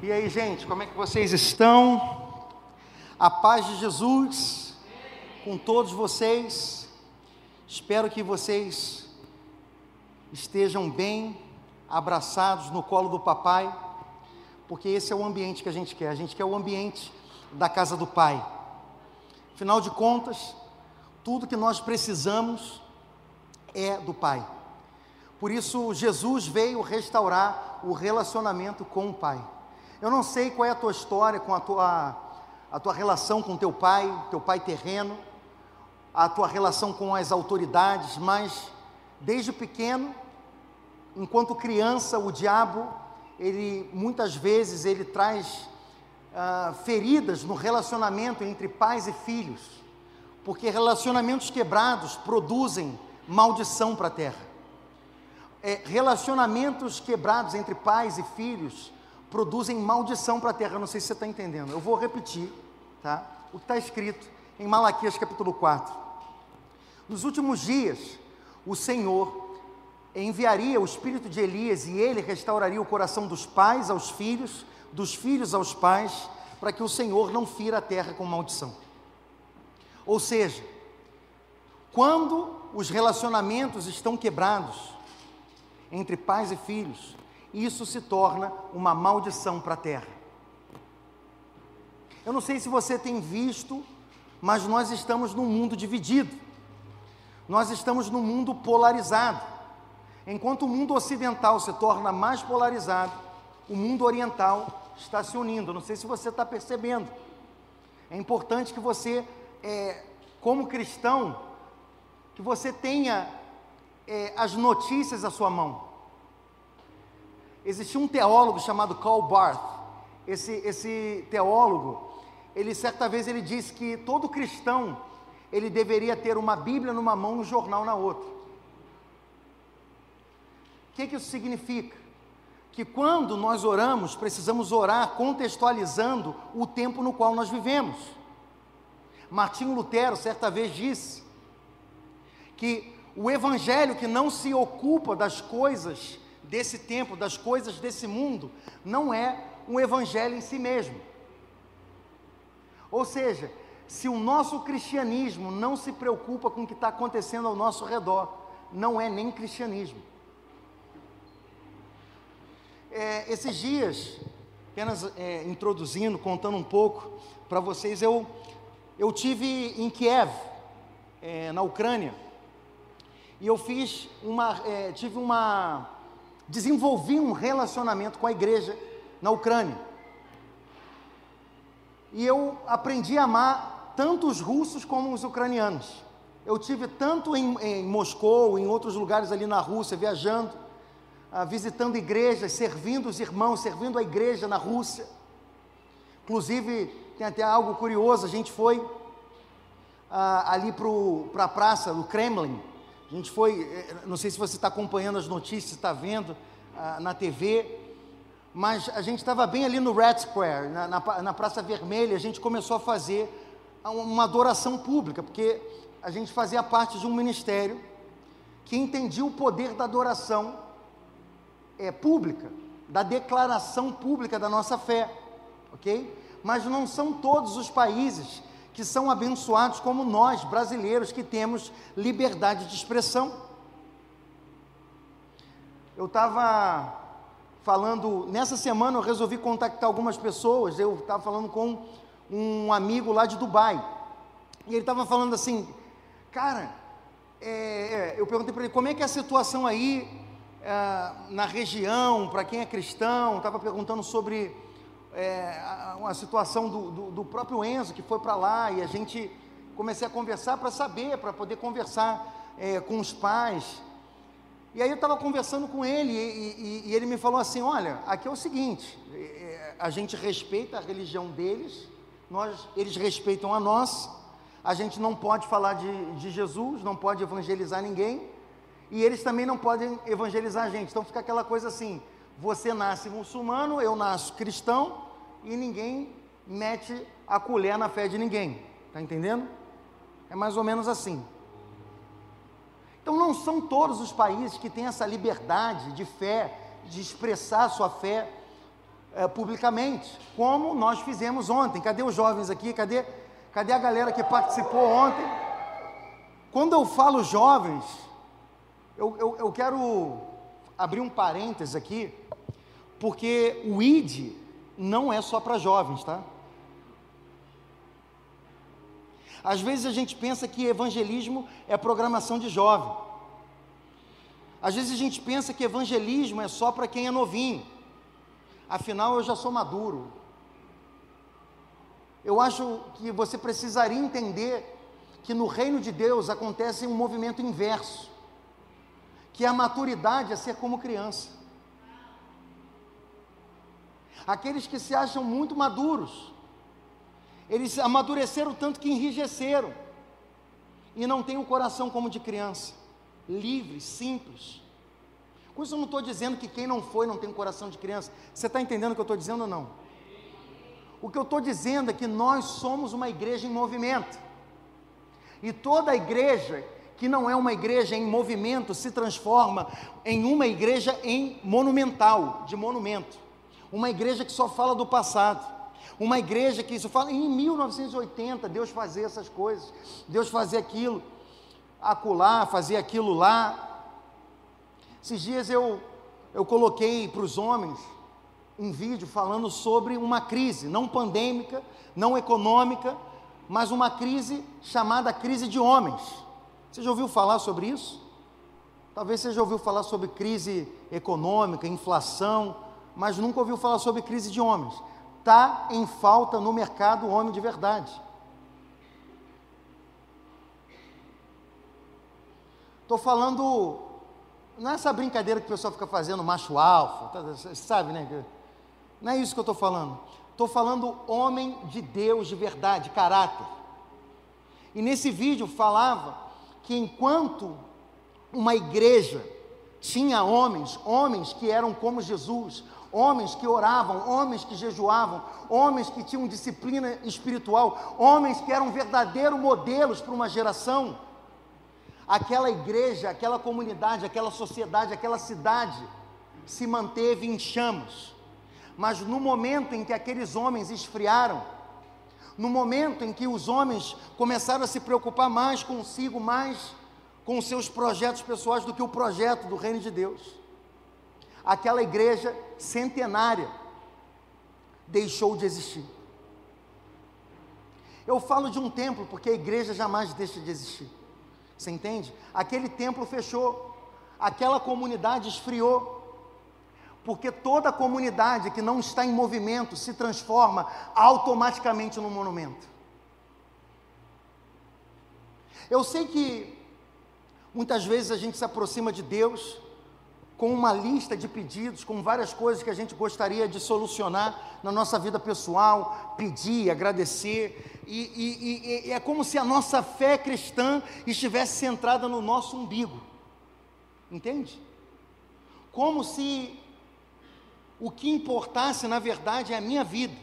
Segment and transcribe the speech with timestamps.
[0.00, 2.46] E aí, gente, como é que vocês estão?
[3.18, 4.72] A paz de Jesus
[5.42, 6.88] com todos vocês.
[7.66, 9.08] Espero que vocês
[10.32, 11.36] estejam bem
[11.88, 13.76] abraçados no colo do papai,
[14.68, 16.10] porque esse é o ambiente que a gente quer.
[16.10, 17.12] A gente quer o ambiente
[17.50, 18.40] da casa do pai.
[19.52, 20.54] Afinal de contas,
[21.24, 22.80] tudo que nós precisamos
[23.74, 24.46] é do pai.
[25.40, 29.44] Por isso, Jesus veio restaurar o relacionamento com o pai.
[30.00, 32.16] Eu não sei qual é a tua história com a tua,
[32.70, 35.18] a tua relação com teu pai, teu pai terreno,
[36.14, 38.70] a tua relação com as autoridades, mas
[39.20, 40.14] desde pequeno,
[41.16, 42.86] enquanto criança, o diabo,
[43.40, 45.68] ele muitas vezes ele traz
[46.32, 49.60] ah, feridas no relacionamento entre pais e filhos,
[50.44, 54.46] porque relacionamentos quebrados produzem maldição para a terra.
[55.60, 58.92] É, relacionamentos quebrados entre pais e filhos
[59.30, 60.78] produzem maldição para a terra.
[60.78, 61.70] Não sei se você está entendendo.
[61.70, 62.52] Eu vou repetir
[63.02, 63.24] tá?
[63.52, 64.26] o que está escrito
[64.58, 65.94] em Malaquias capítulo 4.
[67.08, 68.18] Nos últimos dias,
[68.66, 69.48] o Senhor
[70.14, 75.14] enviaria o espírito de Elias e ele restauraria o coração dos pais aos filhos, dos
[75.14, 76.28] filhos aos pais,
[76.60, 78.74] para que o Senhor não fira a terra com maldição.
[80.04, 80.64] Ou seja,
[81.92, 84.94] quando os relacionamentos estão quebrados
[85.90, 87.16] entre pais e filhos,
[87.52, 90.08] isso se torna uma maldição para a terra.
[92.24, 93.82] Eu não sei se você tem visto,
[94.40, 96.36] mas nós estamos num mundo dividido.
[97.48, 99.40] Nós estamos num mundo polarizado.
[100.26, 103.12] Enquanto o mundo ocidental se torna mais polarizado,
[103.68, 105.70] o mundo oriental está se unindo.
[105.70, 107.08] Eu não sei se você está percebendo.
[108.10, 109.24] É importante que você,
[109.62, 110.04] é,
[110.40, 111.40] como cristão,
[112.34, 113.26] que você tenha
[114.06, 115.87] é, as notícias à sua mão.
[117.68, 119.60] Existia um teólogo chamado Karl Barth.
[120.26, 122.14] Esse, esse teólogo,
[122.56, 124.96] ele certa vez ele disse que todo cristão
[125.52, 128.26] ele deveria ter uma Bíblia numa mão e um jornal na outra.
[128.26, 128.36] O
[130.94, 131.94] que, que isso significa?
[132.72, 137.98] Que quando nós oramos, precisamos orar contextualizando o tempo no qual nós vivemos.
[139.30, 141.22] Martinho Lutero certa vez disse
[142.56, 148.50] que o evangelho que não se ocupa das coisas desse tempo, das coisas desse mundo,
[148.84, 150.98] não é um evangelho em si mesmo.
[152.90, 153.50] Ou seja,
[153.86, 158.32] se o nosso cristianismo não se preocupa com o que está acontecendo ao nosso redor,
[158.72, 160.00] não é nem cristianismo.
[162.90, 164.18] É, esses dias,
[164.72, 167.10] apenas é, introduzindo, contando um pouco
[167.48, 168.26] para vocês, eu,
[168.98, 170.30] eu tive em Kiev,
[171.20, 172.14] é, na Ucrânia,
[173.40, 175.88] e eu fiz uma, é, tive uma,
[176.48, 178.76] desenvolvi um relacionamento com a igreja
[179.20, 179.78] na Ucrânia.
[182.12, 186.02] E eu aprendi a amar tanto os russos como os ucranianos.
[186.46, 190.52] Eu tive tanto em, em Moscou, em outros lugares ali na Rússia, viajando,
[191.30, 195.06] ah, visitando igrejas, servindo os irmãos, servindo a igreja na Rússia.
[196.24, 196.86] Inclusive,
[197.18, 198.82] tem até algo curioso: a gente foi
[200.10, 202.58] ah, ali para a praça do Kremlin,
[203.10, 206.36] a gente foi, eh, não sei se você está acompanhando as notícias, está vendo
[206.76, 207.66] ah, na TV,
[208.52, 212.20] mas a gente estava bem ali no Red Square, na, na, na, Praça Vermelha, a
[212.20, 213.28] gente começou a fazer
[213.82, 215.58] uma adoração pública, porque
[216.02, 217.80] a gente fazia parte de um ministério
[218.66, 220.58] que entendia o poder da adoração
[221.78, 222.50] é, pública,
[222.88, 225.10] da declaração pública da nossa fé,
[225.72, 226.14] ok?
[226.42, 228.42] Mas não são todos os países
[228.78, 233.32] que são abençoados como nós, brasileiros, que temos liberdade de expressão.
[235.96, 236.94] Eu estava
[237.64, 241.86] falando, nessa semana eu resolvi contactar algumas pessoas, eu estava falando com
[242.30, 243.84] um amigo lá de Dubai,
[244.64, 245.68] e ele estava falando assim,
[246.30, 246.72] cara,
[247.40, 250.08] é, é eu perguntei para ele, como é que é a situação aí
[250.62, 254.54] é, na região, para quem é cristão, estava perguntando sobre
[255.18, 259.28] é, uma situação do, do, do, próprio Enzo que foi para lá e a gente
[259.74, 263.82] comecei a conversar para saber, para poder conversar é, com os pais.
[264.76, 267.98] E aí eu estava conversando com ele e, e, e, ele me falou assim: olha,
[268.06, 271.88] aqui é o seguinte, é, é, a gente respeita a religião deles,
[272.30, 274.08] nós, eles respeitam a nossa,
[274.62, 278.30] a gente não pode falar de, de Jesus, não pode evangelizar ninguém,
[278.88, 280.90] e eles também não podem evangelizar a gente.
[280.90, 282.00] Então fica aquela coisa assim:
[282.38, 285.07] você nasce muçulmano, eu nasço cristão,
[285.44, 286.14] e ninguém
[286.46, 288.62] mete a colher na fé de ninguém.
[288.86, 289.46] Está entendendo?
[290.30, 291.24] É mais ou menos assim.
[293.02, 296.52] Então não são todos os países que têm essa liberdade de fé,
[296.86, 298.30] de expressar sua fé
[299.14, 301.80] é, publicamente, como nós fizemos ontem.
[301.80, 302.72] Cadê os jovens aqui?
[302.72, 303.04] Cadê,
[303.52, 305.24] cadê a galera que participou ontem?
[306.52, 307.84] Quando eu falo jovens,
[308.96, 310.18] eu, eu, eu quero
[310.76, 312.14] abrir um parênteses aqui,
[312.98, 314.32] porque o ID
[314.78, 316.22] não é só para jovens, tá?
[319.44, 322.96] Às vezes a gente pensa que evangelismo é programação de jovem.
[324.62, 327.66] Às vezes a gente pensa que evangelismo é só para quem é novinho
[328.68, 330.12] afinal eu já sou maduro.
[332.24, 334.76] Eu acho que você precisaria entender
[335.22, 338.10] que no reino de Deus acontece um movimento inverso,
[339.32, 341.30] que a maturidade é ser como criança.
[344.26, 346.32] Aqueles que se acham muito maduros,
[347.48, 349.72] eles amadureceram tanto que enrijeceram
[350.94, 352.74] e não têm um coração como de criança,
[353.28, 354.60] livre, simples.
[355.54, 357.78] Com isso eu não estou dizendo que quem não foi não tem um coração de
[357.78, 358.12] criança.
[358.34, 359.68] Você está entendendo o que eu estou dizendo ou não?
[361.00, 364.18] O que eu estou dizendo é que nós somos uma igreja em movimento.
[365.42, 366.64] E toda igreja
[366.96, 369.68] que não é uma igreja em movimento se transforma
[370.04, 373.18] em uma igreja em monumental, de monumento.
[373.72, 375.46] Uma igreja que só fala do passado.
[375.98, 379.72] Uma igreja que isso fala em 1980, Deus fazia essas coisas,
[380.06, 381.02] Deus fazia aquilo,
[381.80, 383.68] acolá, fazia aquilo lá,
[385.02, 385.80] esses dias eu,
[386.34, 387.78] eu coloquei para os homens
[388.58, 391.62] um vídeo falando sobre uma crise, não pandêmica,
[391.94, 392.96] não econômica,
[393.48, 396.02] mas uma crise chamada crise de homens.
[396.70, 398.02] Você já ouviu falar sobre isso?
[398.94, 402.56] Talvez você já ouviu falar sobre crise econômica, inflação,
[402.98, 404.74] mas nunca ouviu falar sobre crise de homens.
[405.20, 407.92] Está em falta no mercado o homem de verdade.
[412.82, 413.78] Estou falando
[414.58, 418.24] não é essa brincadeira que o pessoal fica fazendo, macho alfa, tá, sabe, né?
[419.00, 419.96] Não é isso que eu estou falando.
[420.32, 423.46] Estou falando homem de Deus de verdade, caráter.
[424.74, 426.16] E nesse vídeo falava
[426.64, 427.56] que enquanto
[428.32, 429.24] uma igreja
[429.80, 436.02] tinha homens, homens que eram como Jesus, homens que oravam, homens que jejuavam, homens que
[436.02, 440.96] tinham disciplina espiritual, homens que eram verdadeiros modelos para uma geração
[442.08, 445.78] aquela igreja, aquela comunidade, aquela sociedade, aquela cidade
[446.46, 448.14] se manteve em chamas.
[448.76, 451.42] Mas no momento em que aqueles homens esfriaram,
[452.38, 456.72] no momento em que os homens começaram a se preocupar mais consigo, mais
[457.24, 460.37] com seus projetos pessoais do que o projeto do reino de Deus,
[461.48, 463.50] aquela igreja centenária
[464.86, 465.82] deixou de existir.
[468.06, 470.86] Eu falo de um templo porque a igreja jamais deixa de existir.
[471.56, 472.14] Você entende?
[472.34, 473.74] Aquele templo fechou,
[474.20, 475.96] aquela comunidade esfriou,
[477.02, 482.68] porque toda comunidade que não está em movimento se transforma automaticamente num monumento.
[485.70, 486.58] Eu sei que
[487.54, 489.58] muitas vezes a gente se aproxima de Deus
[490.38, 494.70] com uma lista de pedidos, com várias coisas que a gente gostaria de solucionar na
[494.70, 500.80] nossa vida pessoal, pedir, agradecer, e, e, e, é como se a nossa fé cristã
[501.04, 503.02] estivesse centrada no nosso umbigo,
[504.08, 504.60] entende?
[505.72, 506.56] Como se
[507.80, 510.16] o que importasse, na verdade, é a minha vida.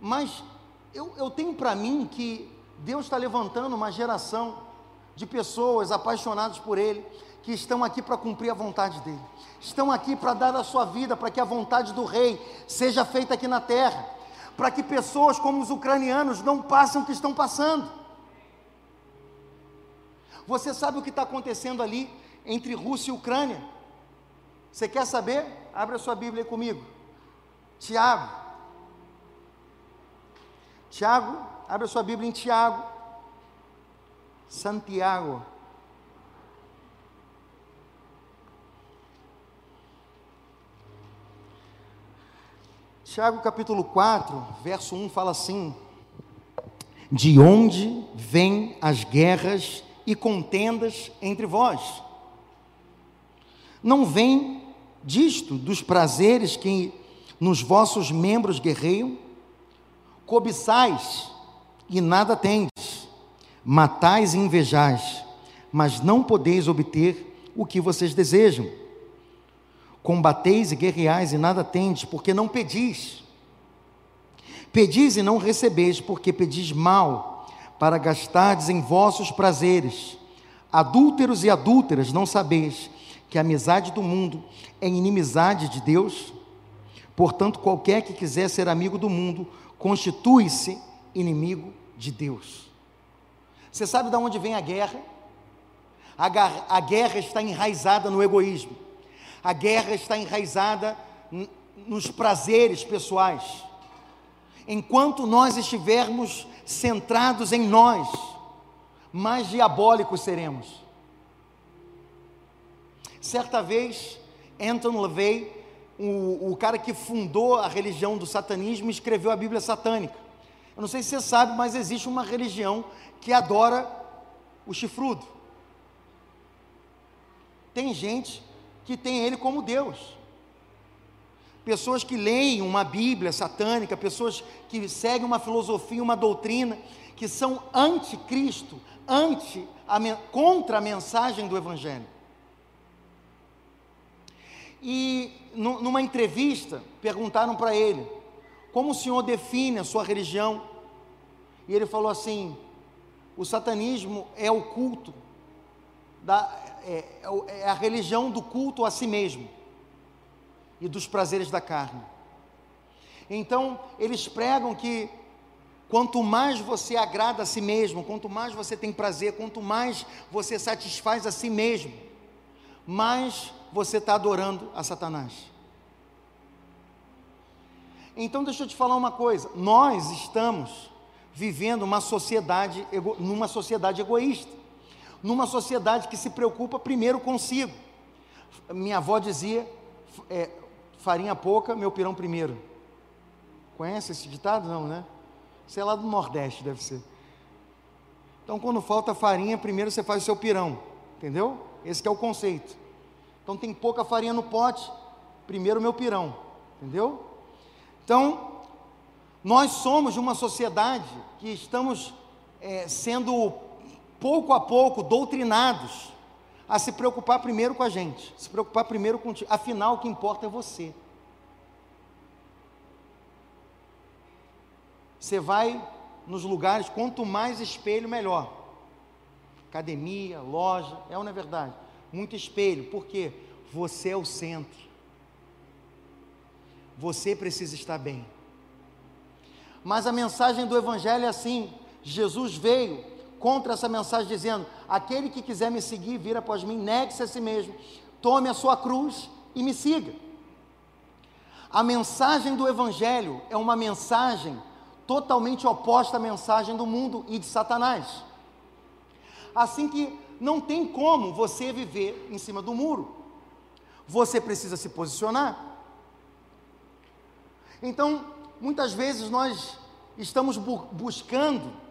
[0.00, 0.42] Mas
[0.94, 4.62] eu, eu tenho para mim que Deus está levantando uma geração
[5.14, 7.04] de pessoas apaixonadas por Ele,
[7.44, 9.20] que estão aqui para cumprir a vontade dele,
[9.60, 13.34] estão aqui para dar a sua vida para que a vontade do rei seja feita
[13.34, 14.08] aqui na terra,
[14.56, 17.90] para que pessoas como os ucranianos não passem o que estão passando.
[20.46, 22.10] Você sabe o que está acontecendo ali
[22.46, 23.62] entre Rússia e Ucrânia?
[24.72, 25.46] Você quer saber?
[25.74, 26.82] Abra sua Bíblia comigo.
[27.78, 28.28] Tiago.
[30.90, 32.82] Tiago, abre sua Bíblia em Tiago.
[34.48, 35.53] Santiago.
[43.14, 45.72] Tiago capítulo 4, verso 1 fala assim:
[47.12, 52.02] De onde vêm as guerras e contendas entre vós?
[53.80, 54.64] Não vem
[55.04, 56.92] disto dos prazeres que
[57.38, 59.16] nos vossos membros guerreiam?
[60.26, 61.30] Cobiçais
[61.88, 63.06] e nada tendes,
[63.64, 65.24] matais e invejais,
[65.70, 68.68] mas não podeis obter o que vocês desejam
[70.04, 73.24] Combateis e guerreais e nada tendes, porque não pedis.
[74.70, 77.46] Pedis e não recebeis, porque pedis mal,
[77.78, 80.18] para gastardes em vossos prazeres.
[80.70, 82.90] Adúlteros e adúlteras, não sabeis
[83.30, 84.44] que a amizade do mundo
[84.78, 86.34] é inimizade de Deus?
[87.16, 90.78] Portanto, qualquer que quiser ser amigo do mundo, constitui-se
[91.14, 92.68] inimigo de Deus.
[93.72, 95.00] Você sabe de onde vem a guerra?
[96.18, 96.26] A,
[96.76, 98.83] a guerra está enraizada no egoísmo.
[99.44, 100.96] A guerra está enraizada
[101.86, 103.42] nos prazeres pessoais.
[104.66, 108.08] Enquanto nós estivermos centrados em nós,
[109.12, 110.82] mais diabólicos seremos.
[113.20, 114.18] Certa vez,
[114.58, 115.64] Anton LaVey,
[115.98, 120.14] o, o cara que fundou a religião do satanismo, escreveu a Bíblia satânica.
[120.76, 122.84] Eu não sei se você sabe, mas existe uma religião
[123.20, 123.88] que adora
[124.66, 125.26] o chifrudo.
[127.72, 128.42] Tem gente
[128.84, 130.16] que tem ele como Deus.
[131.64, 136.78] Pessoas que leem uma Bíblia satânica, pessoas que seguem uma filosofia, uma doutrina,
[137.16, 139.98] que são anticristo, anti, a,
[140.30, 142.06] contra a mensagem do Evangelho.
[144.82, 148.06] E numa entrevista, perguntaram para ele:
[148.72, 150.62] como o senhor define a sua religião?
[151.66, 152.54] E ele falou assim:
[153.36, 155.14] o satanismo é o culto,
[156.22, 159.48] da, é, é, é a religião do culto a si mesmo
[160.80, 162.00] e dos prazeres da carne.
[163.28, 165.08] Então, eles pregam que
[165.88, 170.58] quanto mais você agrada a si mesmo, quanto mais você tem prazer, quanto mais você
[170.58, 171.92] satisfaz a si mesmo,
[172.86, 175.32] mais você está adorando a Satanás.
[178.16, 180.90] Então, deixa eu te falar uma coisa: nós estamos
[181.32, 182.86] vivendo uma sociedade,
[183.18, 184.52] numa sociedade egoísta,
[185.24, 187.72] numa sociedade que se preocupa primeiro consigo.
[188.68, 189.66] Minha avó dizia:
[190.28, 190.50] é,
[190.98, 192.58] farinha pouca, meu pirão primeiro.
[193.78, 194.68] Conhece esse ditado?
[194.68, 195.02] Não, né?
[195.66, 197.02] Sei é lá do Nordeste, deve ser.
[198.44, 200.78] Então, quando falta farinha, primeiro você faz o seu pirão,
[201.16, 201.58] entendeu?
[201.86, 202.76] Esse é o conceito.
[203.42, 204.92] Então, tem pouca farinha no pote,
[205.46, 206.36] primeiro o meu pirão,
[206.76, 207.24] entendeu?
[208.04, 208.60] Então,
[209.42, 212.12] nós somos uma sociedade que estamos
[212.60, 213.54] é, sendo
[214.24, 216.10] pouco a pouco doutrinados
[216.66, 219.52] a se preocupar primeiro com a gente, se preocupar primeiro contigo.
[219.52, 220.94] Afinal, o que importa é você.
[225.20, 225.78] Você vai
[226.26, 228.50] nos lugares, quanto mais espelho, melhor.
[229.68, 231.74] Academia, loja, é ou não é verdade?
[232.10, 233.30] Muito espelho, porque
[233.70, 234.88] você é o centro.
[236.96, 238.24] Você precisa estar bem.
[239.84, 241.70] Mas a mensagem do Evangelho é assim:
[242.02, 243.12] Jesus veio
[243.44, 247.42] contra essa mensagem, dizendo: aquele que quiser me seguir, vir após mim, negue-se a si
[247.42, 247.74] mesmo,
[248.22, 250.14] tome a sua cruz e me siga.
[251.70, 254.58] A mensagem do Evangelho é uma mensagem
[255.06, 258.24] totalmente oposta à mensagem do mundo e de Satanás.
[259.54, 263.14] Assim que não tem como você viver em cima do muro,
[264.08, 265.54] você precisa se posicionar.
[267.82, 268.24] Então,
[268.58, 269.76] muitas vezes nós
[270.16, 271.83] estamos bu buscando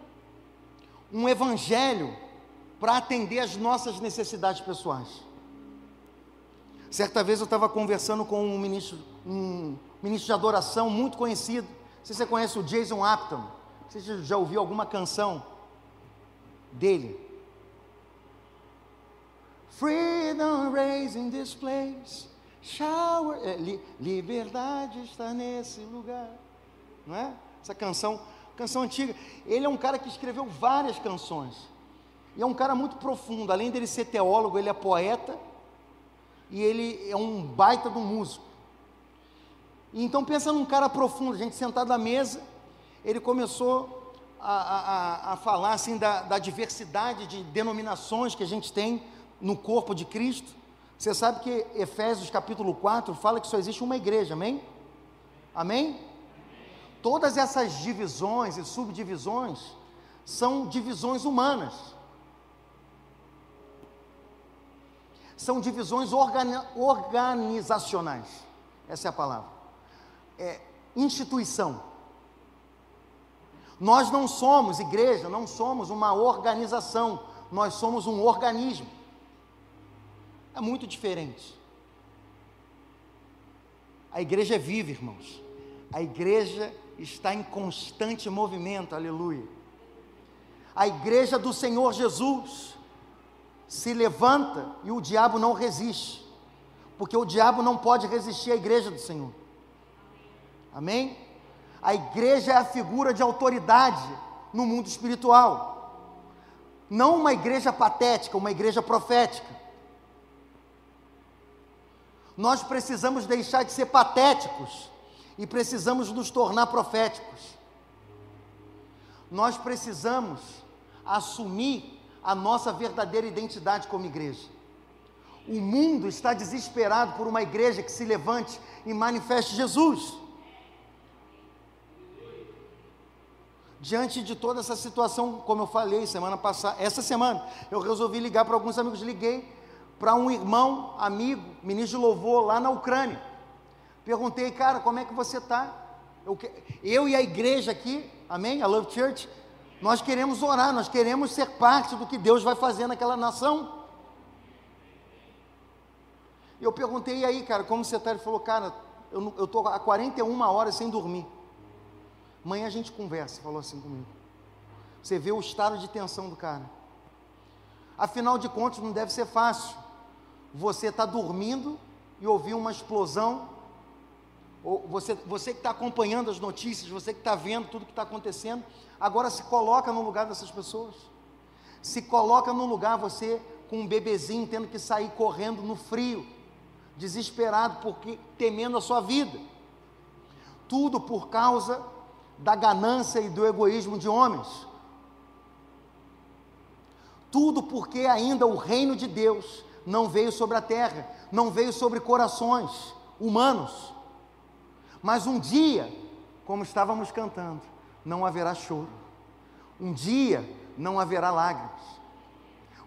[1.14, 2.14] um evangelho
[2.80, 5.22] para atender às nossas necessidades pessoais.
[6.90, 11.66] Certa vez eu estava conversando com um ministro, um ministro de adoração muito conhecido.
[11.66, 13.42] Não sei se você conhece o Jason Apton.
[13.88, 15.42] Você já ouviu alguma canção
[16.72, 17.18] dele?
[19.70, 22.26] Freedom reigns in this place.
[22.60, 23.38] Shower.
[23.42, 26.30] É, li, liberdade está nesse lugar
[27.06, 27.32] não é?
[27.62, 28.20] Essa canção,
[28.56, 29.14] canção antiga.
[29.46, 31.54] Ele é um cara que escreveu várias canções.
[32.36, 33.52] E é um cara muito profundo.
[33.52, 35.38] Além dele ser teólogo, ele é poeta
[36.50, 38.44] e ele é um baita do músico.
[39.92, 42.42] Então pensa num cara profundo, a gente sentado à mesa,
[43.04, 48.72] ele começou a, a, a falar assim da, da diversidade de denominações que a gente
[48.72, 49.02] tem
[49.40, 50.52] no corpo de Cristo.
[50.98, 54.60] Você sabe que Efésios capítulo 4 fala que só existe uma igreja, amém?
[55.54, 55.98] Amém?
[57.04, 59.76] Todas essas divisões e subdivisões
[60.24, 61.74] são divisões humanas.
[65.36, 68.26] São divisões organi organizacionais.
[68.88, 69.50] Essa é a palavra.
[70.38, 70.62] É
[70.96, 71.82] instituição.
[73.78, 78.88] Nós não somos igreja, não somos uma organização, nós somos um organismo.
[80.54, 81.54] É muito diferente.
[84.10, 85.42] A igreja é viva, irmãos.
[85.92, 89.44] A igreja está em constante movimento, aleluia.
[90.74, 92.74] A igreja do Senhor Jesus
[93.68, 96.24] se levanta e o diabo não resiste,
[96.98, 99.32] porque o diabo não pode resistir à igreja do Senhor.
[100.72, 101.16] Amém?
[101.80, 104.02] A igreja é a figura de autoridade
[104.52, 105.74] no mundo espiritual.
[106.88, 109.46] Não uma igreja patética, uma igreja profética.
[112.36, 114.90] Nós precisamos deixar de ser patéticos
[115.38, 117.54] e precisamos nos tornar proféticos.
[119.30, 120.40] Nós precisamos
[121.04, 124.48] assumir a nossa verdadeira identidade como igreja.
[125.46, 130.14] O mundo está desesperado por uma igreja que se levante e manifeste Jesus.
[133.78, 138.46] Diante de toda essa situação, como eu falei semana passada, essa semana, eu resolvi ligar
[138.46, 139.46] para alguns amigos, liguei
[139.98, 143.20] para um irmão, amigo, ministro de louvor lá na Ucrânia.
[144.04, 145.72] Perguntei, cara, como é que você está?
[146.26, 146.38] Eu,
[146.82, 148.62] eu e a igreja aqui, amém?
[148.62, 149.28] A Love Church,
[149.80, 153.84] nós queremos orar, nós queremos ser parte do que Deus vai fazer naquela nação.
[156.60, 158.10] E eu perguntei, e aí, cara, como você está?
[158.10, 158.72] Ele falou, cara,
[159.12, 161.26] eu estou há 41 horas sem dormir.
[162.44, 164.06] Amanhã a gente conversa, falou assim comigo.
[165.02, 166.62] Você vê o estado de tensão do cara.
[167.96, 169.76] Afinal de contas, não deve ser fácil.
[170.52, 171.78] Você está dormindo
[172.20, 173.48] e ouvir uma explosão.
[174.64, 178.02] Ou você, você que está acompanhando as notícias, você que está vendo tudo que está
[178.02, 178.64] acontecendo,
[178.98, 180.94] agora se coloca no lugar dessas pessoas.
[181.82, 186.26] Se coloca no lugar você com um bebezinho tendo que sair correndo no frio,
[186.96, 189.38] desesperado porque temendo a sua vida.
[190.66, 191.82] Tudo por causa
[192.38, 194.48] da ganância e do egoísmo de homens.
[197.30, 202.00] Tudo porque ainda o reino de Deus não veio sobre a terra, não veio sobre
[202.00, 203.93] corações humanos.
[205.04, 205.94] Mas um dia,
[206.46, 207.60] como estávamos cantando,
[208.02, 208.88] não haverá choro.
[209.78, 210.42] Um dia
[210.78, 211.82] não haverá lágrimas.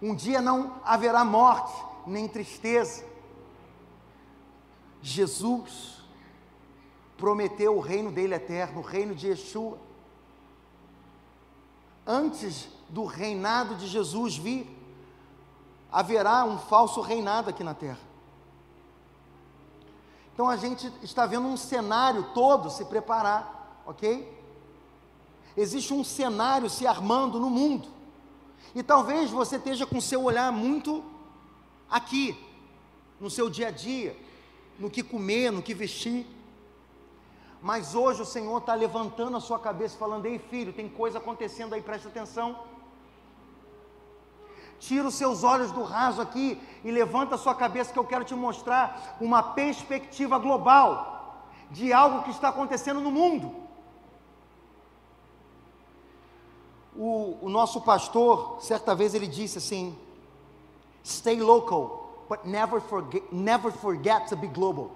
[0.02, 3.06] Um dia não haverá morte, nem tristeza.
[5.00, 6.02] Jesus
[7.18, 9.78] prometeu o reino dele eterno, o reino de Yeshua.
[12.04, 14.68] Antes do reinado de Jesus vir,
[15.92, 18.07] haverá um falso reinado aqui na terra.
[20.38, 24.32] Então a gente está vendo um cenário todo se preparar, ok?
[25.58, 27.88] Existe um cenário se armando no mundo.
[28.76, 31.04] E talvez você esteja com seu olhar muito
[31.90, 32.38] aqui,
[33.20, 34.16] no seu dia a dia,
[34.78, 36.28] no que comer, no que vestir.
[37.60, 41.74] Mas hoje o Senhor está levantando a sua cabeça, falando: Ei filho, tem coisa acontecendo
[41.74, 42.64] aí, presta atenção.
[44.80, 48.24] Tira os seus olhos do raso aqui e levanta a sua cabeça, que eu quero
[48.24, 53.56] te mostrar uma perspectiva global de algo que está acontecendo no mundo.
[56.96, 59.98] O, o nosso pastor, certa vez, ele disse assim:
[61.04, 64.92] Stay local, but never forget, never forget to be global.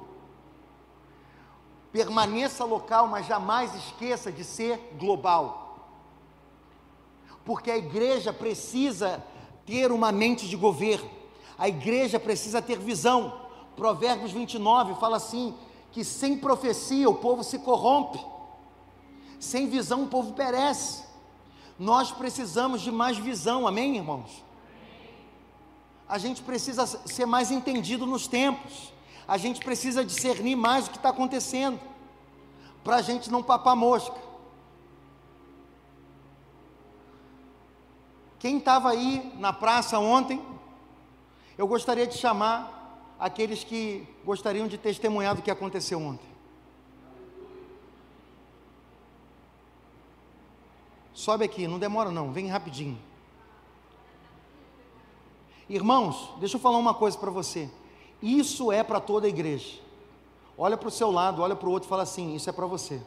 [1.91, 5.89] Permaneça local, mas jamais esqueça de ser global.
[7.44, 9.24] Porque a igreja precisa
[9.72, 11.10] ter uma mente de governo,
[11.58, 13.40] a igreja precisa ter visão.
[13.74, 15.56] Provérbios 29 fala assim:
[15.94, 18.20] que sem profecia o povo se corrompe,
[19.40, 21.06] sem visão o povo perece.
[21.80, 24.44] Nós precisamos de mais visão, amém, irmãos?
[26.08, 28.92] A gente precisa ser mais entendido nos tempos,
[29.26, 31.80] a gente precisa discernir mais o que está acontecendo,
[32.84, 34.31] para a gente não papar mosca.
[38.42, 40.44] Quem estava aí na praça ontem,
[41.56, 46.28] eu gostaria de chamar aqueles que gostariam de testemunhar do que aconteceu ontem.
[51.14, 52.98] Sobe aqui, não demora não, vem rapidinho.
[55.70, 57.70] Irmãos, deixa eu falar uma coisa para você.
[58.24, 59.80] Isso é para toda a igreja.
[60.58, 62.66] Olha para o seu lado, olha para o outro e fala assim: Isso é para
[62.66, 63.00] você.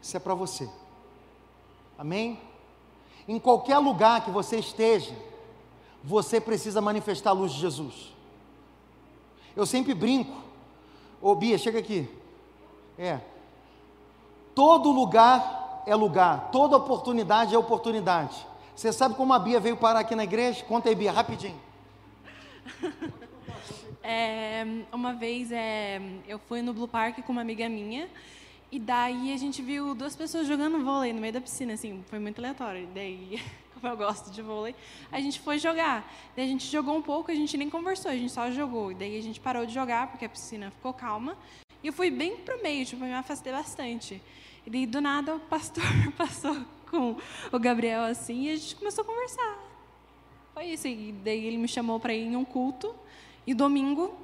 [0.00, 0.70] Isso é para você.
[1.98, 2.51] Amém?
[3.26, 5.14] Em qualquer lugar que você esteja,
[6.02, 8.12] você precisa manifestar a luz de Jesus.
[9.54, 10.42] Eu sempre brinco.
[11.20, 12.08] Ô Bia, chega aqui.
[12.98, 13.20] É.
[14.54, 18.46] Todo lugar é lugar, toda oportunidade é oportunidade.
[18.74, 20.64] Você sabe como a Bia veio parar aqui na igreja?
[20.64, 21.60] Conta aí, Bia, rapidinho.
[24.04, 28.08] É, uma vez é, eu fui no Blue Park com uma amiga minha
[28.72, 32.18] e daí a gente viu duas pessoas jogando vôlei no meio da piscina, assim, foi
[32.18, 32.88] muito aleatório.
[32.94, 33.38] Daí,
[33.74, 34.74] como eu gosto de vôlei,
[35.12, 36.10] a gente foi jogar.
[36.34, 38.90] Daí a gente jogou um pouco, a gente nem conversou, a gente só jogou.
[38.90, 41.36] E daí a gente parou de jogar porque a piscina ficou calma.
[41.82, 44.22] E eu fui bem pro meio, tipo, me afastei bastante.
[44.66, 45.84] E daí do nada o pastor
[46.16, 46.56] passou
[46.90, 47.14] com
[47.52, 49.58] o Gabriel assim e a gente começou a conversar.
[50.54, 50.88] Foi isso.
[50.88, 52.94] E daí ele me chamou para ir em um culto
[53.46, 54.14] e domingo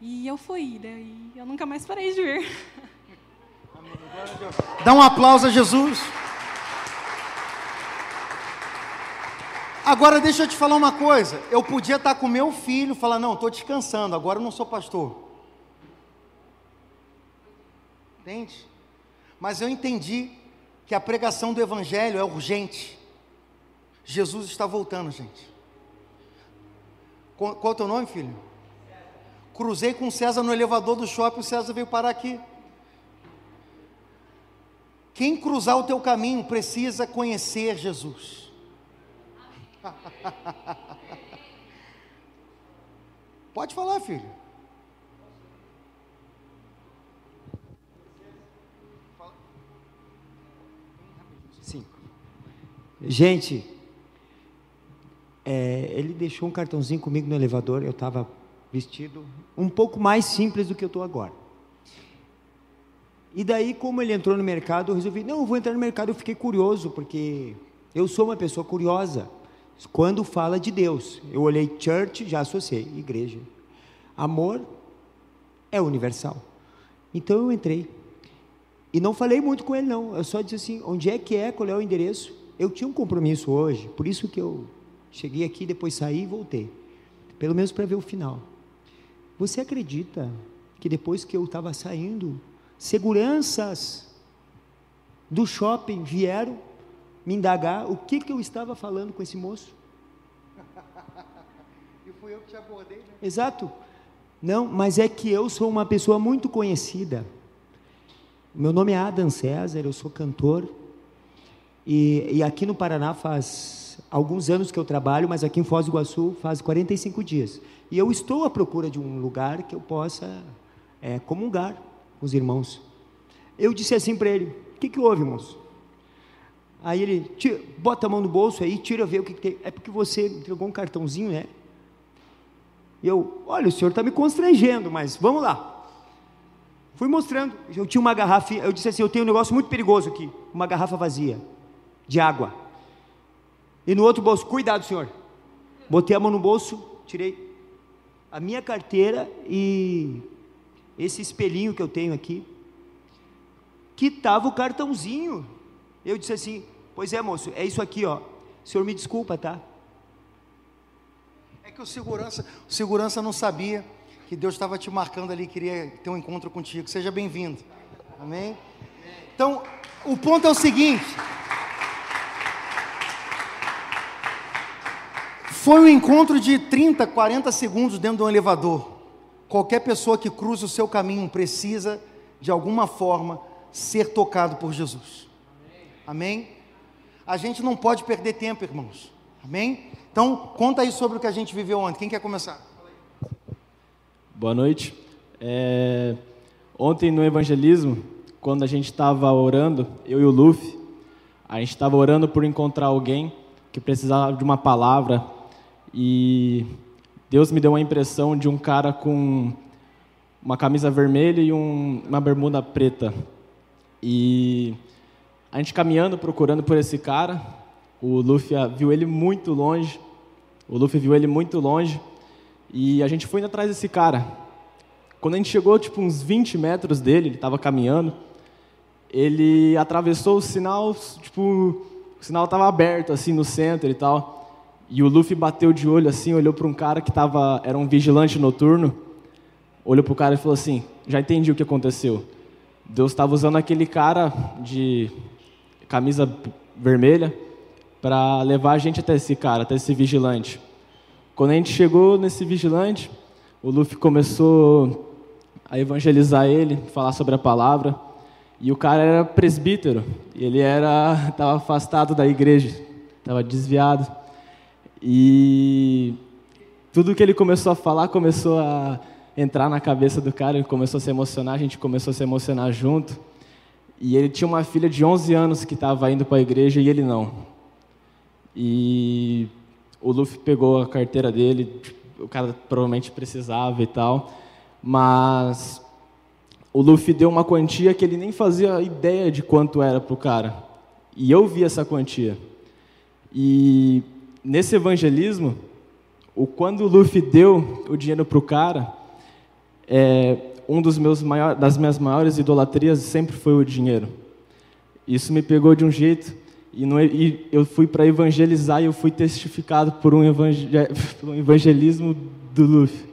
[0.00, 0.78] e eu fui.
[0.80, 2.46] Daí eu nunca mais parei de vir.
[4.84, 6.00] Dá um aplauso a Jesus.
[9.84, 11.42] Agora deixa eu te falar uma coisa.
[11.50, 14.14] Eu podia estar com meu filho, falar não, estou descansando.
[14.14, 15.16] Agora eu não sou pastor.
[18.20, 18.66] Entende?
[19.38, 20.30] Mas eu entendi
[20.86, 22.98] que a pregação do Evangelho é urgente.
[24.04, 25.48] Jesus está voltando, gente.
[27.36, 28.36] Qual, qual é o teu nome, filho?
[29.54, 32.40] Cruzei com César no elevador do shopping, o César veio parar aqui.
[35.20, 38.50] Quem cruzar o teu caminho precisa conhecer Jesus.
[43.52, 44.24] Pode falar, filho.
[51.60, 51.84] Sim.
[53.02, 53.62] Gente,
[55.44, 57.82] é, ele deixou um cartãozinho comigo no elevador.
[57.82, 58.26] Eu estava
[58.72, 61.39] vestido um pouco mais simples do que eu estou agora.
[63.34, 66.08] E daí, como ele entrou no mercado, eu resolvi, não, eu vou entrar no mercado.
[66.08, 67.54] Eu fiquei curioso, porque
[67.94, 69.30] eu sou uma pessoa curiosa.
[69.92, 73.38] Quando fala de Deus, eu olhei church, já associei, igreja.
[74.16, 74.60] Amor
[75.72, 76.36] é universal.
[77.14, 77.88] Então eu entrei.
[78.92, 80.16] E não falei muito com ele, não.
[80.16, 82.34] Eu só disse assim: onde é que é, qual é o endereço?
[82.58, 84.66] Eu tinha um compromisso hoje, por isso que eu
[85.10, 86.70] cheguei aqui, depois saí e voltei.
[87.38, 88.40] Pelo menos para ver o final.
[89.38, 90.30] Você acredita
[90.78, 92.38] que depois que eu estava saindo,
[92.80, 94.08] seguranças
[95.30, 96.58] do shopping vieram
[97.26, 99.76] me indagar o que, que eu estava falando com esse moço?
[102.06, 103.04] e fui eu que te abordei, né?
[103.22, 103.70] Exato.
[104.40, 107.26] Não, mas é que eu sou uma pessoa muito conhecida.
[108.54, 110.66] Meu nome é Adam César, eu sou cantor.
[111.86, 115.84] E, e, aqui no Paraná faz alguns anos que eu trabalho, mas aqui em Foz
[115.84, 117.60] do Iguaçu faz 45 dias.
[117.90, 120.42] E eu estou à procura de um lugar que eu possa
[121.02, 121.89] é, comungar com
[122.20, 122.80] os irmãos.
[123.58, 125.58] Eu disse assim para ele: O que, que houve, moço?
[126.82, 129.58] Aí ele tira, bota a mão no bolso aí, tira ver o que, que tem.
[129.62, 131.44] É porque você entregou um cartãozinho, né?
[133.02, 135.84] E eu, olha, o senhor está me constrangendo, mas vamos lá.
[136.94, 137.54] Fui mostrando.
[137.74, 140.66] Eu tinha uma garrafa, eu disse assim: eu tenho um negócio muito perigoso aqui, uma
[140.66, 141.40] garrafa vazia
[142.06, 142.54] de água.
[143.86, 145.08] E no outro bolso, cuidado, senhor.
[145.88, 147.50] Botei a mão no bolso, tirei
[148.30, 150.22] a minha carteira e
[151.04, 152.46] esse espelhinho que eu tenho aqui,
[153.96, 155.46] que estava o cartãozinho.
[156.04, 158.18] Eu disse assim: Pois é, moço, é isso aqui, ó.
[158.64, 159.58] O senhor me desculpa, tá?
[161.64, 163.84] É que o segurança, o segurança não sabia
[164.28, 166.88] que Deus estava te marcando ali, queria ter um encontro contigo.
[166.88, 167.58] Seja bem-vindo.
[168.20, 168.56] Amém?
[169.34, 169.62] Então,
[170.04, 171.04] o ponto é o seguinte.
[175.46, 178.99] Foi um encontro de 30, 40 segundos dentro de um elevador.
[179.50, 182.00] Qualquer pessoa que cruza o seu caminho precisa,
[182.40, 183.40] de alguma forma,
[183.72, 185.26] ser tocado por Jesus.
[186.06, 186.50] Amém?
[187.26, 189.12] A gente não pode perder tempo, irmãos.
[189.42, 189.90] Amém?
[190.12, 191.98] Então, conta aí sobre o que a gente viveu ontem.
[191.98, 192.64] Quem quer começar?
[194.32, 194.94] Boa noite.
[195.40, 196.14] É,
[196.78, 198.04] ontem no evangelismo,
[198.40, 200.78] quando a gente estava orando, eu e o Luffy,
[201.48, 203.32] a gente estava orando por encontrar alguém
[203.72, 205.26] que precisava de uma palavra
[205.92, 206.66] e
[207.30, 209.52] Deus me deu uma impressão de um cara com
[210.42, 213.14] uma camisa vermelha e um, uma bermuda preta.
[214.02, 214.74] E
[215.52, 217.40] a gente caminhando, procurando por esse cara,
[218.02, 220.00] o Luffy viu ele muito longe.
[220.68, 222.00] O Luffy viu ele muito longe
[222.74, 224.26] e a gente foi indo atrás desse cara.
[225.20, 228.12] Quando a gente chegou, tipo, uns 20 metros dele, ele estava caminhando,
[229.08, 231.40] ele atravessou o sinal, tipo,
[232.20, 234.39] o sinal estava aberto, assim, no centro e tal.
[234.90, 237.86] E o Luffy bateu de olho, assim, olhou para um cara que tava, era um
[237.86, 238.92] vigilante noturno,
[239.84, 242.24] olhou para o cara e falou assim, já entendi o que aconteceu.
[242.84, 245.08] Deus estava usando aquele cara de
[245.86, 246.28] camisa
[246.76, 247.32] vermelha
[248.02, 250.60] para levar a gente até esse cara, até esse vigilante.
[251.36, 253.08] Quando a gente chegou nesse vigilante,
[253.62, 255.14] o Luffy começou
[255.70, 257.94] a evangelizar ele, falar sobre a palavra.
[258.60, 260.02] E o cara era presbítero,
[260.34, 262.76] ele era estava afastado da igreja,
[263.20, 264.19] estava desviado.
[265.02, 266.14] E
[266.92, 269.00] tudo que ele começou a falar começou a
[269.36, 272.22] entrar na cabeça do cara, ele começou a se emocionar, a gente começou a se
[272.22, 273.18] emocionar junto.
[274.00, 276.88] E ele tinha uma filha de 11 anos que estava indo para a igreja e
[276.88, 277.32] ele não.
[278.54, 279.46] E
[280.00, 281.80] o Luffy pegou a carteira dele,
[282.18, 284.32] o cara provavelmente precisava e tal,
[284.82, 285.82] mas
[286.72, 290.16] o Luffy deu uma quantia que ele nem fazia ideia de quanto era para o
[290.16, 290.56] cara.
[291.16, 292.38] E eu vi essa quantia.
[293.32, 294.02] E
[294.44, 295.56] nesse evangelismo,
[296.34, 298.92] o quando o Luffy deu o dinheiro para o cara,
[299.86, 300.36] é,
[300.68, 304.08] um dos meus maiores, das minhas maiores idolatrias sempre foi o dinheiro.
[305.06, 306.34] Isso me pegou de um jeito
[306.72, 311.30] e, no, e eu fui para evangelizar e eu fui testificado por um, evangel, por
[311.30, 312.16] um evangelismo
[312.54, 313.10] do Luffy.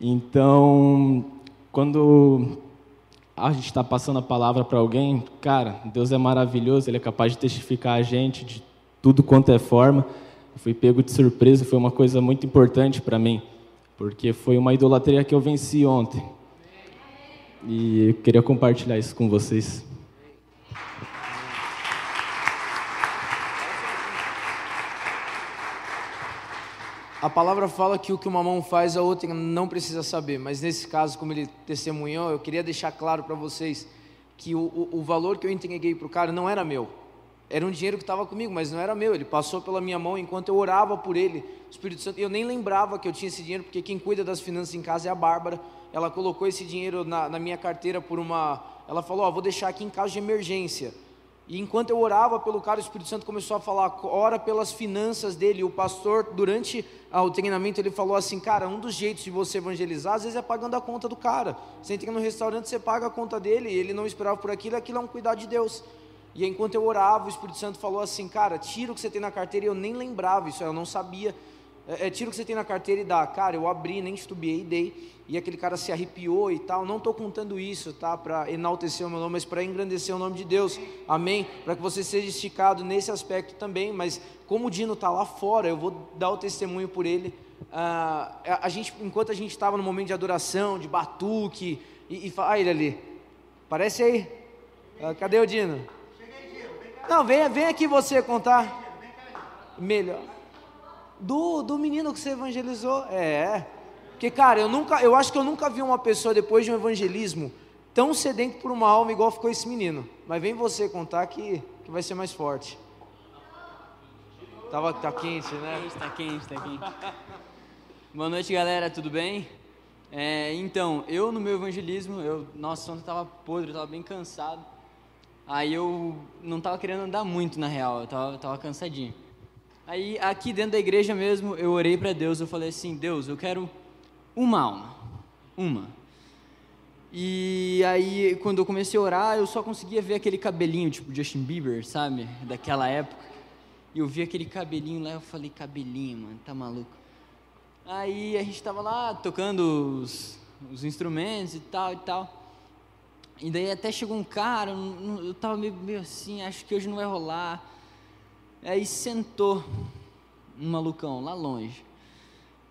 [0.00, 1.26] Então,
[1.70, 2.56] quando
[3.36, 7.32] a gente está passando a palavra para alguém, cara, Deus é maravilhoso, Ele é capaz
[7.32, 8.62] de testificar a gente de
[9.02, 10.06] tudo quanto é forma.
[10.52, 13.42] Eu fui pego de surpresa, foi uma coisa muito importante para mim,
[13.96, 16.22] porque foi uma idolatria que eu venci ontem.
[17.66, 19.84] E eu queria compartilhar isso com vocês.
[27.22, 30.62] A palavra fala que o que uma mão faz, a outra não precisa saber, mas
[30.62, 33.86] nesse caso, como ele testemunhou, eu queria deixar claro para vocês
[34.38, 36.88] que o, o, o, valor que eu entreguei para o cara não era meu.
[37.52, 39.12] Era um dinheiro que estava comigo, mas não era meu.
[39.12, 41.40] Ele passou pela minha mão enquanto eu orava por ele.
[41.66, 44.40] O Espírito Santo, eu nem lembrava que eu tinha esse dinheiro, porque quem cuida das
[44.40, 45.60] finanças em casa é a Bárbara.
[45.92, 48.62] Ela colocou esse dinheiro na, na minha carteira por uma.
[48.88, 50.94] Ela falou: Ó, vou deixar aqui em caso de emergência.
[51.48, 55.34] E enquanto eu orava pelo cara, o Espírito Santo começou a falar, ora pelas finanças
[55.34, 55.64] dele.
[55.64, 59.58] O pastor, durante ah, o treinamento, ele falou assim: Cara, um dos jeitos de você
[59.58, 61.56] evangelizar, às vezes é pagando a conta do cara.
[61.82, 64.98] Você entra no restaurante, você paga a conta dele, ele não esperava por aquilo, aquilo
[64.98, 65.82] é um cuidado de Deus.
[66.34, 69.20] E enquanto eu orava, o Espírito Santo falou assim: Cara, tira o que você tem
[69.20, 69.66] na carteira.
[69.66, 71.34] E eu nem lembrava isso, eu não sabia.
[71.88, 73.26] É, é, tira o que você tem na carteira e dá.
[73.26, 76.84] Cara, eu abri, nem estubiei, dei e aquele cara se arrepiou e tal.
[76.84, 78.16] Não estou contando isso, tá?
[78.16, 80.76] Para enaltecer o meu nome, mas para engrandecer o nome de Deus.
[81.06, 81.46] Amém?
[81.64, 83.92] Para que você seja esticado nesse aspecto também.
[83.92, 87.32] Mas como o Dino está lá fora, eu vou dar o testemunho por ele.
[87.72, 92.34] Ah, a gente, enquanto a gente estava no momento de adoração, de batuque, e, e
[92.36, 92.98] ah, ele ali.
[93.68, 94.28] Parece aí.
[95.00, 95.80] Ah, cadê o Dino?
[97.10, 98.72] Não, vem, vem aqui você contar.
[99.76, 100.20] Melhor.
[101.18, 103.04] Do, do menino que você evangelizou.
[103.06, 103.66] É.
[104.12, 106.76] Porque, cara, eu nunca, eu acho que eu nunca vi uma pessoa depois de um
[106.76, 107.50] evangelismo
[107.92, 110.08] tão sedento por uma alma igual ficou esse menino.
[110.24, 112.78] Mas vem você contar que, que vai ser mais forte.
[114.70, 115.90] Tava, tá quente, né?
[115.98, 117.14] Tá quente, tá quente.
[118.14, 119.48] Boa noite, galera, tudo bem?
[120.12, 124.64] É, então, eu no meu evangelismo, eu, nossa, ontem tava podre, eu tava bem cansado.
[125.46, 129.12] Aí eu não tava querendo andar muito, na real, eu tava, tava cansadinho.
[129.86, 133.36] Aí, aqui dentro da igreja mesmo, eu orei para Deus, eu falei assim, Deus, eu
[133.36, 133.68] quero
[134.36, 134.94] uma alma.
[135.56, 135.88] Uma.
[137.12, 141.42] E aí, quando eu comecei a orar, eu só conseguia ver aquele cabelinho, tipo Justin
[141.42, 142.28] Bieber, sabe?
[142.42, 143.20] Daquela época.
[143.92, 146.92] E eu vi aquele cabelinho lá, eu falei, cabelinho, mano, tá maluco.
[147.84, 150.38] Aí a gente tava lá tocando os,
[150.70, 152.39] os instrumentos e tal e tal.
[153.40, 156.96] E daí até chegou um cara, eu tava meio, meio assim, acho que hoje não
[156.96, 157.64] vai rolar.
[158.62, 159.64] Aí sentou
[160.60, 161.82] um malucão lá longe.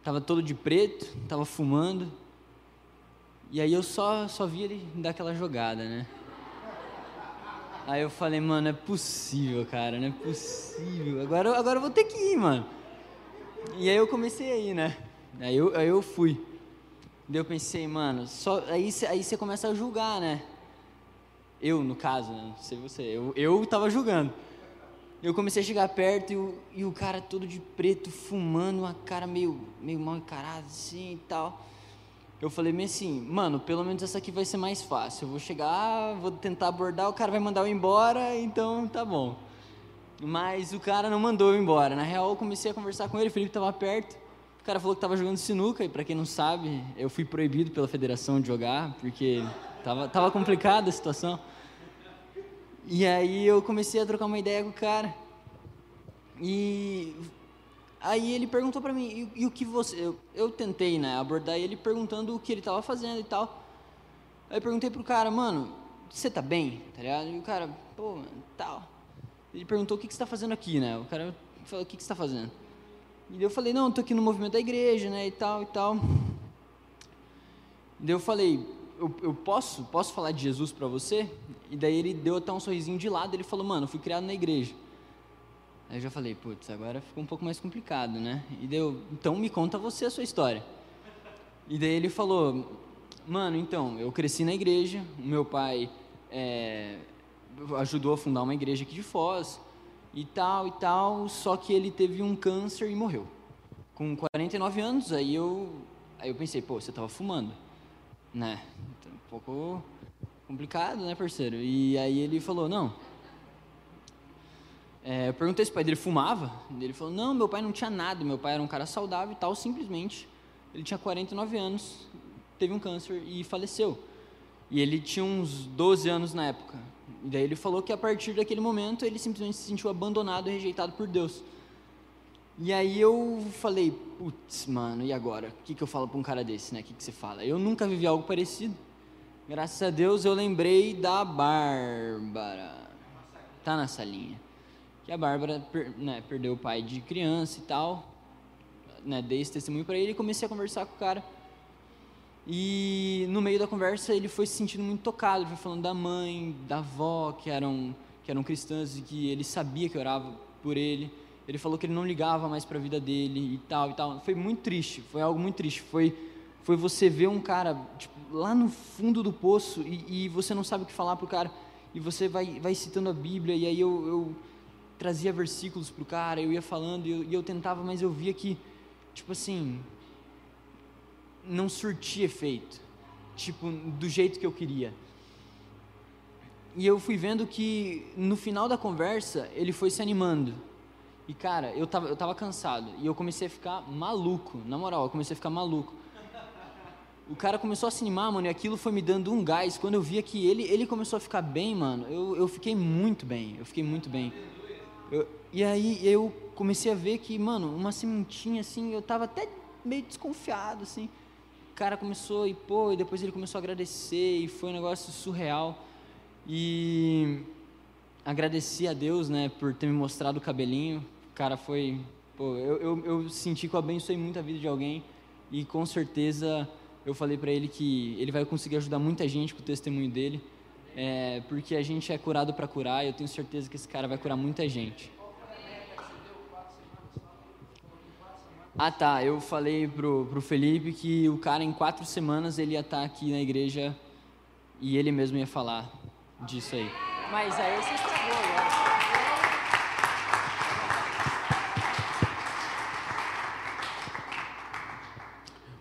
[0.03, 2.11] Tava todo de preto, tava fumando.
[3.51, 6.05] E aí eu só, só vi ele dar aquela jogada, né?
[7.87, 11.23] Aí eu falei, mano, é possível, cara, não é possível.
[11.23, 12.63] Agora, agora eu vou ter que ir, mano.
[13.75, 14.95] E aí eu comecei a ir, né?
[15.39, 16.39] Aí eu, aí eu fui.
[17.27, 20.43] Daí eu pensei, mano, só, aí você aí começa a julgar, né?
[21.61, 22.41] Eu, no caso, né?
[22.41, 23.01] não sei você.
[23.03, 24.33] Eu, eu tava julgando.
[25.21, 28.93] Eu comecei a chegar perto e o, e o cara todo de preto, fumando, uma
[29.05, 31.65] cara meio, meio mal encarada assim e tal.
[32.41, 35.25] Eu falei meio assim, mano, pelo menos essa aqui vai ser mais fácil.
[35.25, 39.35] Eu vou chegar, vou tentar abordar, o cara vai mandar eu embora, então tá bom.
[40.21, 41.97] Mas o cara não mandou eu embora.
[41.97, 44.15] Na real, eu comecei a conversar com ele, o Felipe estava perto.
[44.61, 47.71] O cara falou que estava jogando sinuca, e para quem não sabe, eu fui proibido
[47.71, 49.43] pela federação de jogar, porque
[49.83, 51.39] tava, tava complicada a situação.
[52.85, 55.13] E aí eu comecei a trocar uma ideia com o cara.
[56.41, 57.15] E
[58.01, 59.95] aí ele perguntou para mim, e, e, o que você...
[59.95, 63.63] Eu, eu tentei, né, abordar ele perguntando o que ele estava fazendo e tal.
[64.49, 65.71] Aí eu perguntei pro cara, mano,
[66.09, 66.81] você tá bem?
[66.95, 67.27] Tá ligado?
[67.27, 68.83] E o cara, pô, mano, tal.
[69.53, 70.97] Ele perguntou o que, que você tá fazendo aqui, né?
[70.97, 72.51] O cara falou, o que, que você tá fazendo?
[73.31, 75.97] E eu falei, não, tô aqui no movimento da igreja, né, e tal, e tal.
[78.01, 78.65] E eu falei,
[78.99, 81.31] eu, eu posso, posso falar de Jesus para você?
[81.71, 84.25] E daí ele deu até um sorrisinho de lado, ele falou, mano, eu fui criado
[84.25, 84.75] na igreja.
[85.89, 88.43] Aí eu já falei, putz, agora ficou um pouco mais complicado, né?
[88.61, 90.63] E deu, então me conta você a sua história.
[91.67, 92.77] E daí ele falou,
[93.25, 95.89] mano, então, eu cresci na igreja, o meu pai
[96.29, 96.99] é,
[97.77, 99.61] ajudou a fundar uma igreja aqui de Foz,
[100.13, 103.25] e tal, e tal, só que ele teve um câncer e morreu.
[103.95, 105.69] Com 49 anos, aí eu,
[106.17, 107.53] aí eu pensei, pô, você estava fumando
[108.39, 108.61] né?
[108.99, 109.83] Então, um pouco
[110.47, 111.57] complicado, né, parceiro?
[111.57, 112.93] E aí ele falou, não.
[115.03, 116.51] É, eu perguntei se o pai dele fumava.
[116.79, 118.23] Ele falou, não, meu pai não tinha nada.
[118.23, 120.27] Meu pai era um cara saudável e tal, simplesmente.
[120.73, 122.07] Ele tinha 49 anos,
[122.57, 123.99] teve um câncer e faleceu.
[124.71, 126.77] E ele tinha uns 12 anos na época.
[127.25, 130.53] E daí ele falou que a partir daquele momento ele simplesmente se sentiu abandonado e
[130.53, 131.43] rejeitado por Deus.
[132.61, 135.47] E aí eu falei, putz, mano, e agora?
[135.47, 136.81] O que, que eu falo para um cara desse, né?
[136.81, 137.45] O que, que você fala?
[137.45, 138.75] Eu nunca vivi algo parecido.
[139.47, 142.75] graças a Deus eu lembrei da Bárbara.
[143.63, 144.37] Tá na salinha.
[145.05, 145.65] Que a Bárbara
[145.97, 148.09] né, perdeu o pai de criança e tal.
[149.05, 151.23] Né, dei esse testemunho para ele e comecei a conversar com o cara.
[152.45, 156.53] E no meio da conversa ele foi se sentindo muito tocado, foi falando da mãe,
[156.67, 157.95] da avó, que eram,
[158.25, 161.09] que eram cristãs e que ele sabia que orava por ele.
[161.49, 164.21] Ele falou que ele não ligava mais para a vida dele e tal e tal.
[164.21, 165.81] Foi muito triste, foi algo muito triste.
[165.81, 166.15] Foi,
[166.63, 170.63] foi você ver um cara tipo, lá no fundo do poço e, e você não
[170.63, 171.51] sabe o que falar pro cara
[171.91, 174.35] e você vai, vai citando a Bíblia e aí eu, eu
[174.99, 178.31] trazia versículos pro cara, eu ia falando e eu, e eu tentava, mas eu via
[178.31, 178.55] que,
[179.15, 179.79] tipo assim,
[181.43, 182.79] não surtia efeito,
[183.35, 184.93] tipo, do jeito que eu queria.
[186.75, 190.68] E eu fui vendo que no final da conversa ele foi se animando.
[191.29, 195.03] E cara, eu tava, eu tava cansado e eu comecei a ficar maluco, na moral,
[195.03, 195.93] eu comecei a ficar maluco.
[197.29, 199.77] O cara começou a se animar, mano, e aquilo foi me dando um gás.
[199.77, 203.27] Quando eu via que ele, ele começou a ficar bem, mano, eu, eu fiquei muito
[203.27, 204.33] bem, eu fiquei muito bem.
[205.11, 209.47] Eu- e aí eu comecei a ver que, mano, uma sementinha assim, eu tava até
[209.85, 211.07] meio desconfiado, assim.
[211.71, 215.13] O cara começou e pô, e depois ele começou a agradecer e foi um negócio
[215.13, 215.77] surreal.
[216.47, 217.43] E
[218.25, 221.05] agradeci a Deus, né, por ter me mostrado o cabelinho.
[221.39, 221.97] Cara foi,
[222.35, 225.01] pô, eu, eu, eu senti que eu abençoei muito a vida de alguém
[225.49, 226.67] e com certeza
[227.05, 230.43] eu falei pra ele que ele vai conseguir ajudar muita gente com o testemunho dele,
[230.97, 234.05] é, porque a gente é curado para curar e eu tenho certeza que esse cara
[234.05, 235.09] vai curar muita gente.
[238.77, 242.81] Ah tá, eu falei pro, pro Felipe que o cara em quatro semanas ele ia
[242.81, 243.95] estar aqui na igreja
[244.81, 245.89] e ele mesmo ia falar
[246.41, 246.91] disso aí.
[247.31, 248.78] Mas aí você estragou agora.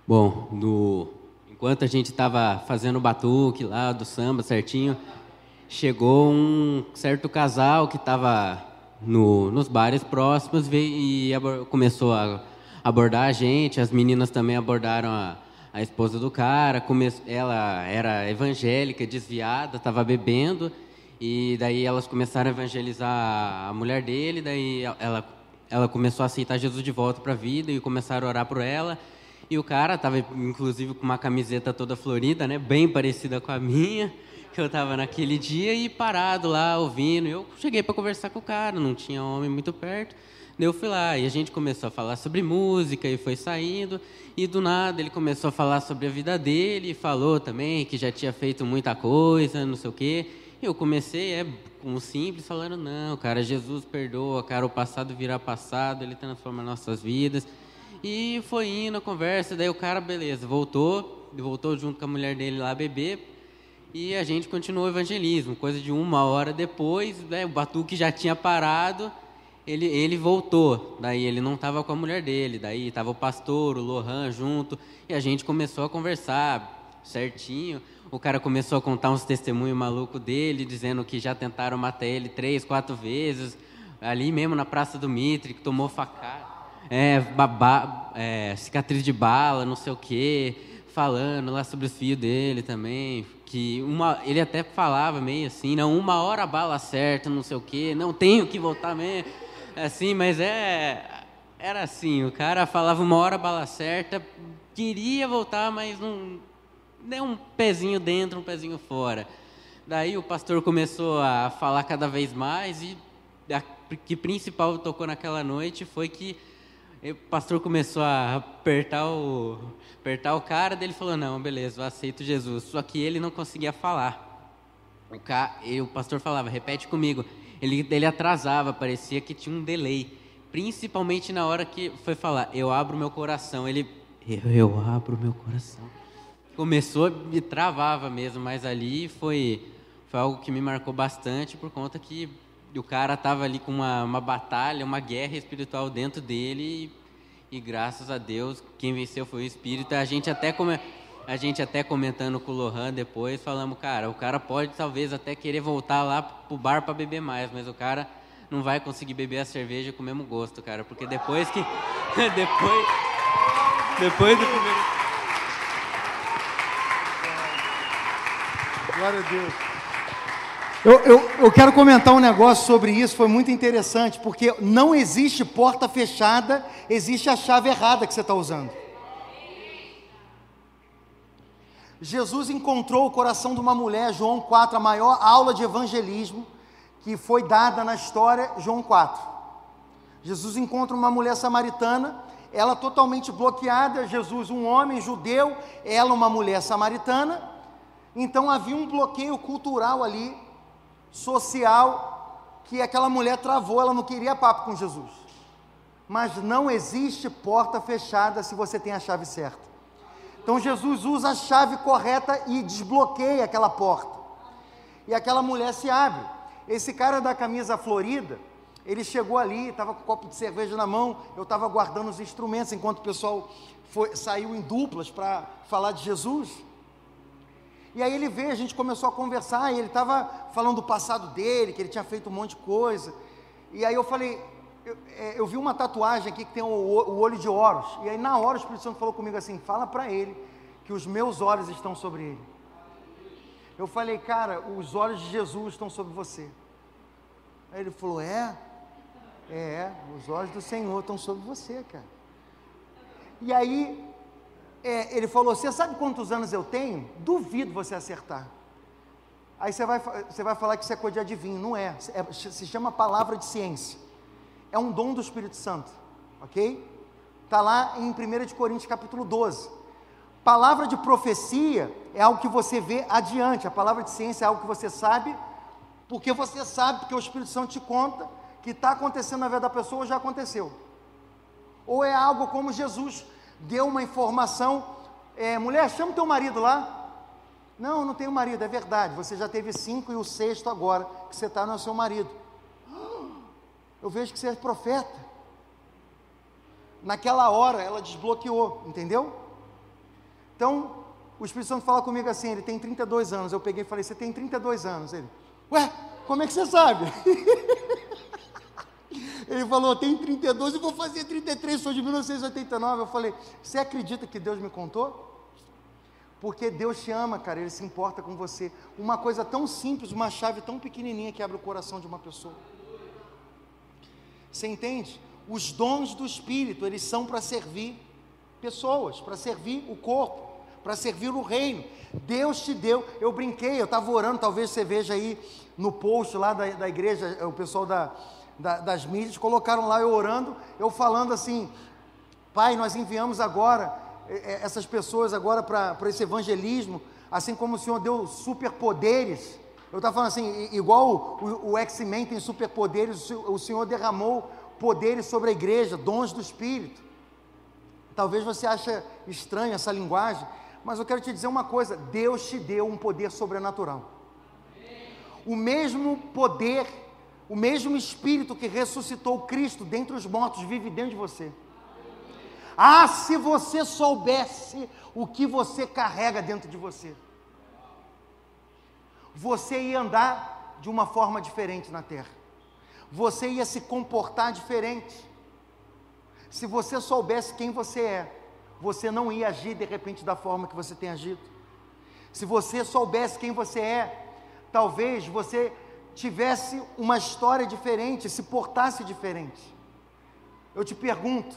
[0.08, 1.08] Bom, no-
[1.52, 4.96] enquanto a gente estava fazendo o batuque lá do samba certinho,
[5.68, 8.58] chegou um certo casal que estava
[9.02, 12.42] no, nos bares próximos veio, e abor- começou a
[12.82, 13.82] abordar a gente.
[13.82, 15.36] As meninas também abordaram a,
[15.74, 16.80] a esposa do cara.
[16.80, 20.72] Come, ela era evangélica, desviada, estava bebendo.
[21.20, 24.40] E daí elas começaram a evangelizar a mulher dele.
[24.40, 25.22] Daí ela,
[25.68, 28.62] ela começou a aceitar Jesus de volta para a vida e começaram a orar por
[28.62, 28.98] ela.
[29.50, 32.58] E o cara tava, inclusive, com uma camiseta toda florida, né?
[32.58, 34.12] Bem parecida com a minha,
[34.52, 37.28] que eu tava naquele dia, e parado lá, ouvindo.
[37.28, 40.14] Eu cheguei para conversar com o cara, não tinha homem muito perto.
[40.58, 43.98] Eu fui lá, e a gente começou a falar sobre música, e foi saindo.
[44.36, 47.96] E do nada ele começou a falar sobre a vida dele, e falou também que
[47.96, 50.26] já tinha feito muita coisa, não sei o quê.
[50.60, 51.46] E eu comecei, é,
[51.80, 56.62] com o simples, falando, não, cara, Jesus perdoa, cara, o passado virá passado, ele transforma
[56.62, 57.46] nossas vidas.
[58.02, 62.36] E foi indo a conversa, daí o cara, beleza, voltou, voltou junto com a mulher
[62.36, 63.34] dele lá beber,
[63.92, 65.56] e a gente continuou o evangelismo.
[65.56, 69.10] Coisa de uma hora depois, né, o Batuque já tinha parado,
[69.66, 73.76] ele, ele voltou, daí ele não estava com a mulher dele, daí estava o pastor,
[73.76, 77.82] o Lohan junto, e a gente começou a conversar certinho.
[78.10, 82.28] O cara começou a contar uns testemunhos malucos dele, dizendo que já tentaram matar ele
[82.28, 83.58] três, quatro vezes,
[84.00, 86.57] ali mesmo na Praça do Mitre, que tomou facada
[86.90, 90.54] é, babá, é, cicatriz de bala, não sei o quê,
[90.92, 95.96] falando lá sobre os filhos dele também, que uma, ele até falava meio assim, não,
[95.96, 99.30] uma hora a bala certa, não sei o quê, não tenho que voltar mesmo,
[99.76, 101.04] assim, mas é,
[101.58, 104.24] era assim, o cara falava uma hora a bala certa,
[104.74, 106.40] queria voltar, mas não,
[107.04, 109.26] deu um pezinho dentro, um pezinho fora.
[109.86, 112.96] Daí o pastor começou a falar cada vez mais e
[113.50, 113.62] a
[114.04, 116.36] que principal tocou naquela noite foi que
[117.02, 119.58] o pastor começou a apertar o,
[120.00, 122.64] apertar o cara, daí ele falou, não, beleza, eu aceito Jesus.
[122.64, 124.26] Só que ele não conseguia falar.
[125.10, 127.24] O, ca, e o pastor falava, repete comigo.
[127.62, 130.18] Ele, ele atrasava, parecia que tinha um delay.
[130.50, 133.68] Principalmente na hora que foi falar, eu abro meu coração.
[133.68, 133.86] Ele,
[134.26, 135.84] eu, eu abro meu coração.
[136.56, 139.64] Começou e travava mesmo, mas ali foi,
[140.08, 142.28] foi algo que me marcou bastante por conta que
[142.76, 146.90] o cara estava ali com uma, uma batalha, uma guerra espiritual dentro dele
[147.50, 149.94] e, e, graças a Deus quem venceu foi o Espírito.
[149.94, 150.78] A gente até come,
[151.26, 155.34] a gente até comentando com o Lohan depois falamos, cara, o cara pode talvez até
[155.34, 158.08] querer voltar lá pro bar para beber mais, mas o cara
[158.50, 161.60] não vai conseguir beber a cerveja com o mesmo gosto, cara, porque depois que
[162.34, 162.86] depois
[163.98, 164.98] depois do primeiro
[168.98, 169.67] Glória a Deus.
[170.88, 175.44] Eu, eu, eu quero comentar um negócio sobre isso, foi muito interessante, porque não existe
[175.44, 178.70] porta fechada, existe a chave errada que você está usando.
[182.00, 186.46] Jesus encontrou o coração de uma mulher, João 4, a maior aula de evangelismo
[187.02, 189.20] que foi dada na história, João 4.
[190.22, 192.16] Jesus encontra uma mulher samaritana,
[192.50, 197.42] ela totalmente bloqueada, Jesus, um homem judeu, ela, uma mulher samaritana.
[198.16, 200.47] Então havia um bloqueio cultural ali,
[201.10, 205.10] social, que aquela mulher travou, ela não queria papo com Jesus.
[206.08, 209.68] Mas não existe porta fechada se você tem a chave certa.
[210.42, 214.18] Então Jesus usa a chave correta e desbloqueia aquela porta.
[215.06, 216.24] E aquela mulher se abre.
[216.66, 218.38] Esse cara da camisa florida,
[218.84, 222.20] ele chegou ali, estava com um copo de cerveja na mão, eu estava guardando os
[222.20, 223.48] instrumentos enquanto o pessoal
[223.90, 226.50] foi, saiu em duplas para falar de Jesus.
[227.94, 231.28] E aí ele veio, a gente começou a conversar, e ele estava falando do passado
[231.28, 233.14] dele, que ele tinha feito um monte de coisa.
[233.72, 234.40] E aí eu falei,
[234.88, 237.98] eu, é, eu vi uma tatuagem aqui que tem o, o, olho de Horus.
[238.02, 240.36] E aí na hora o Espírito Santo falou comigo assim: fala para ele
[240.84, 242.40] que os meus olhos estão sobre ele.
[243.78, 246.48] Eu falei, cara, os olhos de Jesus estão sobre você.
[247.70, 248.56] Aí ele falou: é?
[249.50, 252.04] É, os olhos do Senhor estão sobre você, cara.
[253.40, 254.07] E aí
[254.82, 257.08] é, ele falou: Você sabe quantos anos eu tenho?
[257.18, 258.46] Duvido você acertar.
[259.58, 261.58] Aí você vai, você vai falar que isso é coisa de adivinho.
[261.58, 261.96] Não é.
[262.14, 262.32] é.
[262.32, 263.98] Se chama palavra de ciência.
[264.70, 265.90] É um dom do Espírito Santo.
[266.40, 266.86] Ok?
[267.44, 268.14] Está lá em 1
[268.56, 269.70] Coríntios capítulo 12.
[270.44, 273.66] Palavra de profecia é algo que você vê adiante.
[273.66, 275.36] A palavra de ciência é algo que você sabe,
[276.08, 278.28] porque você sabe, porque o Espírito Santo te conta
[278.62, 280.72] que está acontecendo na vida da pessoa ou já aconteceu.
[281.86, 283.24] Ou é algo como Jesus
[283.60, 284.84] deu uma informação,
[285.36, 286.94] é, mulher, chama teu marido lá.
[287.78, 289.14] Não, não tenho marido, é verdade.
[289.14, 292.28] Você já teve cinco e o sexto agora, que você está no seu marido.
[294.02, 295.28] Eu vejo que você é profeta.
[297.02, 299.32] Naquela hora ela desbloqueou, entendeu?
[300.56, 301.04] Então,
[301.38, 303.52] o Espírito Santo fala comigo assim, ele tem 32 anos.
[303.52, 305.12] Eu peguei e falei, você tem 32 anos.
[305.12, 305.28] Ele,
[305.70, 305.92] ué,
[306.26, 307.04] como é que você sabe?
[309.48, 313.02] Ele falou, tem 32 e vou fazer 33, sou de 1989.
[313.02, 315.26] Eu falei, você acredita que Deus me contou?
[316.40, 318.70] Porque Deus te ama, cara, Ele se importa com você.
[318.98, 322.54] Uma coisa tão simples, uma chave tão pequenininha que abre o coração de uma pessoa.
[324.52, 325.18] Você entende?
[325.48, 327.98] Os dons do Espírito, eles são para servir
[328.60, 330.46] pessoas, para servir o corpo,
[330.82, 331.84] para servir o reino.
[332.12, 335.38] Deus te deu, eu brinquei, eu estava orando, talvez você veja aí
[335.76, 338.14] no post lá da, da igreja, o pessoal da,
[338.58, 341.70] da, das mídias, colocaram lá eu orando, eu falando assim,
[342.52, 347.00] Pai, nós enviamos agora essas pessoas agora para esse evangelismo,
[347.30, 349.58] assim como o Senhor deu superpoderes.
[349.92, 355.50] Eu estava falando assim, igual o, o X-Men tem superpoderes, o Senhor derramou poderes sobre
[355.50, 357.00] a igreja, dons do Espírito.
[358.14, 360.46] Talvez você ache estranha essa linguagem,
[360.84, 364.04] mas eu quero te dizer uma coisa: Deus te deu um poder sobrenatural.
[365.46, 366.86] O mesmo poder
[367.48, 371.50] o mesmo Espírito que ressuscitou Cristo dentre os mortos vive dentro de você.
[372.76, 377.14] Ah, se você soubesse o que você carrega dentro de você,
[379.34, 382.28] você ia andar de uma forma diferente na terra,
[383.10, 385.26] você ia se comportar diferente.
[386.50, 388.40] Se você soubesse quem você é,
[388.80, 391.40] você não ia agir de repente da forma que você tem agido.
[392.32, 394.26] Se você soubesse quem você é,
[394.70, 395.72] talvez você
[396.18, 399.62] tivesse uma história diferente, se portasse diferente.
[400.74, 401.54] Eu te pergunto,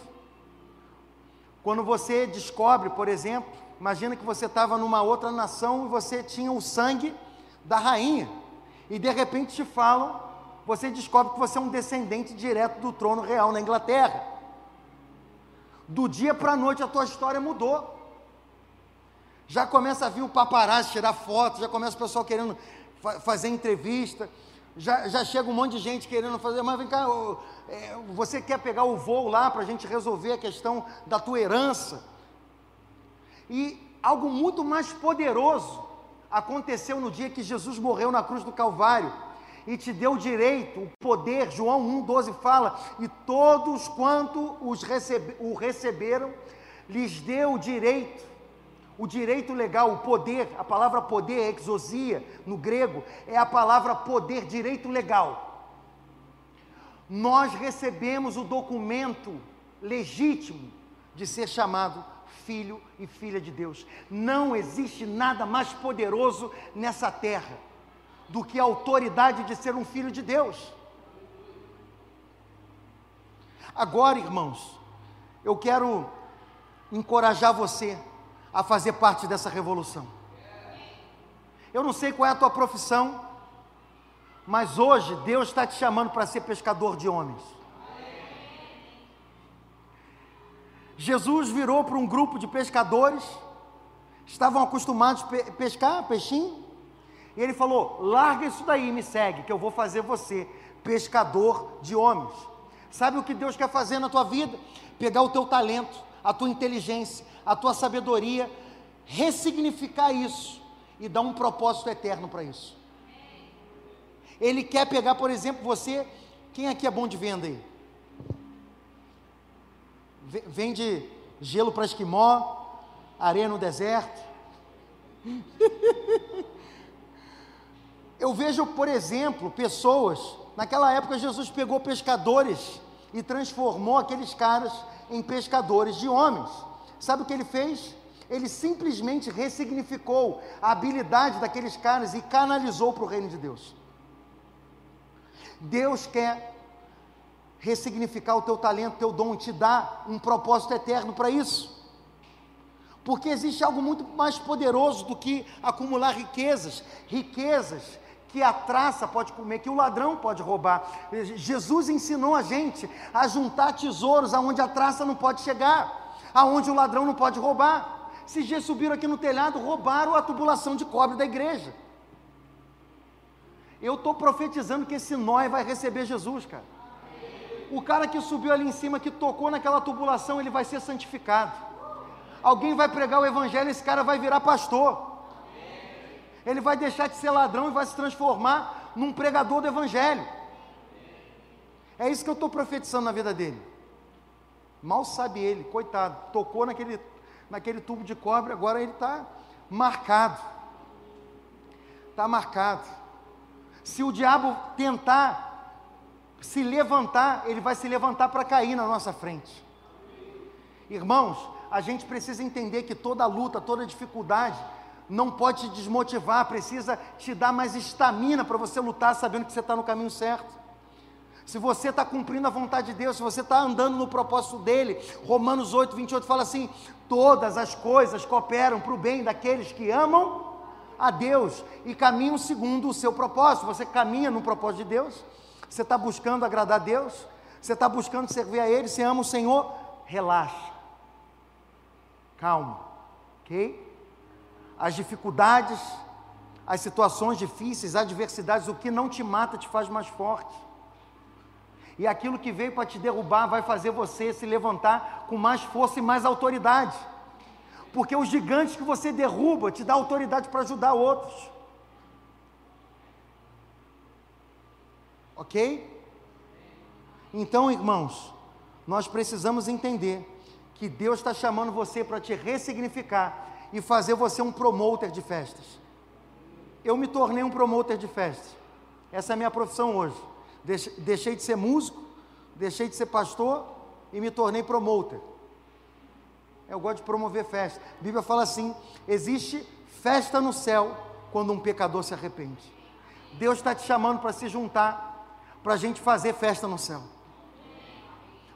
[1.64, 6.52] quando você descobre, por exemplo, imagina que você estava numa outra nação e você tinha
[6.52, 7.12] o sangue
[7.66, 8.30] da rainha,
[8.88, 10.22] e de repente te falam,
[10.64, 14.24] você descobre que você é um descendente direto do trono real na Inglaterra.
[15.88, 18.00] Do dia para a noite a tua história mudou.
[19.48, 22.56] Já começa a vir o paparazzi tirar foto, já começa o pessoal querendo
[23.02, 24.30] fa fazer entrevista
[24.78, 27.06] já, já chega um monte de gente querendo fazer, mas vem cá,
[27.68, 31.40] é, você quer pegar o voo lá para a gente resolver a questão da tua
[31.40, 32.04] herança?
[33.50, 35.84] E algo muito mais poderoso
[36.30, 39.12] aconteceu no dia que Jesus morreu na cruz do Calvário
[39.68, 45.54] e te deu direito, o poder, João 1,12 fala, e todos quanto os recebe, o
[45.54, 46.34] receberam,
[46.90, 48.31] lhes deu o direito
[49.02, 54.46] o direito legal, o poder, a palavra poder, exosia, no grego, é a palavra poder,
[54.46, 55.74] direito legal.
[57.10, 59.42] Nós recebemos o documento
[59.82, 60.72] legítimo
[61.16, 62.06] de ser chamado
[62.46, 63.88] filho e filha de Deus.
[64.08, 67.58] Não existe nada mais poderoso nessa terra
[68.30, 70.72] do que a autoridade de ser um filho de Deus.
[73.74, 74.80] Agora, irmãos,
[75.44, 76.08] eu quero
[76.92, 77.98] encorajar você
[78.54, 80.08] a fazer parte dessa revolução.
[81.74, 83.22] Eu não sei qual é a tua profissão,
[84.46, 87.42] mas hoje Deus está te chamando para ser pescador de homens.
[90.98, 93.24] Jesus virou para um grupo de pescadores,
[94.26, 96.64] estavam acostumados a pe- pescar peixinho,
[97.36, 100.48] e ele falou: larga isso daí e me segue, que eu vou fazer você
[100.84, 102.34] pescador de homens.
[102.92, 104.60] Sabe o que Deus quer fazer na tua vida?
[105.00, 108.50] Pegar o teu talento, a tua inteligência, a tua sabedoria,
[109.06, 110.62] ressignificar isso
[111.00, 112.78] e dar um propósito eterno para isso.
[114.40, 116.08] Ele quer pegar, por exemplo, você.
[116.54, 117.64] Quem aqui é bom de venda aí?
[120.48, 121.08] Vende
[121.40, 122.66] gelo para esquimó,
[123.20, 124.22] areia no deserto.
[128.20, 130.20] Eu vejo, por exemplo, pessoas.
[130.56, 132.80] Naquela época, Jesus pegou pescadores
[133.14, 134.72] e transformou aqueles caras
[135.12, 136.50] em pescadores de homens.
[137.00, 137.96] Sabe o que ele fez?
[138.30, 143.76] Ele simplesmente ressignificou a habilidade daqueles caras e canalizou para o reino de Deus.
[145.60, 146.56] Deus quer
[147.60, 151.80] ressignificar o teu talento, teu dom, te dar um propósito eterno para isso.
[153.04, 158.00] Porque existe algo muito mais poderoso do que acumular riquezas, riquezas
[158.32, 160.84] que a traça pode comer, que o ladrão pode roubar.
[161.36, 166.74] Jesus ensinou a gente a juntar tesouros aonde a traça não pode chegar, aonde o
[166.74, 168.10] ladrão não pode roubar.
[168.26, 171.74] Esses dias subiram aqui no telhado, roubaram a tubulação de cobre da igreja.
[173.82, 176.64] Eu estou profetizando que esse nóia vai receber Jesus, cara.
[177.72, 181.52] O cara que subiu ali em cima, que tocou naquela tubulação, ele vai ser santificado.
[182.42, 185.11] Alguém vai pregar o evangelho, esse cara vai virar pastor.
[186.46, 190.26] Ele vai deixar de ser ladrão e vai se transformar num pregador do evangelho.
[191.98, 193.62] É isso que eu estou profetizando na vida dele.
[194.82, 197.00] Mal sabe ele, coitado, tocou naquele,
[197.50, 199.26] naquele tubo de cobre, agora ele está
[199.70, 200.42] marcado.
[202.10, 202.88] Está marcado.
[203.84, 205.52] Se o diabo tentar
[206.42, 209.64] se levantar, ele vai se levantar para cair na nossa frente.
[210.90, 211.38] Irmãos,
[211.70, 214.58] a gente precisa entender que toda luta, toda dificuldade,
[215.12, 219.60] não pode te desmotivar, precisa te dar mais estamina para você lutar, sabendo que você
[219.60, 220.50] está no caminho certo.
[221.46, 224.98] Se você está cumprindo a vontade de Deus, se você está andando no propósito dele,
[225.28, 226.70] Romanos 8, 28 fala assim:
[227.10, 230.50] todas as coisas cooperam para o bem daqueles que amam
[230.98, 233.66] a Deus e caminham segundo o seu propósito.
[233.66, 235.26] Você caminha no propósito de Deus,
[235.70, 237.28] você está buscando agradar a Deus,
[237.62, 239.74] você está buscando servir a Ele, você ama o Senhor,
[240.06, 240.72] relaxa,
[242.38, 242.80] calma,
[243.44, 243.91] ok?
[244.82, 245.80] As dificuldades,
[246.66, 250.56] as situações difíceis, adversidades, o que não te mata te faz mais forte.
[252.00, 256.00] E aquilo que veio para te derrubar vai fazer você se levantar com mais força
[256.00, 256.98] e mais autoridade.
[257.94, 261.52] Porque os gigantes que você derruba te dá autoridade para ajudar outros.
[265.36, 266.04] Ok?
[267.32, 268.34] Então, irmãos,
[268.88, 270.28] nós precisamos entender
[270.74, 275.66] que Deus está chamando você para te ressignificar e fazer você um promoter de festas.
[276.84, 278.56] Eu me tornei um promoter de festas.
[279.12, 280.16] Essa é a minha profissão hoje.
[280.64, 282.02] Deixe- Deixei de ser músico,
[282.56, 283.66] deixei de ser pastor
[284.12, 285.20] e me tornei promoter.
[286.68, 287.82] Eu gosto de promover festa.
[288.00, 288.74] A Bíblia fala assim:
[289.08, 289.66] existe
[290.02, 290.96] festa no céu
[291.32, 292.62] quando um pecador se arrepende.
[293.34, 297.02] Deus está te chamando para se juntar, para a gente fazer festa no céu.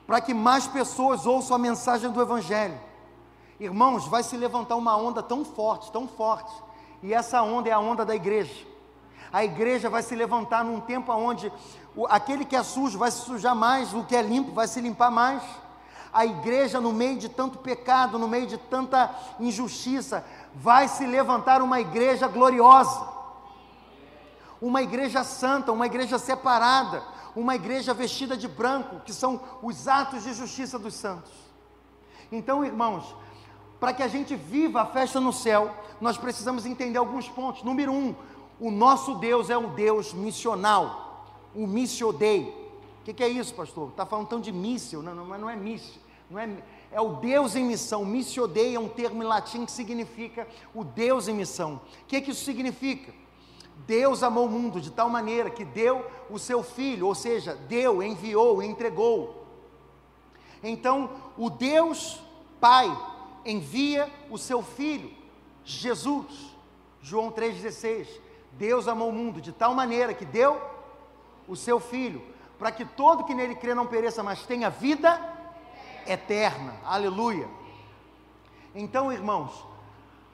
[0.07, 2.77] Para que mais pessoas ouçam a mensagem do Evangelho.
[3.59, 6.53] Irmãos, vai se levantar uma onda tão forte, tão forte.
[7.01, 8.65] E essa onda é a onda da igreja.
[9.31, 11.51] A igreja vai se levantar num tempo onde
[11.95, 14.81] o- aquele que é sujo vai se sujar mais, o que é limpo vai se
[14.81, 15.41] limpar mais.
[16.13, 21.61] A igreja, no meio de tanto pecado, no meio de tanta injustiça, vai se levantar
[21.61, 23.05] uma igreja gloriosa,
[24.61, 27.03] uma igreja santa, uma igreja separada,
[27.35, 31.31] uma igreja vestida de branco, que são os atos de justiça dos santos.
[32.31, 33.13] Então, irmãos,
[33.85, 35.71] para que a gente viva a festa no céu,
[36.01, 37.61] nós precisamos entender alguns pontos.
[37.61, 38.15] Número um,
[38.59, 42.49] o nosso Deus é um Deus missional, o missio Dei.
[43.01, 43.89] O que, que é isso, pastor?
[43.89, 46.49] Está falando tão de míssil, não, não, não é míssil, não é,
[46.91, 48.03] é o Deus em missão.
[48.03, 51.79] Missio Dei é um termo em latim que significa o Deus em missão.
[52.01, 53.13] O que, que isso significa?
[53.85, 58.01] Deus amou o mundo de tal maneira que deu o seu filho, ou seja, deu,
[58.01, 59.45] enviou, entregou.
[60.63, 61.07] Então,
[61.37, 62.19] o Deus
[62.59, 63.13] Pai
[63.45, 65.11] envia o seu filho,
[65.63, 66.55] Jesus.
[67.01, 68.07] João 3,16.
[68.53, 70.59] Deus amou o mundo de tal maneira que deu
[71.47, 72.23] o seu filho,
[72.57, 75.19] para que todo que nele crê não pereça, mas tenha vida
[76.07, 76.73] eterna.
[76.85, 77.47] Aleluia.
[78.73, 79.51] Então, irmãos,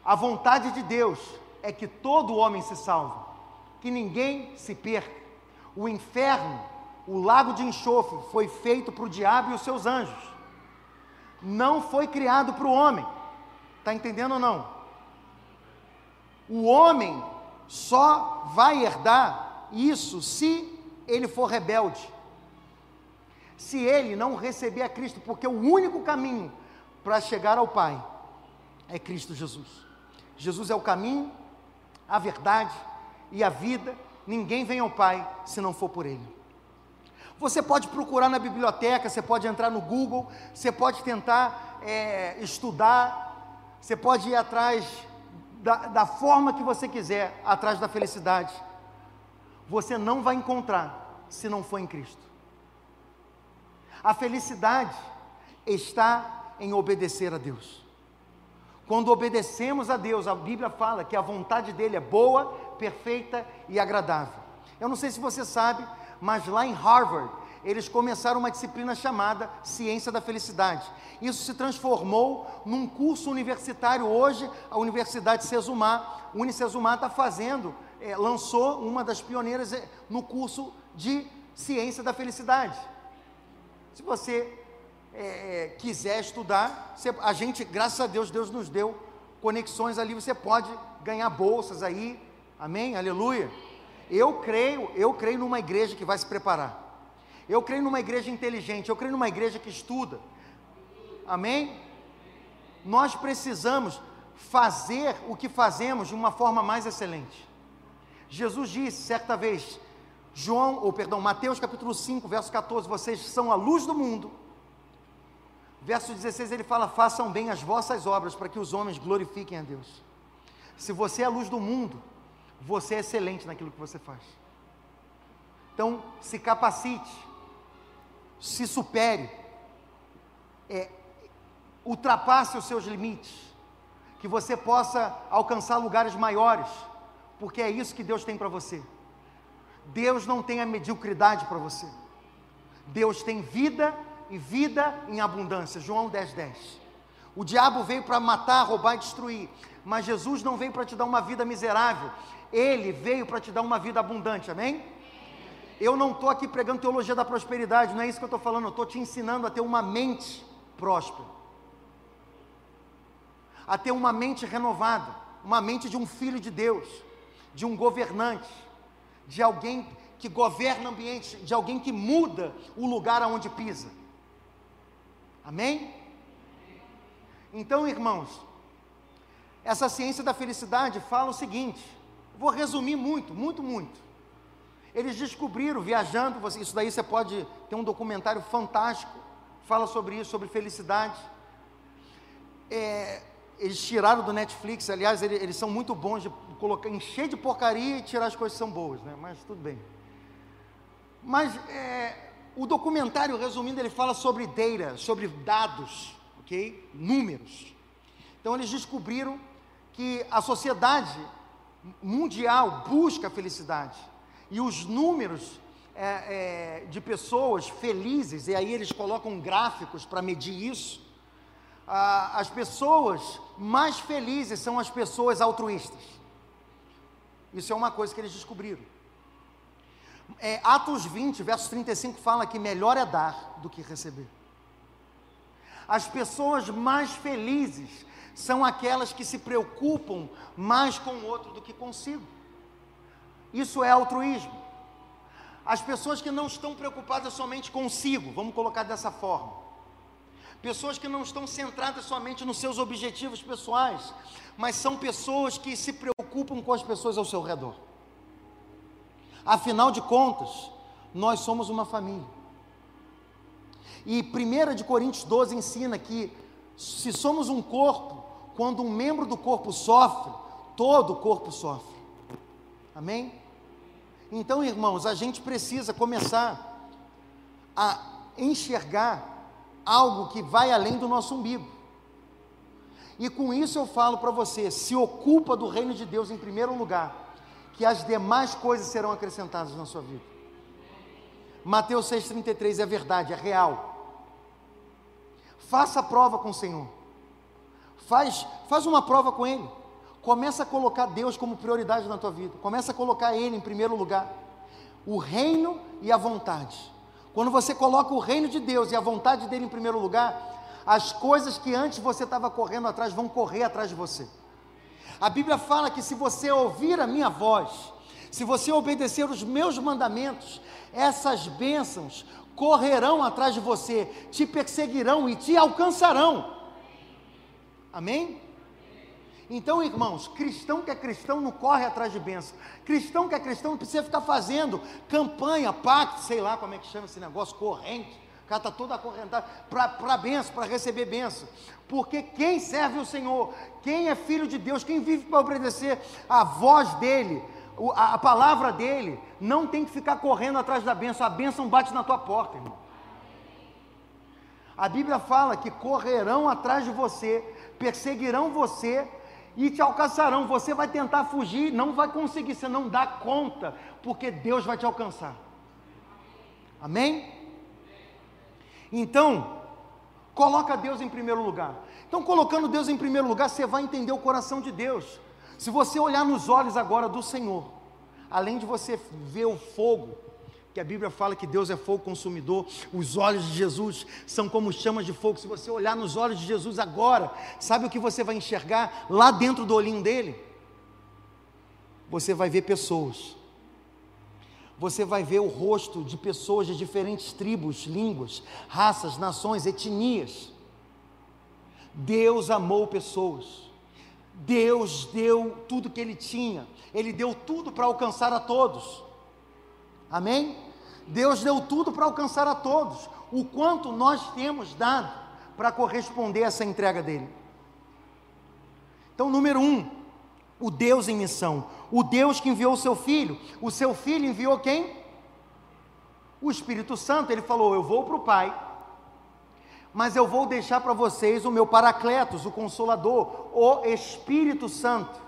[0.04, 1.20] a vontade de Deus
[1.62, 3.20] é que todo homem se salve,
[3.82, 5.22] que ninguém se perca.
[5.76, 6.60] O inferno,
[7.08, 10.31] o lago de enxofre, foi feito para o diabo e os seus anjos.
[11.42, 13.06] Não foi criado para o homem.
[13.80, 14.68] Está entendendo ou não?
[16.48, 17.24] O homem
[17.68, 20.78] só vai herdar isso se
[21.08, 22.08] ele for rebelde.
[23.58, 26.52] Se ele não receber a Cristo, porque o único caminho
[27.04, 28.02] para chegar ao Pai
[28.90, 29.68] é Cristo Jesus.
[30.38, 31.32] Jesus é o caminho,
[32.08, 32.76] a verdade
[33.32, 33.96] e a vida.
[34.28, 36.41] Ninguém vem ao Pai se não for por Ele.
[37.42, 43.76] Você pode procurar na biblioteca, você pode entrar no Google, você pode tentar é, estudar,
[43.82, 44.86] você pode ir atrás
[45.56, 48.54] da, da forma que você quiser, atrás da felicidade.
[49.68, 52.22] Você não vai encontrar se não for em Cristo.
[54.04, 54.96] A felicidade
[55.66, 57.84] está em obedecer a Deus.
[58.88, 62.46] Quando obedecemos a Deus, a Bíblia fala que a vontade dele é boa,
[62.78, 64.40] perfeita e agradável.
[64.80, 65.84] Eu não sei se você sabe,
[66.22, 67.32] mas lá em Harvard,
[67.64, 70.90] eles começaram uma disciplina chamada Ciência da Felicidade.
[71.22, 74.06] Isso se transformou num curso universitário.
[74.06, 80.72] Hoje, a Universidade Sesumar, Unicesumar está fazendo, é, lançou uma das pioneiras é, no curso
[80.96, 82.78] de Ciência da Felicidade.
[83.94, 84.58] Se você
[85.14, 88.98] é, é, quiser estudar, você, a gente, graças a Deus, Deus nos deu
[89.42, 90.70] conexões ali, você pode
[91.04, 92.20] ganhar bolsas aí,
[92.60, 92.96] amém?
[92.96, 93.52] Aleluia.
[94.12, 96.78] Eu creio, eu creio numa igreja que vai se preparar.
[97.48, 100.20] Eu creio numa igreja inteligente, eu creio numa igreja que estuda.
[101.26, 101.80] Amém?
[102.84, 104.02] Nós precisamos
[104.36, 107.48] fazer o que fazemos de uma forma mais excelente.
[108.30, 109.80] Jesus disse certa vez,
[110.34, 114.30] João, ou perdão, Mateus capítulo 5, verso 14, vocês são a luz do mundo.
[115.82, 119.62] Verso 16 ele fala: façam bem as vossas obras para que os homens glorifiquem a
[119.62, 120.04] Deus.
[120.78, 122.02] Se você é a luz do mundo,
[122.62, 124.22] você é excelente naquilo que você faz.
[125.74, 127.12] Então, se capacite,
[128.40, 129.30] se supere,
[130.70, 130.90] é,
[131.84, 133.52] ultrapasse os seus limites,
[134.20, 136.68] que você possa alcançar lugares maiores,
[137.40, 138.82] porque é isso que Deus tem para você.
[139.88, 141.88] Deus não tem a mediocridade para você.
[142.88, 143.96] Deus tem vida
[144.30, 145.82] e vida em abundância.
[145.82, 146.82] João 10, 10.
[147.36, 149.50] O diabo veio para matar, roubar e destruir,
[149.84, 152.12] mas Jesus não veio para te dar uma vida miserável,
[152.52, 154.84] ele veio para te dar uma vida abundante, amém?
[155.80, 158.66] Eu não estou aqui pregando teologia da prosperidade, não é isso que eu estou falando,
[158.66, 160.46] eu estou te ensinando a ter uma mente
[160.78, 161.28] próspera,
[163.66, 166.88] a ter uma mente renovada, uma mente de um filho de Deus,
[167.56, 168.50] de um governante,
[169.28, 169.88] de alguém
[170.20, 173.90] que governa ambiente, de alguém que muda o lugar aonde pisa.
[175.44, 175.92] Amém?
[177.52, 178.30] Então, irmãos,
[179.64, 181.84] essa ciência da felicidade fala o seguinte:
[182.42, 184.00] vou resumir muito, muito, muito.
[184.96, 189.16] Eles descobriram, viajando, isso daí você pode ter um documentário fantástico,
[189.68, 191.20] fala sobre isso, sobre felicidade.
[192.72, 193.22] É,
[193.60, 198.00] eles tiraram do Netflix, aliás, eles, eles, são muito bons de colocar, encher de porcaria
[198.00, 199.16] e tirar as coisas que são boas, né?
[199.22, 199.80] mas tudo bem.
[201.22, 206.90] Mas é, o documentário, resumindo, ele fala sobre data, sobre dados, ok?
[206.92, 207.72] Números.
[208.40, 209.40] Então eles descobriram
[209.94, 211.20] que a sociedade
[212.02, 213.98] mundial busca a felicidade.
[214.50, 215.60] E os números
[215.96, 221.02] é, é, de pessoas felizes, e aí eles colocam gráficos para medir isso.
[221.88, 226.02] Ah, as pessoas mais felizes são as pessoas altruístas.
[227.54, 228.82] Isso é uma coisa que eles descobriram.
[230.40, 234.28] É, Atos 20, verso 35 fala que melhor é dar do que receber.
[235.88, 241.74] As pessoas mais felizes são aquelas que se preocupam mais com o outro do que
[241.74, 242.26] consigo.
[243.54, 244.62] Isso é altruísmo.
[245.66, 249.62] As pessoas que não estão preocupadas somente consigo, vamos colocar dessa forma.
[250.62, 254.14] Pessoas que não estão centradas somente nos seus objetivos pessoais,
[254.58, 257.76] mas são pessoas que se preocupam com as pessoas ao seu redor.
[259.46, 260.72] Afinal de contas,
[261.14, 262.26] nós somos uma família.
[264.06, 266.32] E 1 de Coríntios 12 ensina que
[266.78, 268.21] se somos um corpo,
[268.56, 270.32] quando um membro do corpo sofre,
[270.76, 271.96] todo o corpo sofre.
[272.96, 273.34] Amém?
[274.32, 276.90] Então, irmãos, a gente precisa começar
[277.76, 278.00] a
[278.38, 279.32] enxergar
[279.86, 281.68] algo que vai além do nosso umbigo.
[283.20, 286.76] E com isso eu falo para você: se ocupa do reino de Deus em primeiro
[286.76, 287.36] lugar,
[287.74, 290.24] que as demais coisas serão acrescentadas na sua vida.
[291.64, 293.92] Mateus 6,33 é verdade, é real.
[295.60, 296.88] Faça prova com o Senhor.
[298.08, 299.68] Faz, faz uma prova com Ele.
[300.22, 302.54] Começa a colocar Deus como prioridade na tua vida.
[302.62, 304.32] Começa a colocar Ele em primeiro lugar.
[305.06, 306.92] O reino e a vontade.
[307.34, 311.14] Quando você coloca o reino de Deus e a vontade dele em primeiro lugar, as
[311.14, 314.28] coisas que antes você estava correndo atrás vão correr atrás de você.
[315.20, 317.70] A Bíblia fala que se você ouvir a minha voz,
[318.32, 320.62] se você obedecer os meus mandamentos,
[320.94, 322.26] essas bênçãos
[322.56, 326.61] correrão atrás de você, te perseguirão e te alcançarão.
[327.94, 328.42] Amém?
[329.50, 332.58] Então, irmãos, cristão que é cristão não corre atrás de bênção.
[332.86, 336.88] Cristão que é cristão não precisa ficar fazendo campanha, pacto, sei lá como é que
[336.88, 338.18] chama esse negócio, corrente.
[338.46, 341.50] O cara está todo acorrentado para benção, para receber benção.
[341.86, 346.46] Porque quem serve o Senhor, quem é filho de Deus, quem vive para obedecer a
[346.46, 347.44] voz dele,
[347.94, 351.26] a, a palavra dele, não tem que ficar correndo atrás da bênção.
[351.26, 352.78] A bênção bate na tua porta, irmão.
[354.78, 357.44] A Bíblia fala que correrão atrás de você,
[357.82, 359.08] perseguirão você
[359.58, 360.48] e te alcançarão.
[360.48, 364.86] Você vai tentar fugir, não vai conseguir, você não dá conta, porque Deus vai te
[364.86, 365.36] alcançar.
[366.80, 367.30] Amém?
[368.92, 369.62] Então,
[370.36, 371.74] coloca Deus em primeiro lugar.
[372.08, 375.20] Então, colocando Deus em primeiro lugar, você vai entender o coração de Deus.
[375.58, 377.66] Se você olhar nos olhos agora do Senhor,
[378.30, 380.16] além de você ver o fogo,
[380.74, 384.72] que a Bíblia fala que Deus é fogo consumidor, os olhos de Jesus são como
[384.72, 385.38] chamas de fogo.
[385.38, 389.32] Se você olhar nos olhos de Jesus agora, sabe o que você vai enxergar lá
[389.32, 390.36] dentro do olhinho dele?
[392.10, 393.36] Você vai ver pessoas.
[394.80, 400.52] Você vai ver o rosto de pessoas de diferentes tribos, línguas, raças, nações, etnias.
[401.94, 403.70] Deus amou pessoas.
[404.34, 406.66] Deus deu tudo que ele tinha.
[406.94, 409.11] Ele deu tudo para alcançar a todos.
[410.12, 410.58] Amém?
[411.08, 413.10] Deus deu tudo para alcançar a todos.
[413.32, 415.12] O quanto nós temos dado
[415.56, 417.30] para corresponder a essa entrega dele.
[419.14, 419.90] Então, número um,
[420.60, 421.66] o Deus em missão.
[421.92, 423.38] O Deus que enviou o seu filho.
[423.62, 424.96] O seu filho enviou quem?
[426.42, 427.32] O Espírito Santo.
[427.32, 428.54] Ele falou: Eu vou para o Pai,
[429.94, 435.21] mas eu vou deixar para vocês o meu Paracletos, o Consolador, o Espírito Santo,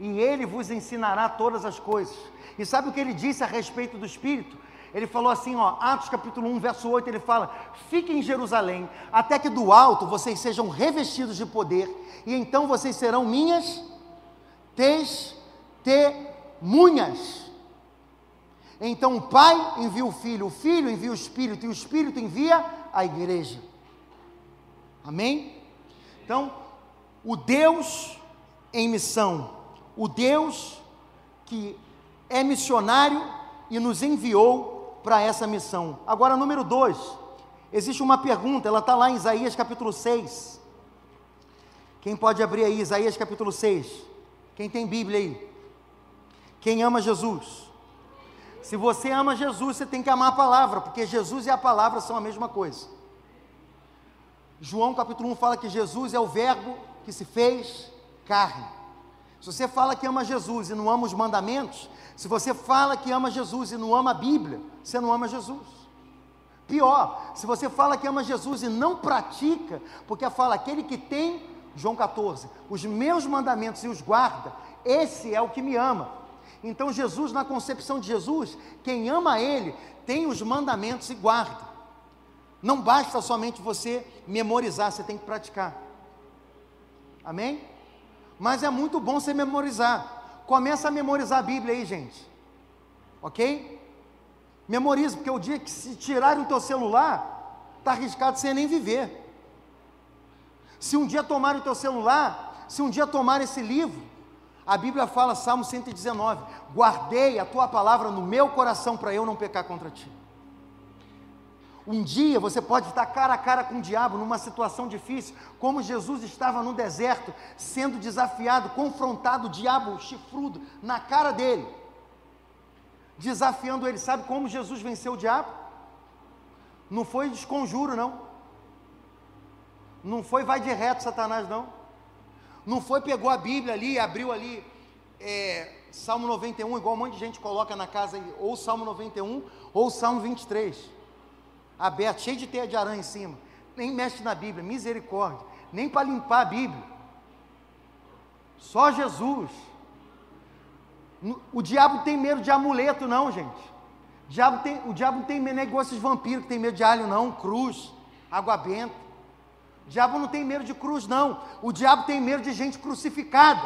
[0.00, 2.16] e ele vos ensinará todas as coisas.
[2.58, 4.56] E sabe o que ele disse a respeito do Espírito?
[4.94, 7.54] Ele falou assim, ó, Atos capítulo 1, verso 8, ele fala:
[7.90, 11.88] Fiquem em Jerusalém, até que do alto vocês sejam revestidos de poder,
[12.24, 13.84] e então vocês serão minhas
[15.84, 17.48] testemunhas.
[18.80, 22.64] Então o Pai envia o Filho, o Filho envia o Espírito, e o Espírito envia
[22.92, 23.60] a igreja.
[25.04, 25.62] Amém?
[26.24, 26.52] Então,
[27.24, 28.18] o Deus
[28.72, 29.57] em missão,
[29.98, 30.80] o Deus
[31.44, 31.76] que
[32.30, 33.20] é missionário
[33.68, 35.98] e nos enviou para essa missão.
[36.06, 36.96] Agora, número dois,
[37.72, 40.60] existe uma pergunta, ela está lá em Isaías capítulo 6.
[42.00, 43.86] Quem pode abrir aí, Isaías capítulo 6?
[44.54, 45.50] Quem tem Bíblia aí?
[46.60, 47.68] Quem ama Jesus?
[48.62, 52.00] Se você ama Jesus, você tem que amar a palavra, porque Jesus e a palavra
[52.00, 52.86] são a mesma coisa.
[54.60, 57.90] João capítulo 1 fala que Jesus é o Verbo que se fez
[58.26, 58.77] carne.
[59.40, 63.12] Se você fala que ama Jesus e não ama os mandamentos, se você fala que
[63.12, 65.66] ama Jesus e não ama a Bíblia, você não ama Jesus.
[66.66, 71.42] Pior, se você fala que ama Jesus e não pratica, porque fala aquele que tem,
[71.76, 74.52] João 14, os meus mandamentos e os guarda,
[74.84, 76.10] esse é o que me ama.
[76.62, 79.74] Então, Jesus, na concepção de Jesus, quem ama Ele
[80.04, 81.68] tem os mandamentos e guarda.
[82.60, 85.76] Não basta somente você memorizar, você tem que praticar.
[87.24, 87.62] Amém?
[88.38, 90.42] Mas é muito bom você memorizar.
[90.46, 92.26] Começa a memorizar a Bíblia aí, gente.
[93.20, 93.78] Ok?
[94.66, 97.38] Memoriza, porque o dia que se tirarem o teu celular,
[97.78, 99.24] está arriscado sem nem viver.
[100.78, 104.00] Se um dia tomarem o teu celular, se um dia tomar esse livro,
[104.66, 109.34] a Bíblia fala, Salmo 119: Guardei a tua palavra no meu coração para eu não
[109.34, 110.10] pecar contra ti.
[111.90, 115.82] Um dia você pode estar cara a cara com o diabo numa situação difícil, como
[115.82, 121.66] Jesus estava no deserto, sendo desafiado, confrontado, o diabo chifrudo na cara dele,
[123.16, 123.96] desafiando ele.
[123.96, 125.48] Sabe como Jesus venceu o diabo?
[126.90, 128.20] Não foi desconjuro, não.
[130.04, 131.70] Não foi vai de reto, Satanás, não.
[132.66, 134.62] Não foi pegou a Bíblia ali, abriu ali
[135.18, 139.88] é, Salmo 91, igual um monte de gente coloca na casa, ou Salmo 91, ou
[139.88, 140.97] Salmo 23
[141.78, 143.38] aberto, cheio de teia de aranha em cima.
[143.76, 145.46] Nem mexe na Bíblia, misericórdia.
[145.72, 146.82] Nem para limpar a Bíblia.
[148.58, 149.50] Só Jesus.
[151.52, 153.60] O diabo tem medo de amuleto, não, gente.
[154.28, 156.84] O diabo, tem, o diabo não tem medo, nem esses vampiros que tem medo de
[156.84, 157.32] alho, não.
[157.32, 157.92] Cruz,
[158.30, 158.94] água benta.
[159.86, 161.40] O diabo não tem medo de cruz, não.
[161.62, 163.62] O diabo tem medo de gente crucificada.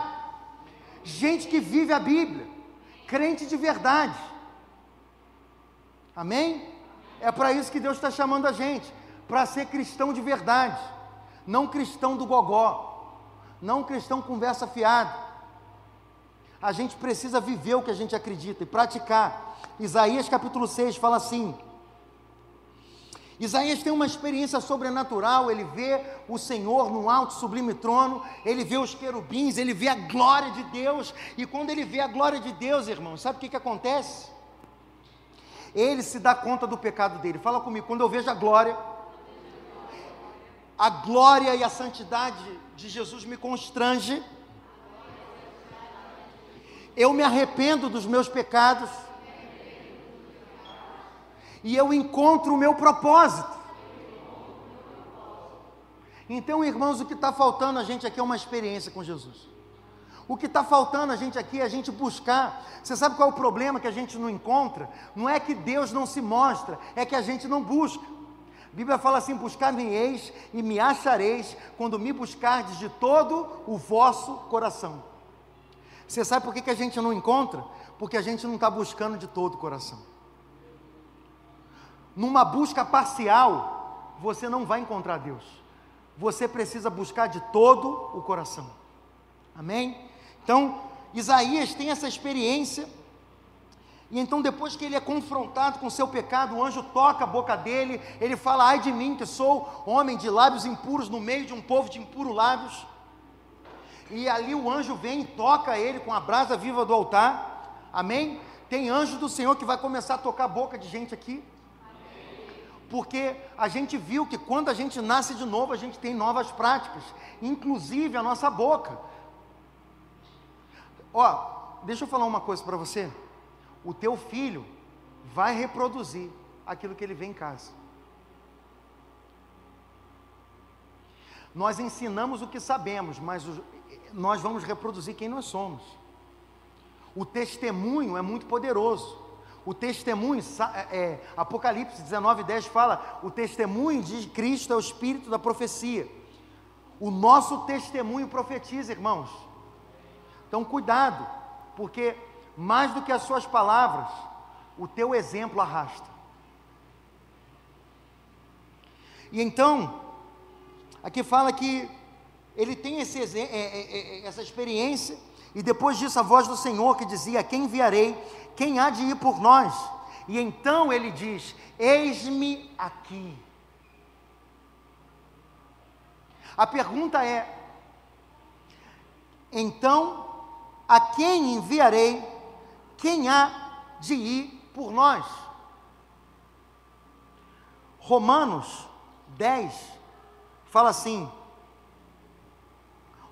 [1.02, 2.46] gente que vive a Bíblia,
[3.06, 4.18] crente de verdade.
[6.14, 6.72] Amém?
[7.23, 8.93] É para isso que Deus está chamando a gente,
[9.29, 10.83] para ser cristão de verdade,
[11.47, 13.16] não cristão do gogó,
[13.62, 15.14] não cristão conversa fiada.
[16.61, 19.57] A gente precisa viver o que a gente acredita e praticar.
[19.79, 21.57] Isaías capítulo 6 fala assim:
[23.39, 28.79] Isaías tem uma experiência sobrenatural, ele vê o Senhor no alto sublime trono, ele vê
[28.79, 32.53] os querubins, ele vê a glória de Deus, e quando ele vê a glória de
[32.53, 34.27] Deus, irmão, sabe o que, que acontece?
[35.75, 37.39] Ele se dá conta do pecado dele.
[37.39, 38.77] Fala comigo, quando eu vejo a glória,
[40.79, 44.23] a glória e a santidade de Jesus me constrange,
[46.97, 48.91] eu me arrependo dos meus pecados,
[51.64, 53.62] e eu encontro o meu propósito.
[56.29, 59.51] Então, irmãos, o que está faltando a gente aqui é uma experiência com Jesus.
[60.33, 62.64] O que está faltando a gente aqui é a gente buscar.
[62.83, 64.89] Você sabe qual é o problema que a gente não encontra?
[65.14, 68.03] Não é que Deus não se mostra, é que a gente não busca.
[68.03, 74.33] A Bíblia fala assim: buscar-me-eis e me achareis quando me buscardes de todo o vosso
[74.49, 75.05] coração.
[76.09, 77.62] Você sabe por que, que a gente não encontra?
[77.99, 79.99] Porque a gente não está buscando de todo o coração.
[82.16, 85.45] Numa busca parcial, você não vai encontrar Deus.
[86.16, 88.70] Você precisa buscar de todo o coração.
[89.55, 90.11] Amém?
[90.45, 90.80] Então,
[91.14, 92.88] Isaías tem essa experiência.
[94.11, 97.57] E então, depois que ele é confrontado com seu pecado, o anjo toca a boca
[97.57, 98.01] dele.
[98.20, 101.62] Ele fala: Ai de mim, que sou homem de lábios impuros, no meio de um
[101.62, 102.86] povo de impuros lábios.
[104.11, 107.88] E ali o anjo vem e toca ele com a brasa viva do altar.
[107.93, 108.40] Amém?
[108.68, 111.43] Tem anjo do Senhor que vai começar a tocar a boca de gente aqui
[112.93, 116.53] porque a gente viu que quando a gente nasce de novo, a gente tem novas
[116.53, 117.03] práticas,
[117.40, 118.99] inclusive a nossa boca.
[121.12, 123.12] Ó, deixa eu falar uma coisa para você.
[123.84, 124.64] O teu filho
[125.34, 126.30] vai reproduzir
[126.66, 127.70] aquilo que ele vê em casa.
[131.54, 133.44] Nós ensinamos o que sabemos, mas
[134.12, 135.82] nós vamos reproduzir quem nós somos.
[137.14, 139.20] O testemunho é muito poderoso.
[139.64, 140.42] O testemunho,
[140.74, 146.10] é, é, Apocalipse 19, 10 fala: o testemunho de Cristo é o espírito da profecia.
[146.98, 149.30] O nosso testemunho profetiza, irmãos.
[150.53, 151.26] Então, cuidado,
[151.74, 152.14] porque
[152.55, 154.11] mais do que as suas palavras,
[154.76, 156.07] o teu exemplo arrasta.
[159.32, 159.98] E então,
[161.03, 161.88] aqui fala que
[162.55, 165.18] ele tem esse, é, é, é, essa experiência,
[165.55, 168.14] e depois disso a voz do Senhor que dizia: Quem enviarei?
[168.55, 169.74] Quem há de ir por nós?
[170.28, 173.34] E então ele diz: Eis-me aqui.
[176.55, 177.59] A pergunta é:
[179.50, 180.32] então,
[180.93, 182.22] a quem enviarei?
[182.99, 183.51] Quem há
[183.99, 185.24] de ir por nós?
[187.99, 188.86] Romanos
[189.38, 189.72] 10
[190.66, 191.30] fala assim,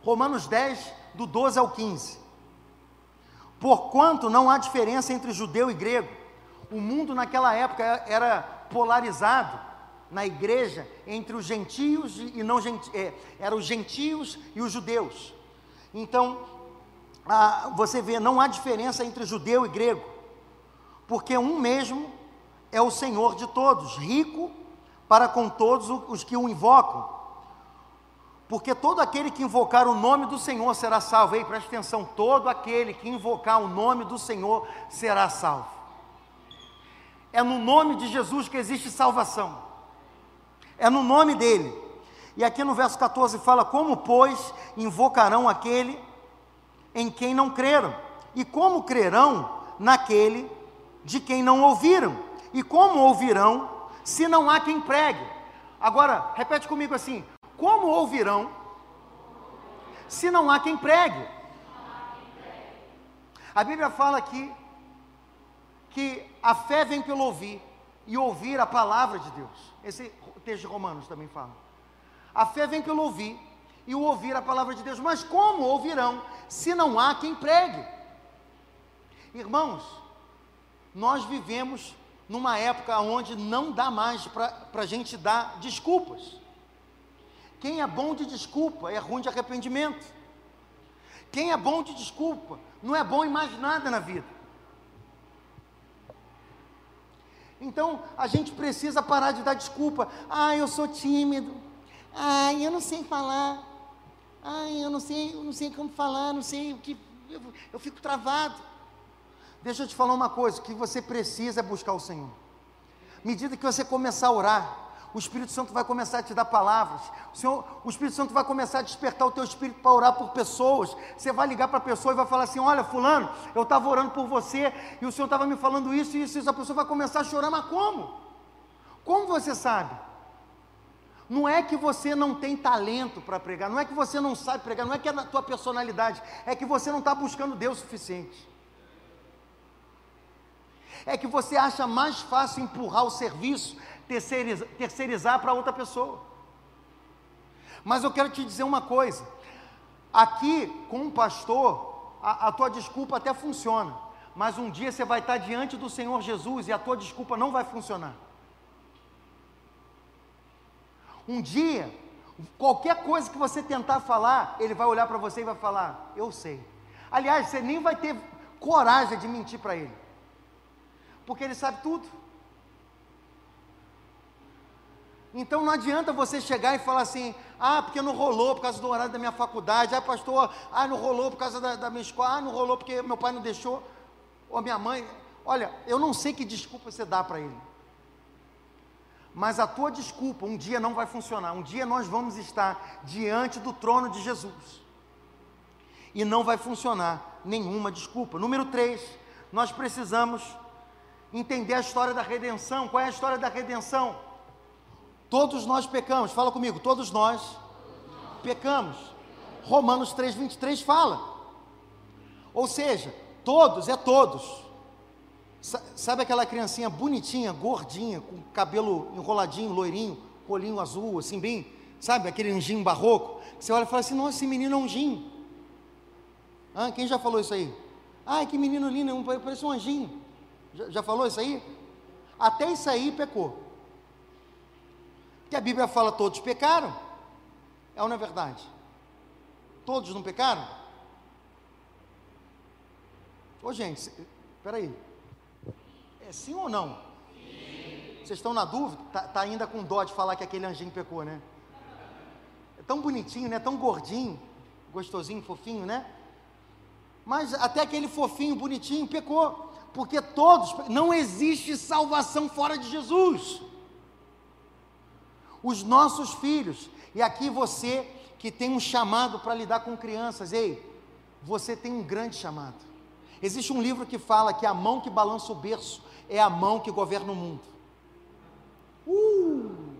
[0.02, 2.18] Romanos 10, do 12 ao 15.
[3.58, 6.08] Porquanto não há diferença entre judeu e grego.
[6.70, 8.40] O mundo naquela época era
[8.70, 9.61] polarizado
[10.11, 15.34] na igreja entre os gentios e não gentios, é, eram os gentios e os judeus.
[15.92, 16.59] Então,
[17.26, 20.02] ah, você vê, não há diferença entre judeu e grego,
[21.06, 22.10] porque um mesmo
[22.72, 24.50] é o Senhor de todos, rico
[25.08, 27.20] para com todos os que o invocam
[28.50, 31.36] porque todo aquele que invocar o nome do Senhor será salvo.
[31.36, 35.68] Ei, preste atenção: todo aquele que invocar o nome do Senhor será salvo.
[37.32, 39.56] É no nome de Jesus que existe salvação,
[40.76, 41.72] é no nome dele.
[42.36, 45.96] E aqui no verso 14 fala: Como, pois, invocarão aquele
[46.95, 47.95] em quem não creram?
[48.34, 50.51] E como crerão naquele
[51.05, 52.16] de quem não ouviram?
[52.53, 53.68] E como ouvirão
[54.05, 55.24] se não há quem pregue?
[55.80, 57.24] Agora, repete comigo assim:
[57.57, 58.51] como ouvirão
[60.09, 61.26] se não há quem pregue?
[63.55, 64.53] A Bíblia fala aqui
[65.91, 67.61] que a fé vem pelo ouvir
[68.07, 69.74] e ouvir a palavra de Deus.
[69.82, 70.09] Esse
[70.45, 71.51] texto de Romanos também fala.
[72.34, 73.38] A fé vem pelo ouvir
[73.86, 74.98] e o ouvir a palavra de Deus.
[74.98, 77.84] Mas como ouvirão se não há quem pregue?
[79.34, 79.82] Irmãos,
[80.94, 81.94] nós vivemos
[82.28, 86.36] numa época onde não dá mais para a gente dar desculpas.
[87.60, 90.04] Quem é bom de desculpa é ruim de arrependimento.
[91.30, 94.26] Quem é bom de desculpa não é bom em mais nada na vida.
[97.60, 100.08] Então a gente precisa parar de dar desculpa.
[100.28, 101.54] Ah, eu sou tímido.
[102.14, 103.69] Ah, eu não sei falar.
[104.43, 106.97] Ah, eu não sei, eu não sei como falar, não sei o que.
[107.28, 107.41] eu,
[107.72, 108.55] eu fico travado.
[109.62, 112.30] Deixa eu te falar uma coisa: que você precisa é buscar o Senhor.
[113.22, 114.76] À medida que você começar a orar,
[115.12, 117.03] o Espírito Santo vai começar a te dar palavras.
[117.34, 120.30] O, Senhor, o Espírito Santo vai começar a despertar o teu espírito para orar por
[120.30, 120.97] pessoas.
[121.18, 124.12] Você vai ligar para a pessoa e vai falar assim: Olha, Fulano, eu estava orando
[124.12, 124.72] por você
[125.03, 126.51] e o Senhor estava me falando isso isso, e isso.
[126.51, 128.14] A pessoa vai começar a chorar, mas como?
[129.05, 129.95] Como você sabe?
[131.30, 134.64] Não é que você não tem talento para pregar, não é que você não sabe
[134.64, 137.78] pregar, não é que é na tua personalidade, é que você não está buscando Deus
[137.78, 138.48] o suficiente.
[141.06, 143.76] É que você acha mais fácil empurrar o serviço,
[144.08, 146.20] terceirizar, terceirizar para outra pessoa.
[147.84, 149.24] Mas eu quero te dizer uma coisa:
[150.12, 153.96] aqui com o pastor, a, a tua desculpa até funciona,
[154.34, 157.52] mas um dia você vai estar diante do Senhor Jesus e a tua desculpa não
[157.52, 158.16] vai funcionar.
[161.30, 161.88] Um dia,
[162.58, 166.32] qualquer coisa que você tentar falar, ele vai olhar para você e vai falar: Eu
[166.32, 166.60] sei.
[167.08, 168.16] Aliás, você nem vai ter
[168.58, 169.94] coragem de mentir para ele,
[171.24, 172.04] porque ele sabe tudo.
[175.32, 178.88] Então não adianta você chegar e falar assim: ah, porque não rolou por causa do
[178.88, 182.38] horário da minha faculdade, ah, pastor, ah, não rolou por causa da, da minha escola,
[182.38, 183.88] ah, não rolou porque meu pai não deixou,
[184.48, 185.06] ou minha mãe.
[185.44, 187.69] Olha, eu não sei que desculpa você dá para ele.
[189.34, 191.52] Mas a tua desculpa um dia não vai funcionar.
[191.52, 194.80] Um dia nós vamos estar diante do trono de Jesus.
[196.14, 198.38] E não vai funcionar nenhuma desculpa.
[198.38, 199.00] Número 3,
[199.52, 200.42] nós precisamos
[201.32, 202.88] entender a história da redenção.
[202.88, 204.16] Qual é a história da redenção?
[205.28, 206.32] Todos nós pecamos.
[206.32, 207.56] Fala comigo, todos nós
[208.42, 208.96] pecamos.
[209.62, 211.20] Romanos 3:23 fala.
[212.52, 213.14] Ou seja,
[213.44, 214.69] todos é todos.
[215.61, 221.66] Sabe aquela criancinha bonitinha, gordinha, com cabelo enroladinho, loirinho, olhinho azul, assim bem,
[222.00, 223.40] sabe aquele anjinho barroco?
[223.58, 225.30] Você olha e fala assim: nossa, esse menino é um anjinho.
[226.74, 227.72] Ah, quem já falou isso aí?
[228.24, 230.22] Ai, que menino lindo, parece um anjinho.
[230.72, 231.62] Já, já falou isso aí?
[232.38, 233.62] Até isso aí pecou.
[235.42, 236.96] Porque a Bíblia fala: todos pecaram.
[237.94, 238.66] É ou não é verdade?
[239.84, 240.66] Todos não pecaram?
[243.62, 244.94] Ô gente, espera aí.
[246.30, 246.96] É sim ou não?
[247.34, 248.18] Sim.
[248.18, 249.02] Vocês estão na dúvida?
[249.12, 251.42] Tá, tá, ainda com dó de falar que aquele anjinho pecou, né?
[252.78, 253.58] É tão bonitinho, né?
[253.58, 254.40] Tão gordinho,
[254.92, 256.06] gostosinho, fofinho, né?
[257.26, 259.72] Mas até aquele fofinho, bonitinho, pecou.
[259.92, 263.60] Porque todos, não existe salvação fora de Jesus.
[265.60, 268.08] Os nossos filhos, e aqui você
[268.38, 270.80] que tem um chamado para lidar com crianças, ei,
[271.42, 272.76] você tem um grande chamado.
[273.42, 276.78] Existe um livro que fala que a mão que balança o berço é a mão
[276.78, 277.60] que governa o mundo.
[279.06, 279.90] Uh!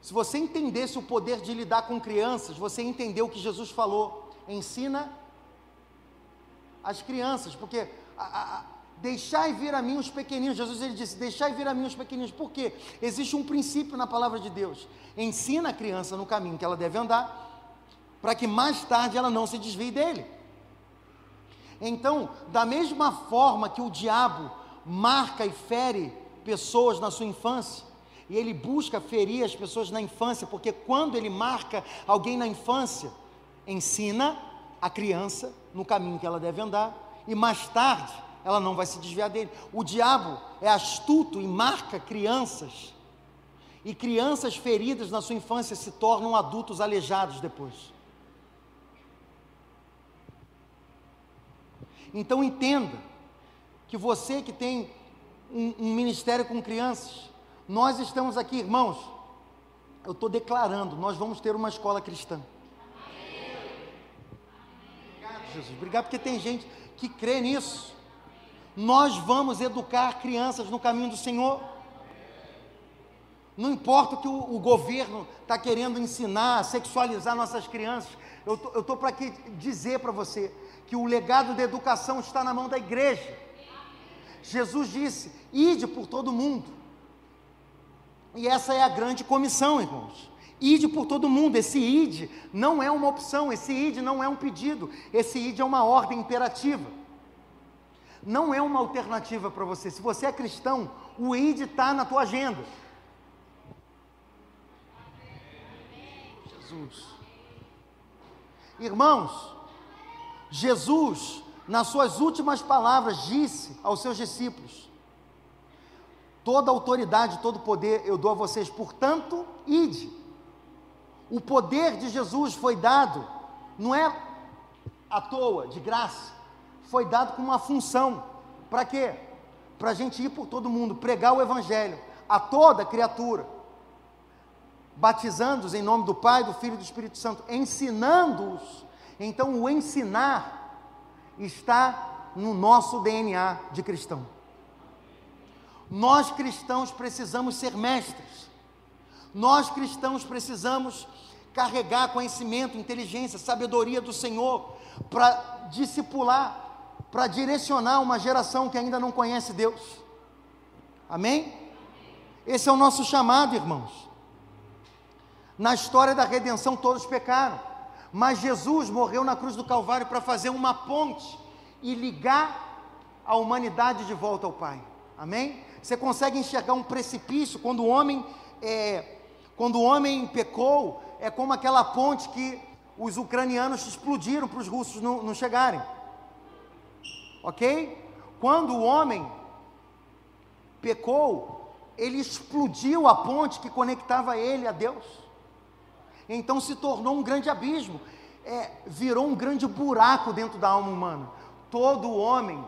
[0.00, 4.30] Se você entendesse o poder de lidar com crianças, você entendeu o que Jesus falou.
[4.46, 5.10] Ensina
[6.82, 8.64] as crianças, porque a, a,
[8.98, 10.56] deixai vir a mim os pequeninos.
[10.56, 12.30] Jesus ele disse: deixai vir a mim os pequeninos.
[12.30, 12.72] Por quê?
[13.02, 14.86] Existe um princípio na palavra de Deus.
[15.16, 17.72] Ensina a criança no caminho que ela deve andar,
[18.20, 20.33] para que mais tarde ela não se desvie dele.
[21.86, 24.50] Então, da mesma forma que o diabo
[24.86, 26.10] marca e fere
[26.42, 27.84] pessoas na sua infância,
[28.28, 33.10] e ele busca ferir as pessoas na infância, porque quando ele marca alguém na infância,
[33.66, 34.38] ensina
[34.80, 38.12] a criança no caminho que ela deve andar, e mais tarde
[38.42, 39.50] ela não vai se desviar dele.
[39.72, 42.94] O diabo é astuto e marca crianças,
[43.84, 47.93] e crianças feridas na sua infância se tornam adultos aleijados depois.
[52.14, 52.96] Então entenda
[53.88, 54.88] que você que tem
[55.50, 57.28] um, um ministério com crianças,
[57.68, 58.96] nós estamos aqui, irmãos.
[60.04, 62.40] Eu estou declarando, nós vamos ter uma escola cristã.
[65.18, 65.76] Obrigado, Jesus.
[65.76, 66.64] Obrigado, porque tem gente
[66.96, 67.92] que crê nisso.
[68.76, 71.60] Nós vamos educar crianças no caminho do Senhor.
[73.56, 78.10] Não importa o que o, o governo está querendo ensinar, sexualizar nossas crianças.
[78.44, 79.10] Eu estou para
[79.58, 80.52] dizer para você
[80.86, 83.36] que o legado da educação está na mão da igreja.
[84.42, 86.72] Jesus disse: ide por todo mundo.
[88.34, 90.30] E essa é a grande comissão, irmãos.
[90.60, 91.56] Ide por todo mundo.
[91.56, 95.64] Esse ide não é uma opção, esse ide não é um pedido, esse ide é
[95.64, 96.90] uma ordem imperativa.
[98.22, 99.90] Não é uma alternativa para você.
[99.90, 102.64] Se você é cristão, o ide está na tua agenda.
[106.60, 107.14] Jesus.
[108.80, 109.53] Irmãos,
[110.56, 114.88] Jesus, nas suas últimas palavras, disse aos seus discípulos:
[116.44, 120.08] Toda autoridade, todo poder eu dou a vocês, portanto, ide.
[121.28, 123.26] O poder de Jesus foi dado,
[123.76, 124.16] não é
[125.10, 126.32] à toa, de graça.
[126.84, 128.22] Foi dado com uma função.
[128.70, 129.12] Para quê?
[129.76, 131.98] Para a gente ir por todo mundo, pregar o Evangelho
[132.28, 133.44] a toda criatura,
[134.94, 138.83] batizando-os em nome do Pai, do Filho e do Espírito Santo, ensinando-os.
[139.18, 140.78] Então, o ensinar
[141.38, 144.26] está no nosso DNA de cristão.
[145.90, 148.48] Nós cristãos precisamos ser mestres.
[149.32, 151.06] Nós cristãos precisamos
[151.52, 154.76] carregar conhecimento, inteligência, sabedoria do Senhor
[155.10, 159.80] para discipular, para direcionar uma geração que ainda não conhece Deus.
[161.08, 161.52] Amém?
[162.46, 164.08] Esse é o nosso chamado, irmãos.
[165.56, 167.60] Na história da redenção, todos pecaram,
[168.14, 171.36] mas Jesus morreu na cruz do Calvário para fazer uma ponte
[171.82, 172.80] e ligar
[173.26, 174.80] a humanidade de volta ao Pai.
[175.18, 175.64] Amém?
[175.82, 178.24] Você consegue enxergar um precipício quando o homem
[178.62, 179.18] é,
[179.56, 182.62] quando o homem pecou, é como aquela ponte que
[182.96, 185.82] os ucranianos explodiram para os russos não, não chegarem.
[187.42, 187.98] Ok?
[188.40, 189.28] Quando o homem
[190.80, 195.23] pecou, ele explodiu a ponte que conectava ele a Deus.
[196.28, 198.00] Então se tornou um grande abismo,
[198.44, 201.28] é, virou um grande buraco dentro da alma humana.
[201.70, 202.62] Todo homem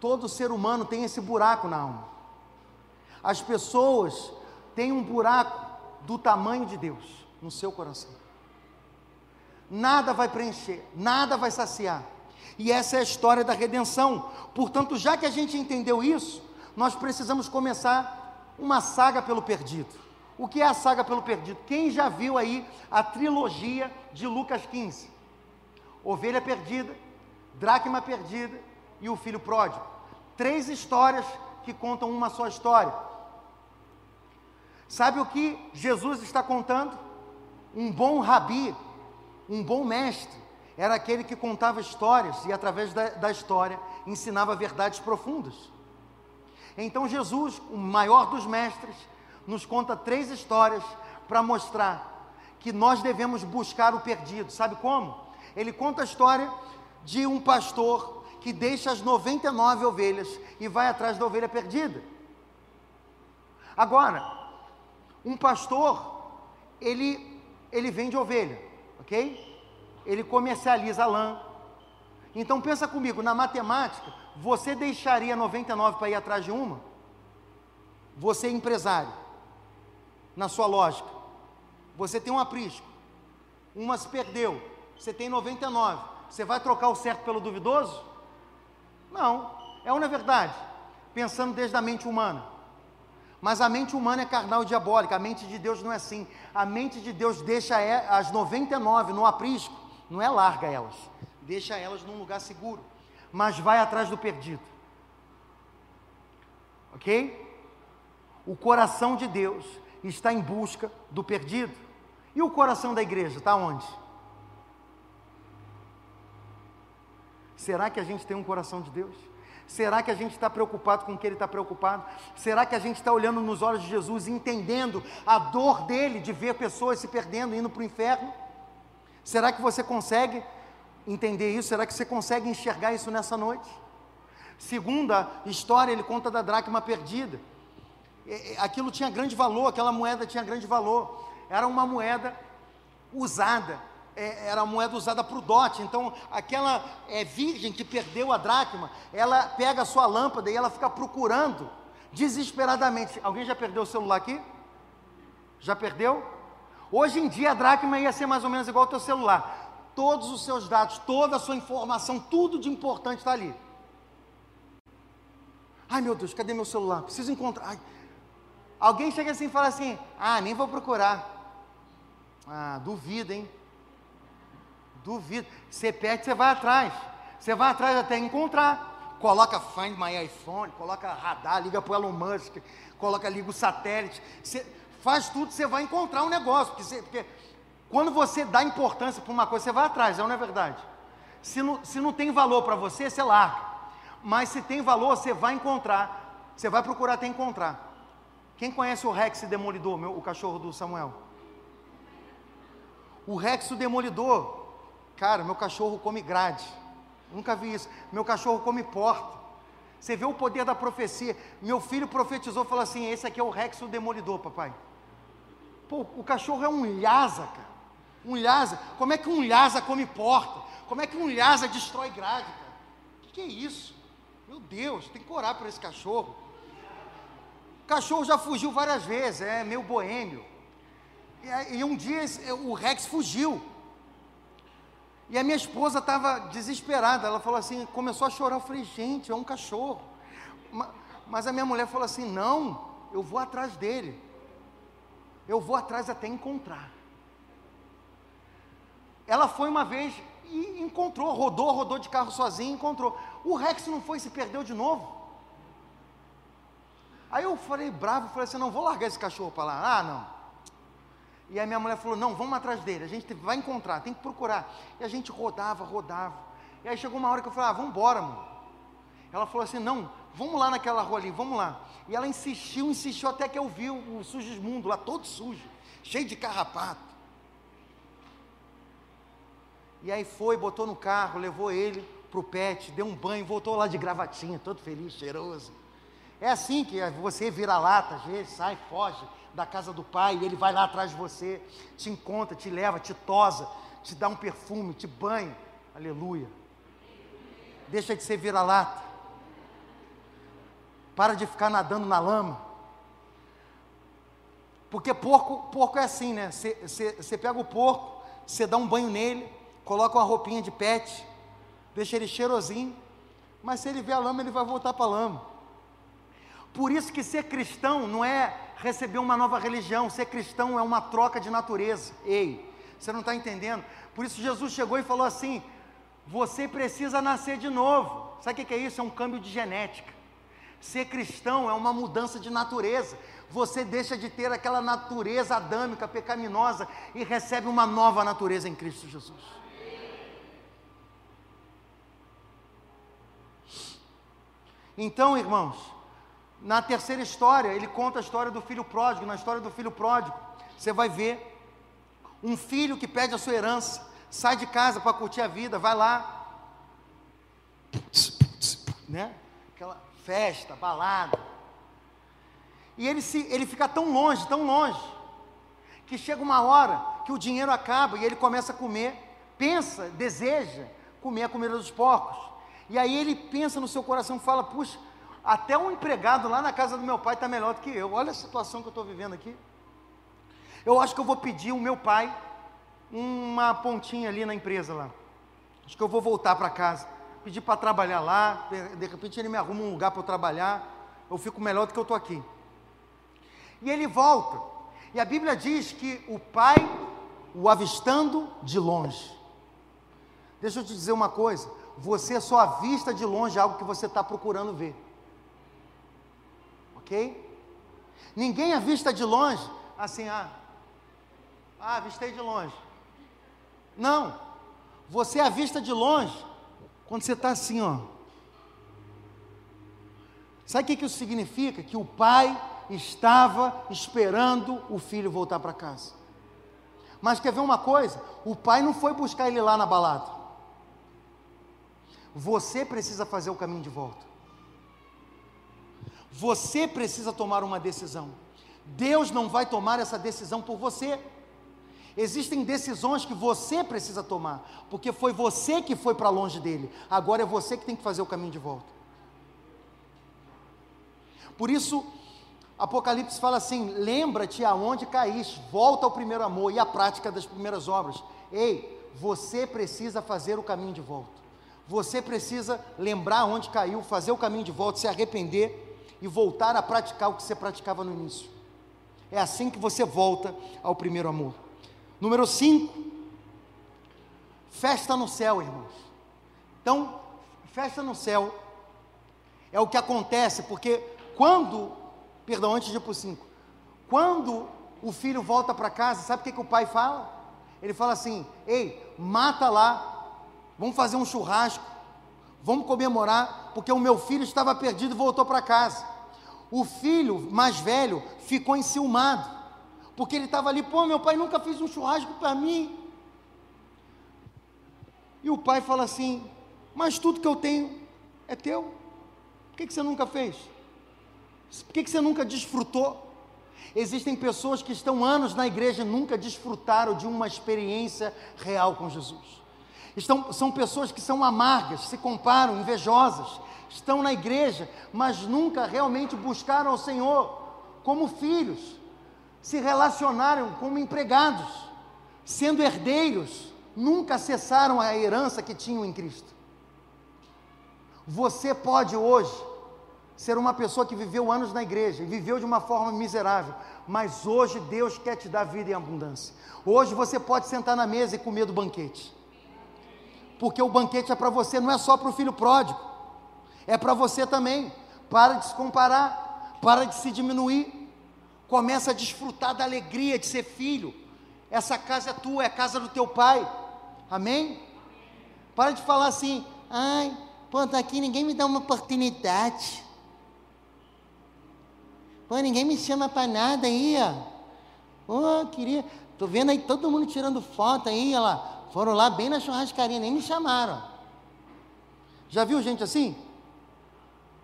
[0.00, 2.08] Todo ser humano tem esse buraco na alma.
[3.22, 4.32] As pessoas
[4.74, 5.66] têm um buraco
[6.02, 8.10] do tamanho de Deus no seu coração.
[9.68, 12.04] Nada vai preencher, nada vai saciar.
[12.56, 14.30] E essa é a história da redenção.
[14.54, 16.42] Portanto, já que a gente entendeu isso,
[16.76, 19.92] nós precisamos começar uma saga pelo perdido.
[20.38, 21.58] O que é a saga pelo perdido?
[21.66, 25.10] Quem já viu aí a trilogia de Lucas 15?
[26.04, 26.94] Ovelha perdida,
[27.54, 28.58] dracma perdida
[29.00, 29.84] e o filho pródigo.
[30.36, 31.26] Três histórias
[31.64, 32.94] que contam uma só história.
[34.86, 36.96] Sabe o que Jesus está contando?
[37.74, 38.74] Um bom rabi,
[39.48, 40.38] um bom mestre,
[40.78, 45.54] era aquele que contava histórias e, através da, da história, ensinava verdades profundas.
[46.76, 48.94] Então, Jesus, o maior dos mestres,
[49.48, 50.84] nos conta três histórias
[51.26, 54.52] para mostrar que nós devemos buscar o perdido.
[54.52, 55.18] Sabe como?
[55.56, 56.52] Ele conta a história
[57.02, 60.28] de um pastor que deixa as 99 ovelhas
[60.60, 62.02] e vai atrás da ovelha perdida.
[63.74, 64.22] Agora,
[65.24, 66.30] um pastor,
[66.78, 67.40] ele,
[67.72, 68.60] ele vende ovelha,
[69.00, 69.64] ok?
[70.04, 71.40] Ele comercializa lã.
[72.34, 76.80] Então pensa comigo, na matemática, você deixaria 99 para ir atrás de uma?
[78.14, 79.12] Você é empresário,
[80.38, 81.08] na sua lógica.
[81.96, 82.86] Você tem um aprisco,
[83.74, 84.62] uma se perdeu,
[84.96, 86.00] você tem 99.
[86.30, 88.04] Você vai trocar o certo pelo duvidoso?
[89.10, 89.50] Não,
[89.84, 90.54] é uma verdade,
[91.12, 92.46] pensando desde a mente humana.
[93.40, 96.24] Mas a mente humana é carnal e diabólica, a mente de Deus não é assim.
[96.54, 99.74] A mente de Deus deixa é, as 99 no aprisco,
[100.08, 100.94] não é larga elas,
[101.42, 102.84] deixa elas num lugar seguro,
[103.32, 104.62] mas vai atrás do perdido.
[106.94, 107.44] Ok?
[108.46, 109.64] O coração de Deus
[110.04, 111.72] está em busca do perdido.
[112.34, 113.86] E o coração da igreja está onde?
[117.56, 119.16] Será que a gente tem um coração de Deus?
[119.66, 122.04] Será que a gente está preocupado com o que Ele está preocupado?
[122.36, 126.20] Será que a gente está olhando nos olhos de Jesus e entendendo a dor dele
[126.20, 128.32] de ver pessoas se perdendo, indo para o inferno?
[129.22, 130.42] Será que você consegue
[131.06, 131.68] entender isso?
[131.68, 133.68] Será que você consegue enxergar isso nessa noite?
[134.58, 137.38] Segunda história, ele conta da dracma perdida.
[138.58, 141.28] Aquilo tinha grande valor, aquela moeda tinha grande valor.
[141.48, 142.38] Era uma moeda
[143.12, 143.80] usada,
[144.14, 145.80] é, era a moeda usada para o dote.
[145.82, 150.68] Então, aquela é, virgem que perdeu a dracma, ela pega a sua lâmpada e ela
[150.68, 151.70] fica procurando
[152.12, 153.18] desesperadamente.
[153.22, 154.40] Alguém já perdeu o celular aqui?
[155.60, 156.22] Já perdeu?
[156.90, 159.90] Hoje em dia a dracma ia ser mais ou menos igual ao teu celular.
[159.94, 163.54] Todos os seus dados, toda a sua informação, tudo de importante está ali.
[165.88, 167.02] Ai meu Deus, cadê meu celular?
[167.02, 167.68] Preciso encontrar.
[167.68, 167.80] Ai.
[168.80, 171.38] Alguém chega assim e fala assim: Ah, nem vou procurar.
[172.46, 173.48] Ah, duvido, hein?
[175.04, 175.46] Duvido.
[175.70, 176.92] Você perde, você vai atrás.
[177.38, 179.16] Você vai atrás até encontrar.
[179.20, 182.56] Coloca Find My iPhone, coloca radar, liga para o Elon Musk,
[182.98, 184.22] coloca, liga o satélite.
[184.42, 184.64] Você
[185.02, 186.68] faz tudo, você vai encontrar um negócio.
[186.68, 187.26] Porque, você, porque
[187.90, 190.76] quando você dá importância para uma coisa, você vai atrás, não é verdade?
[191.42, 193.66] Se não, se não tem valor para você, você larga.
[194.22, 196.52] Mas se tem valor, você vai encontrar.
[196.56, 197.87] Você vai procurar até encontrar.
[198.58, 201.14] Quem conhece o Rex Demolidor, meu, o cachorro do Samuel?
[203.26, 204.58] O Rex Demolidor,
[205.18, 206.64] Cara, meu cachorro come grade.
[207.32, 207.88] Nunca vi isso.
[208.12, 209.36] Meu cachorro come porta.
[209.98, 211.36] Você vê o poder da profecia.
[211.60, 214.72] Meu filho profetizou, falou assim: esse aqui é o Rex demolidor, papai.
[215.88, 217.68] Pô, o cachorro é um lhasa, cara.
[218.24, 220.60] Um Lhasa, como é que um Lhasa come porta?
[220.88, 222.72] Como é que um Lhasa destrói grade, cara?
[223.18, 223.94] O que, que é isso?
[224.46, 226.34] Meu Deus, tem que orar por esse cachorro.
[227.88, 230.44] Cachorro já fugiu várias vezes, é meio boêmio.
[231.42, 233.60] E, e um dia esse- o Rex fugiu.
[235.30, 237.26] E a minha esposa estava desesperada.
[237.26, 238.56] Ela falou assim, começou a chorar.
[238.56, 240.00] Eu falei, gente, é um cachorro.
[240.70, 240.90] Ma-
[241.26, 242.60] Mas a minha mulher falou assim: não,
[243.12, 244.18] eu vou atrás dele.
[245.46, 246.90] Eu vou atrás até encontrar.
[249.26, 250.14] Ela foi uma vez
[250.46, 253.18] e encontrou, rodou, rodou de carro sozinha, encontrou.
[253.44, 255.17] O Rex não foi e se perdeu de novo.
[257.30, 259.98] Aí eu falei bravo, falei assim, não, vou largar esse cachorro para lá.
[259.98, 260.38] Ah, não.
[261.50, 264.20] E aí minha mulher falou, não, vamos atrás dele, a gente vai encontrar, tem que
[264.20, 264.70] procurar.
[265.00, 266.36] E a gente rodava, rodava.
[266.84, 268.46] E aí chegou uma hora que eu falei, ah, vamos embora, amor.
[269.32, 271.80] Ela falou assim, não, vamos lá naquela rua ali, vamos lá.
[272.06, 275.64] E ela insistiu, insistiu até que eu vi o, o Sugismundo lá, todo sujo,
[276.02, 277.08] cheio de carrapato.
[280.02, 282.00] E aí foi, botou no carro, levou ele
[282.30, 285.72] pro pet, deu um banho, voltou lá de gravatinha, todo feliz, cheiroso.
[286.40, 290.44] É assim que você vira lata, às vezes, sai, foge da casa do pai, e
[290.44, 291.60] ele vai lá atrás de você,
[291.96, 293.68] te encontra, te leva, te tosa,
[294.04, 295.56] te dá um perfume, te banha.
[295.94, 296.48] Aleluia.
[297.88, 299.02] Deixa de ser vira-lata.
[301.16, 302.60] Para de ficar nadando na lama.
[304.90, 306.50] Porque porco, porco é assim, né?
[306.52, 309.50] Você pega o porco, você dá um banho nele,
[309.84, 311.26] coloca uma roupinha de pet,
[311.94, 312.96] deixa ele cheirosinho,
[313.62, 315.57] mas se ele vê a lama, ele vai voltar para a lama.
[316.72, 321.00] Por isso que ser cristão não é receber uma nova religião, ser cristão é uma
[321.00, 322.12] troca de natureza.
[322.24, 323.84] Ei, você não está entendendo?
[324.14, 325.62] Por isso Jesus chegou e falou assim:
[326.26, 328.28] você precisa nascer de novo.
[328.40, 329.00] Sabe o que é isso?
[329.00, 330.12] É um câmbio de genética.
[330.80, 333.18] Ser cristão é uma mudança de natureza.
[333.50, 339.08] Você deixa de ter aquela natureza adâmica, pecaminosa e recebe uma nova natureza em Cristo
[339.08, 339.58] Jesus.
[344.96, 345.76] Então, irmãos,
[346.60, 349.26] na terceira história, ele conta a história do filho pródigo.
[349.26, 350.36] Na história do filho pródigo,
[350.76, 351.56] você vai ver
[352.42, 355.94] um filho que pede a sua herança, sai de casa para curtir a vida, vai
[355.94, 356.46] lá,
[359.08, 359.34] né?
[359.74, 361.38] Aquela festa, balada.
[362.96, 365.00] E ele, se, ele fica tão longe, tão longe,
[366.06, 369.14] que chega uma hora que o dinheiro acaba e ele começa a comer,
[369.56, 370.86] pensa, deseja
[371.20, 372.36] comer a comida dos porcos.
[372.90, 374.98] E aí ele pensa no seu coração, fala: puxa,
[375.44, 378.12] até um empregado lá na casa do meu pai está melhor do que eu.
[378.12, 379.56] Olha a situação que eu estou vivendo aqui.
[380.84, 382.34] Eu acho que eu vou pedir o meu pai
[383.10, 385.10] uma pontinha ali na empresa lá.
[385.86, 387.08] Acho que eu vou voltar para casa.
[387.44, 388.68] Pedir para trabalhar lá.
[388.70, 390.86] De, repente ele me arruma um lugar para eu trabalhar.
[391.30, 392.42] Eu fico melhor do que eu estou aqui.
[393.80, 394.60] E ele volta.
[395.14, 396.76] E a Bíblia diz que o pai
[397.54, 399.36] o avistando de longe.
[400.60, 401.70] Deixa eu te dizer uma coisa.
[401.96, 404.94] Você só avista de longe algo que você está procurando ver.
[407.08, 407.48] Ok?
[408.36, 409.66] Ninguém avista de longe
[409.96, 410.46] assim, ah,
[411.80, 412.74] ah, avistei de longe.
[413.96, 414.38] Não.
[415.08, 416.44] Você avista de longe
[417.06, 418.00] quando você está assim, ó.
[420.66, 421.82] Sabe o que, que isso significa?
[421.82, 422.54] Que o pai
[422.90, 426.12] estava esperando o filho voltar para casa.
[427.22, 428.22] Mas quer ver uma coisa?
[428.44, 430.30] O pai não foi buscar ele lá na balada.
[432.34, 434.27] Você precisa fazer o caminho de volta.
[436.38, 438.30] Você precisa tomar uma decisão.
[438.84, 441.18] Deus não vai tomar essa decisão por você.
[442.16, 446.92] Existem decisões que você precisa tomar, porque foi você que foi para longe dele.
[447.10, 448.86] Agora é você que tem que fazer o caminho de volta.
[451.56, 452.06] Por isso,
[452.78, 457.88] Apocalipse fala assim: lembra-te aonde caíste, volta ao primeiro amor e à prática das primeiras
[457.88, 458.22] obras.
[458.52, 461.32] Ei, você precisa fazer o caminho de volta.
[461.88, 465.87] Você precisa lembrar onde caiu, fazer o caminho de volta, se arrepender
[466.20, 468.48] e voltar a praticar o que você praticava no início.
[469.30, 471.54] É assim que você volta ao primeiro amor.
[472.20, 473.08] Número 5.
[474.70, 475.92] Festa no céu, irmãos.
[476.82, 477.20] Então,
[477.72, 478.54] festa no céu
[479.72, 480.98] é o que acontece, porque
[481.36, 481.92] quando,
[482.46, 483.46] perdão, antes de ir para o 5,
[484.08, 484.68] quando
[485.02, 487.30] o filho volta para casa, sabe o que, que o pai fala?
[487.82, 490.38] Ele fala assim: ei, mata lá,
[490.78, 491.84] vamos fazer um churrasco,
[492.62, 496.04] vamos comemorar, porque o meu filho estava perdido e voltou para casa.
[496.70, 499.48] O filho mais velho ficou enciumado,
[500.16, 502.98] porque ele estava ali, pô, meu pai nunca fez um churrasco para mim.
[505.42, 506.48] E o pai fala assim:
[506.94, 508.00] mas tudo que eu tenho
[508.46, 508.92] é teu,
[509.70, 510.56] por que, que você nunca fez?
[511.84, 513.28] Por que, que você nunca desfrutou?
[513.94, 519.08] Existem pessoas que estão anos na igreja e nunca desfrutaram de uma experiência real com
[519.08, 519.62] Jesus.
[520.18, 526.34] Estão, são pessoas que são amargas, se comparam, invejosas, estão na igreja, mas nunca realmente
[526.34, 527.56] buscaram ao Senhor
[528.02, 528.96] como filhos,
[529.62, 531.68] se relacionaram como empregados,
[532.44, 536.52] sendo herdeiros, nunca acessaram a herança que tinham em Cristo.
[538.26, 539.54] Você pode hoje
[540.36, 543.74] ser uma pessoa que viveu anos na igreja e viveu de uma forma miserável,
[544.06, 546.54] mas hoje Deus quer te dar vida em abundância.
[546.84, 549.32] Hoje você pode sentar na mesa e comer do banquete,
[550.58, 552.98] porque o banquete é para você, não é só para o filho pródigo,
[553.86, 554.92] é para você também.
[555.30, 558.10] Para de se comparar, para de se diminuir,
[558.66, 561.14] começa a desfrutar da alegria de ser filho.
[561.70, 563.66] Essa casa é tua, é a casa do teu pai,
[564.30, 564.80] amém?
[565.74, 567.36] Para de falar assim, ai,
[567.70, 570.02] pô, tá aqui, ninguém me dá uma oportunidade.
[572.48, 574.32] Pô, ninguém me chama para nada aí, ó.
[575.26, 576.02] Pô, queria.
[576.38, 578.77] Tô vendo aí todo mundo tirando foto aí, ó lá.
[578.92, 581.02] Foram lá bem na churrascaria, nem me chamaram.
[582.48, 583.36] Já viu gente assim?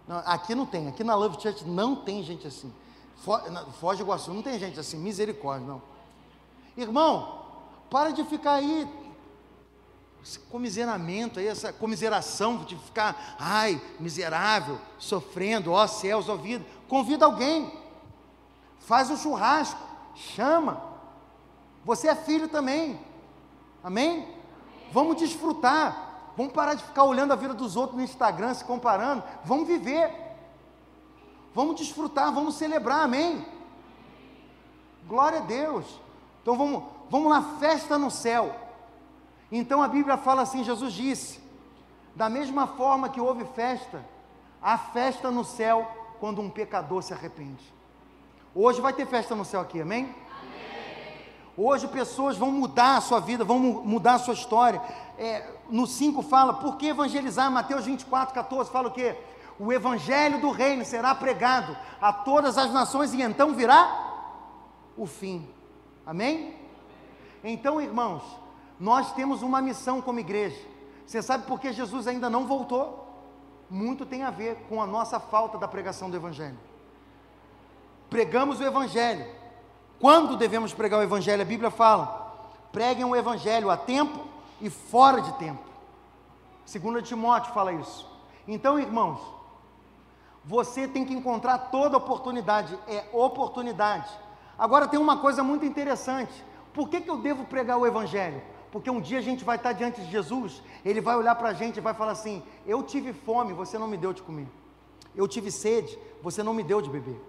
[0.06, 2.72] Não, aqui não tem, aqui na Love Church não tem gente assim.
[3.16, 5.82] Foz do Iguaçu não tem gente assim, misericórdia, não.
[6.76, 7.42] Irmão,
[7.90, 8.88] para de ficar aí,
[10.22, 16.64] esse comiseramento aí, essa comiseração de ficar, ai, miserável, sofrendo, ó céus, ó vida.
[16.88, 17.72] Convida alguém,
[18.80, 19.80] faz um churrasco,
[20.14, 20.82] chama.
[21.84, 22.98] Você é filho também,
[23.84, 24.26] amém?
[24.90, 29.22] Vamos desfrutar, vamos parar de ficar olhando a vida dos outros no Instagram, se comparando,
[29.44, 30.10] vamos viver,
[31.54, 33.46] vamos desfrutar, vamos celebrar, amém?
[35.06, 36.00] Glória a Deus.
[36.42, 38.54] Então vamos, vamos lá, festa no céu.
[39.52, 41.40] Então a Bíblia fala assim: Jesus disse,
[42.14, 44.04] da mesma forma que houve festa,
[44.62, 45.86] há festa no céu
[46.18, 47.62] quando um pecador se arrepende.
[48.54, 50.14] Hoje vai ter festa no céu aqui, amém?
[51.56, 54.82] Hoje pessoas vão mudar a sua vida, vão mudar a sua história.
[55.18, 57.50] É, no 5 fala, por que evangelizar?
[57.50, 59.16] Mateus 24, 14 fala o quê?
[59.58, 64.12] O evangelho do reino será pregado a todas as nações e então virá
[64.96, 65.48] o fim.
[66.04, 66.56] Amém?
[67.42, 68.22] Então, irmãos,
[68.80, 70.60] nós temos uma missão como igreja.
[71.06, 73.04] Você sabe por que Jesus ainda não voltou?
[73.70, 76.58] muito tem a ver com a nossa falta da pregação do Evangelho.
[78.08, 79.26] Pregamos o Evangelho.
[80.00, 81.42] Quando devemos pregar o Evangelho?
[81.42, 84.26] A Bíblia fala: preguem o Evangelho a tempo
[84.60, 85.62] e fora de tempo.
[86.64, 88.10] Segundo Timóteo fala isso.
[88.46, 89.20] Então, irmãos,
[90.44, 94.10] você tem que encontrar toda oportunidade, é oportunidade.
[94.58, 96.32] Agora tem uma coisa muito interessante.
[96.72, 98.42] Por que, que eu devo pregar o Evangelho?
[98.74, 101.52] porque um dia a gente vai estar diante de Jesus, ele vai olhar para a
[101.52, 104.48] gente e vai falar assim: Eu tive fome, você não me deu de comer.
[105.14, 107.22] Eu tive sede, você não me deu de beber.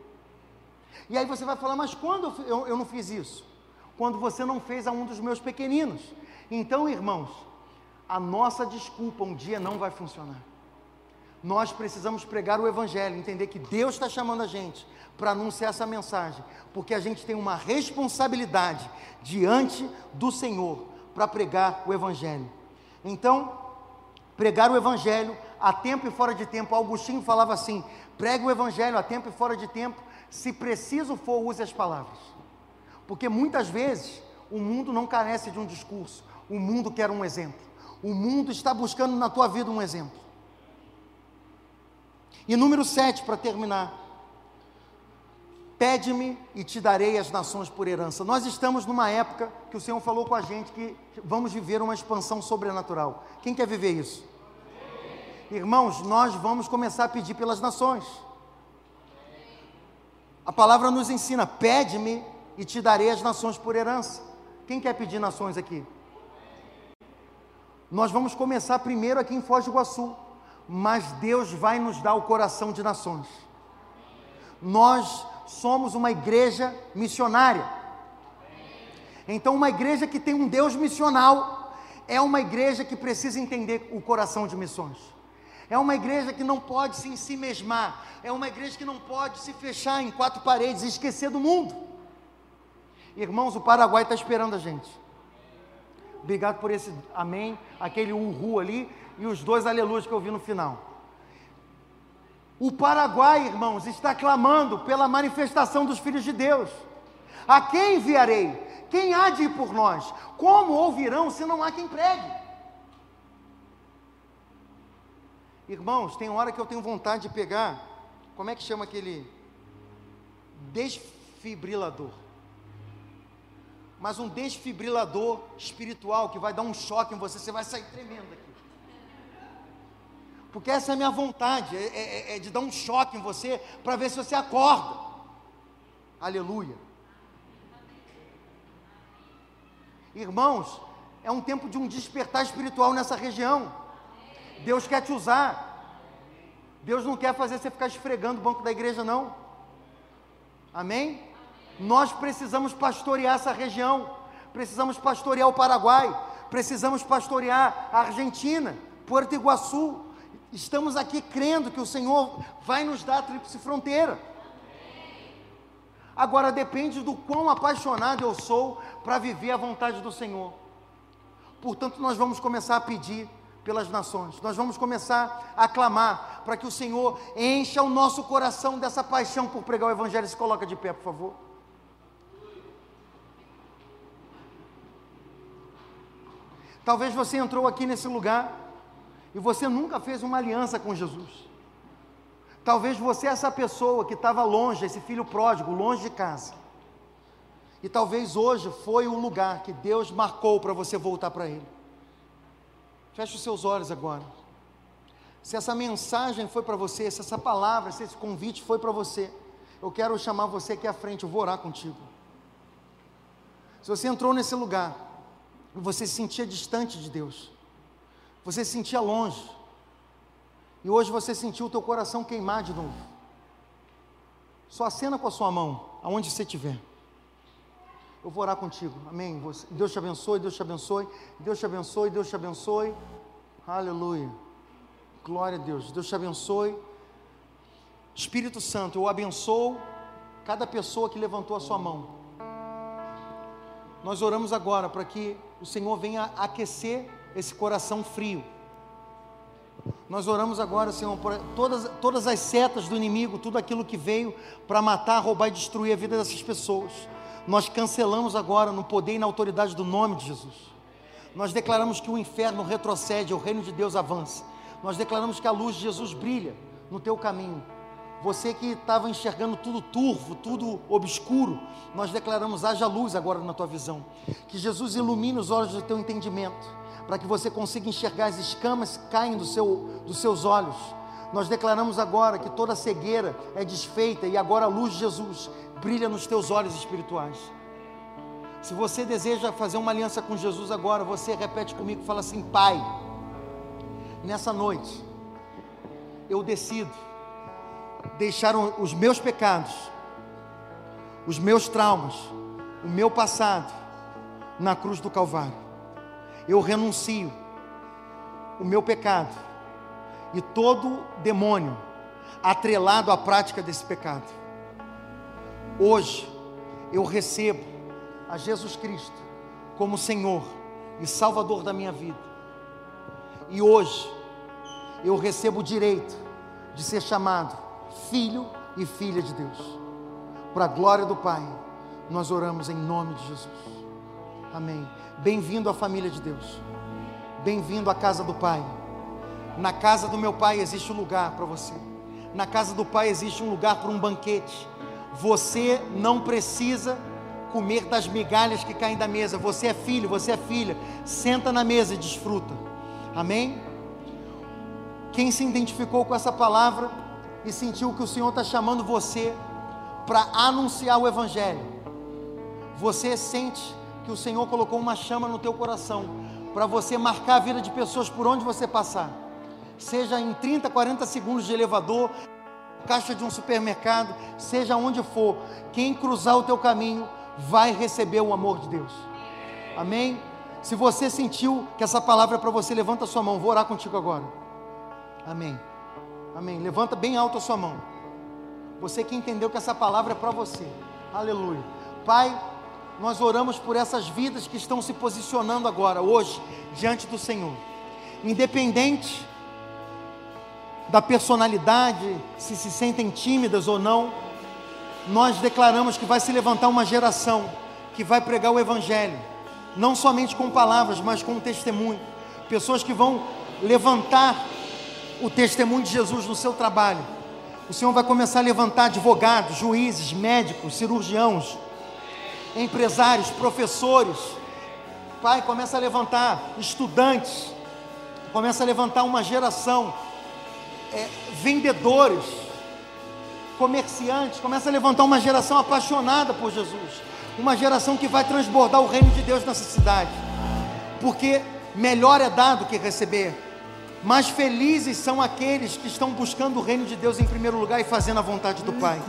[1.09, 3.45] E aí você vai falar: Mas quando eu, eu não fiz isso?
[3.97, 6.01] Quando você não fez a um dos meus pequeninos.
[6.51, 7.29] Então, irmãos,
[8.07, 10.41] a nossa desculpa um dia não vai funcionar.
[11.43, 14.85] Nós precisamos pregar o Evangelho, entender que Deus está chamando a gente
[15.17, 16.43] para anunciar essa mensagem,
[16.73, 18.89] porque a gente tem uma responsabilidade
[19.21, 22.49] diante do Senhor para pregar o Evangelho.
[23.03, 23.57] Então,
[24.35, 26.75] pregar o Evangelho a tempo e fora de tempo.
[26.75, 27.83] Augustinho falava assim:
[28.17, 32.17] pregue o Evangelho a tempo e fora de tempo, se preciso for, use as palavras.
[33.07, 37.65] Porque muitas vezes o mundo não carece de um discurso, o mundo quer um exemplo.
[38.03, 40.19] O mundo está buscando na tua vida um exemplo.
[42.47, 44.05] E número 7, para terminar.
[45.77, 48.23] Pede-me e te darei as nações por herança.
[48.23, 51.93] Nós estamos numa época que o Senhor falou com a gente que vamos viver uma
[51.93, 53.25] expansão sobrenatural.
[53.41, 54.23] Quem quer viver isso?
[55.51, 58.05] Irmãos, nós vamos começar a pedir pelas nações.
[60.45, 62.23] A palavra nos ensina: pede-me
[62.57, 64.21] e te darei as nações por herança.
[64.67, 65.83] Quem quer pedir nações aqui?
[67.89, 70.15] Nós vamos começar primeiro aqui em Foz do Iguaçu,
[70.67, 73.27] mas Deus vai nos dar o coração de nações.
[74.61, 77.65] Nós somos uma igreja missionária.
[79.27, 81.73] Então, uma igreja que tem um Deus missional
[82.07, 85.14] é uma igreja que precisa entender o coração de missões.
[85.69, 88.05] É uma igreja que não pode se si mesmar.
[88.23, 91.75] É uma igreja que não pode se fechar em quatro paredes e esquecer do mundo.
[93.15, 94.89] Irmãos, o Paraguai está esperando a gente.
[96.21, 100.39] Obrigado por esse amém, aquele uhul ali e os dois aleluias que eu vi no
[100.39, 100.95] final.
[102.59, 106.69] O Paraguai, irmãos, está clamando pela manifestação dos filhos de Deus.
[107.47, 108.51] A quem enviarei?
[108.89, 110.13] Quem há de ir por nós?
[110.37, 112.44] Como ouvirão se não há quem pregue?
[115.67, 117.81] Irmãos, tem hora que eu tenho vontade de pegar,
[118.35, 119.29] como é que chama aquele?
[120.71, 122.11] Desfibrilador.
[123.99, 128.31] Mas um desfibrilador espiritual que vai dar um choque em você, você vai sair tremendo
[128.31, 128.45] aqui.
[130.51, 133.57] Porque essa é a minha vontade, é, é, é de dar um choque em você
[133.83, 134.99] para ver se você acorda.
[136.21, 136.75] Aleluia.
[140.13, 140.79] Irmãos,
[141.23, 143.84] é um tempo de um despertar espiritual nessa região.
[144.63, 145.73] Deus quer te usar.
[146.83, 149.33] Deus não quer fazer você ficar esfregando o banco da igreja, não.
[150.73, 151.21] Amém?
[151.79, 154.09] Nós precisamos pastorear essa região.
[154.53, 156.15] Precisamos pastorear o Paraguai.
[156.49, 160.05] Precisamos pastorear a Argentina, Porto Iguaçu.
[160.53, 164.17] Estamos aqui crendo que o Senhor vai nos dar a tríplice fronteira.
[166.15, 170.53] Agora depende do quão apaixonado eu sou para viver a vontade do Senhor.
[171.61, 173.29] Portanto, nós vamos começar a pedir
[173.65, 174.39] pelas nações.
[174.41, 179.47] Nós vamos começar a clamar para que o Senhor encha o nosso coração dessa paixão
[179.47, 180.27] por pregar o Evangelho.
[180.27, 181.33] Se coloca de pé, por favor.
[186.85, 188.55] Talvez você entrou aqui nesse lugar
[189.33, 191.49] e você nunca fez uma aliança com Jesus.
[192.63, 196.53] Talvez você é essa pessoa que estava longe, esse filho pródigo, longe de casa.
[197.81, 201.74] E talvez hoje foi o lugar que Deus marcou para você voltar para Ele.
[203.15, 204.23] Feche os seus olhos agora.
[205.41, 209.33] Se essa mensagem foi para você, se essa palavra, se esse convite foi para você,
[209.81, 211.95] eu quero chamar você aqui à frente, eu vou orar contigo.
[213.81, 214.95] Se você entrou nesse lugar
[215.73, 217.51] e você se sentia distante de Deus,
[218.43, 219.49] você se sentia longe,
[220.83, 222.93] e hoje você sentiu o teu coração queimar de novo.
[224.67, 226.77] Só acena com a sua mão, aonde você estiver.
[228.25, 228.95] Eu vou orar contigo.
[229.07, 229.39] Amém.
[229.69, 231.07] Deus te abençoe, Deus te abençoe,
[231.39, 232.91] Deus te abençoe, Deus te abençoe.
[233.67, 234.27] Aleluia.
[235.23, 235.91] Glória a Deus.
[235.91, 236.75] Deus te abençoe.
[238.15, 239.77] Espírito Santo, eu abençoo
[240.43, 242.15] cada pessoa que levantou a sua mão.
[244.03, 248.43] Nós oramos agora para que o Senhor venha aquecer esse coração frio.
[250.09, 254.33] Nós oramos agora, Senhor, por todas, todas as setas do inimigo, tudo aquilo que veio
[254.67, 256.91] para matar, roubar e destruir a vida dessas pessoas
[257.47, 260.53] nós cancelamos agora no poder e na autoridade do nome de Jesus.
[261.35, 264.43] Nós declaramos que o inferno retrocede, o reino de Deus avança.
[264.81, 266.55] Nós declaramos que a luz de Jesus brilha
[266.89, 267.61] no teu caminho.
[268.23, 271.59] Você que estava enxergando tudo turvo, tudo obscuro,
[271.93, 274.05] nós declaramos: haja luz agora na tua visão.
[274.47, 276.65] Que Jesus ilumine os olhos do teu entendimento,
[277.05, 280.75] para que você consiga enxergar as escamas que caem do seu, dos seus olhos.
[281.33, 285.49] Nós declaramos agora que toda cegueira é desfeita e agora a luz de Jesus
[285.81, 287.37] brilha nos teus olhos espirituais.
[288.61, 292.81] Se você deseja fazer uma aliança com Jesus agora, você repete comigo, fala assim: Pai,
[294.23, 295.03] nessa noite
[296.29, 296.91] eu decido
[298.17, 299.73] deixar os meus pecados,
[301.27, 302.15] os meus traumas,
[302.83, 303.71] o meu passado
[304.59, 305.65] na cruz do Calvário.
[306.47, 307.31] Eu renuncio
[308.59, 309.35] o meu pecado
[310.33, 311.77] e todo demônio
[312.41, 314.44] atrelado à prática desse pecado
[315.79, 316.27] Hoje
[316.93, 317.59] eu recebo
[318.29, 319.15] a Jesus Cristo
[319.77, 320.43] como Senhor
[321.01, 322.17] e Salvador da minha vida.
[323.49, 324.09] E hoje
[325.03, 326.15] eu recebo o direito
[326.73, 327.55] de ser chamado
[328.09, 328.45] filho
[328.77, 329.79] e filha de Deus.
[330.53, 331.45] Para a glória do Pai,
[332.09, 333.49] nós oramos em nome de Jesus.
[334.53, 334.87] Amém.
[335.17, 336.61] Bem-vindo à família de Deus.
[337.43, 338.63] Bem-vindo à casa do Pai.
[339.57, 341.73] Na casa do meu Pai existe um lugar para você.
[342.33, 344.67] Na casa do Pai existe um lugar para um banquete
[345.19, 346.97] você não precisa
[347.51, 349.37] comer das migalhas que caem da mesa.
[349.37, 350.75] Você é filho, você é filha.
[351.05, 352.53] Senta na mesa e desfruta.
[353.15, 353.61] Amém?
[355.13, 356.91] Quem se identificou com essa palavra
[357.45, 359.33] e sentiu que o Senhor está chamando você
[360.05, 361.61] para anunciar o Evangelho,
[362.77, 363.73] você sente
[364.03, 366.05] que o Senhor colocou uma chama no teu coração
[366.53, 369.09] para você marcar a vida de pessoas por onde você passar,
[369.77, 372.09] seja em 30, 40 segundos de elevador,
[372.85, 375.37] caixa de um supermercado, seja onde for,
[375.73, 377.07] quem cruzar o teu caminho
[377.37, 378.91] vai receber o amor de Deus.
[379.77, 380.19] Amém?
[380.61, 383.65] Se você sentiu que essa palavra é para você, levanta a sua mão, vou orar
[383.65, 384.23] contigo agora.
[385.27, 385.59] Amém.
[386.35, 386.59] Amém.
[386.59, 387.75] Levanta bem alto a sua mão.
[388.81, 390.67] Você que entendeu que essa palavra é para você.
[391.13, 391.63] Aleluia.
[392.05, 392.35] Pai,
[392.99, 396.41] nós oramos por essas vidas que estão se posicionando agora, hoje,
[396.75, 397.53] diante do Senhor.
[398.23, 399.25] Independente
[400.89, 404.11] da personalidade, se se sentem tímidas ou não,
[405.07, 407.49] nós declaramos que vai se levantar uma geração
[407.95, 409.17] que vai pregar o Evangelho,
[409.75, 411.99] não somente com palavras, mas com testemunho.
[412.49, 413.23] Pessoas que vão
[413.61, 414.35] levantar
[415.21, 417.03] o testemunho de Jesus no seu trabalho,
[417.67, 421.57] O Senhor vai começar a levantar advogados, juízes, médicos, cirurgiãos,
[422.55, 424.17] empresários, professores.
[425.19, 427.51] Pai, começa a levantar estudantes,
[428.31, 429.91] começa a levantar uma geração,
[430.95, 431.07] é,
[431.41, 432.23] vendedores,
[433.57, 437.01] comerciantes, começa a levantar uma geração apaixonada por Jesus,
[437.37, 440.09] uma geração que vai transbordar o reino de Deus nessa cidade,
[441.01, 441.41] porque
[441.75, 443.33] melhor é dar do que receber,
[444.03, 447.83] mais felizes são aqueles que estão buscando o reino de Deus em primeiro lugar e
[447.83, 449.01] fazendo a vontade do Pai.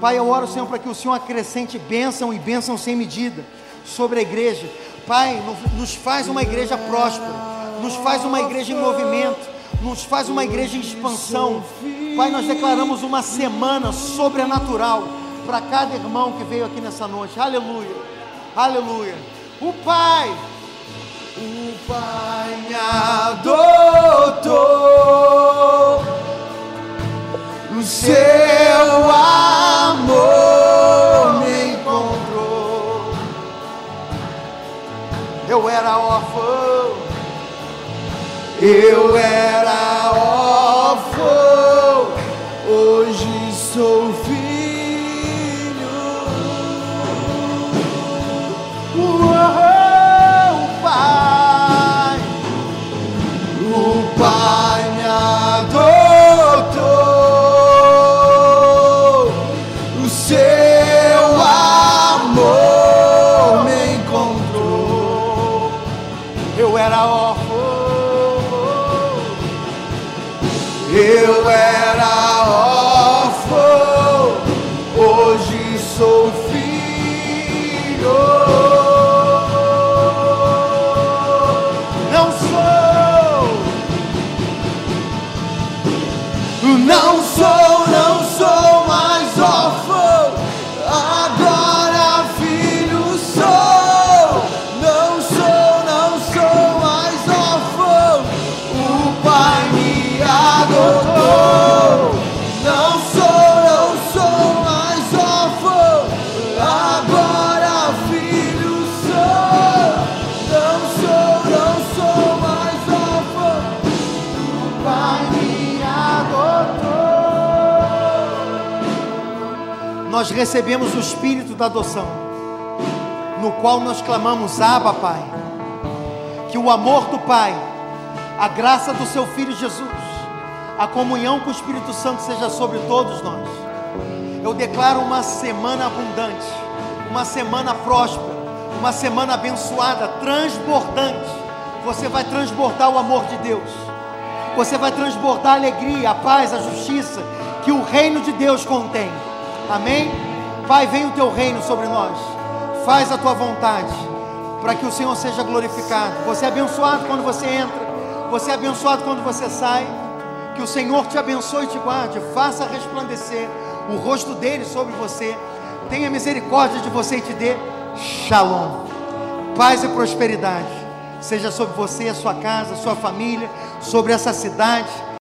[0.00, 3.42] Pai, eu oro, Senhor, para que o Senhor acrescente bênção e bênção sem medida
[3.84, 4.70] sobre a igreja.
[5.06, 5.42] Pai,
[5.78, 7.32] nos faz uma igreja próspera,
[7.80, 11.64] nos faz uma igreja em movimento, nos faz uma igreja em expansão.
[12.16, 15.04] Pai, nós declaramos uma semana sobrenatural
[15.46, 17.38] para cada irmão que veio aqui nessa noite.
[17.38, 17.96] Aleluia,
[18.54, 19.14] aleluia.
[19.60, 20.28] O Pai,
[21.36, 24.54] o Pai me adotou,
[27.78, 28.45] o seu
[38.68, 39.85] eu era
[120.26, 122.04] Nós recebemos o espírito da adoção,
[123.40, 125.22] no qual nós clamamos: Abba, Pai.
[126.50, 127.54] Que o amor do Pai,
[128.36, 129.88] a graça do seu Filho Jesus,
[130.76, 133.48] a comunhão com o Espírito Santo seja sobre todos nós.
[134.42, 136.46] Eu declaro uma semana abundante,
[137.08, 138.34] uma semana próspera,
[138.80, 141.30] uma semana abençoada, transbordante.
[141.84, 143.70] Você vai transbordar o amor de Deus.
[144.56, 147.22] Você vai transbordar a alegria, a paz, a justiça
[147.64, 149.08] que o reino de Deus contém.
[149.68, 150.10] Amém?
[150.68, 152.16] Pai, vem o teu reino sobre nós.
[152.84, 153.92] Faz a tua vontade,
[154.60, 156.12] para que o Senhor seja glorificado.
[156.24, 157.86] Você é abençoado quando você entra,
[158.30, 159.86] você é abençoado quando você sai.
[160.54, 163.48] Que o Senhor te abençoe e te guarde, faça resplandecer
[163.90, 165.36] o rosto dele sobre você.
[165.90, 167.56] Tenha misericórdia de você e te dê
[167.96, 168.86] shalom.
[169.56, 170.86] Paz e prosperidade
[171.20, 174.88] seja sobre você, a sua casa, a sua família, sobre essa cidade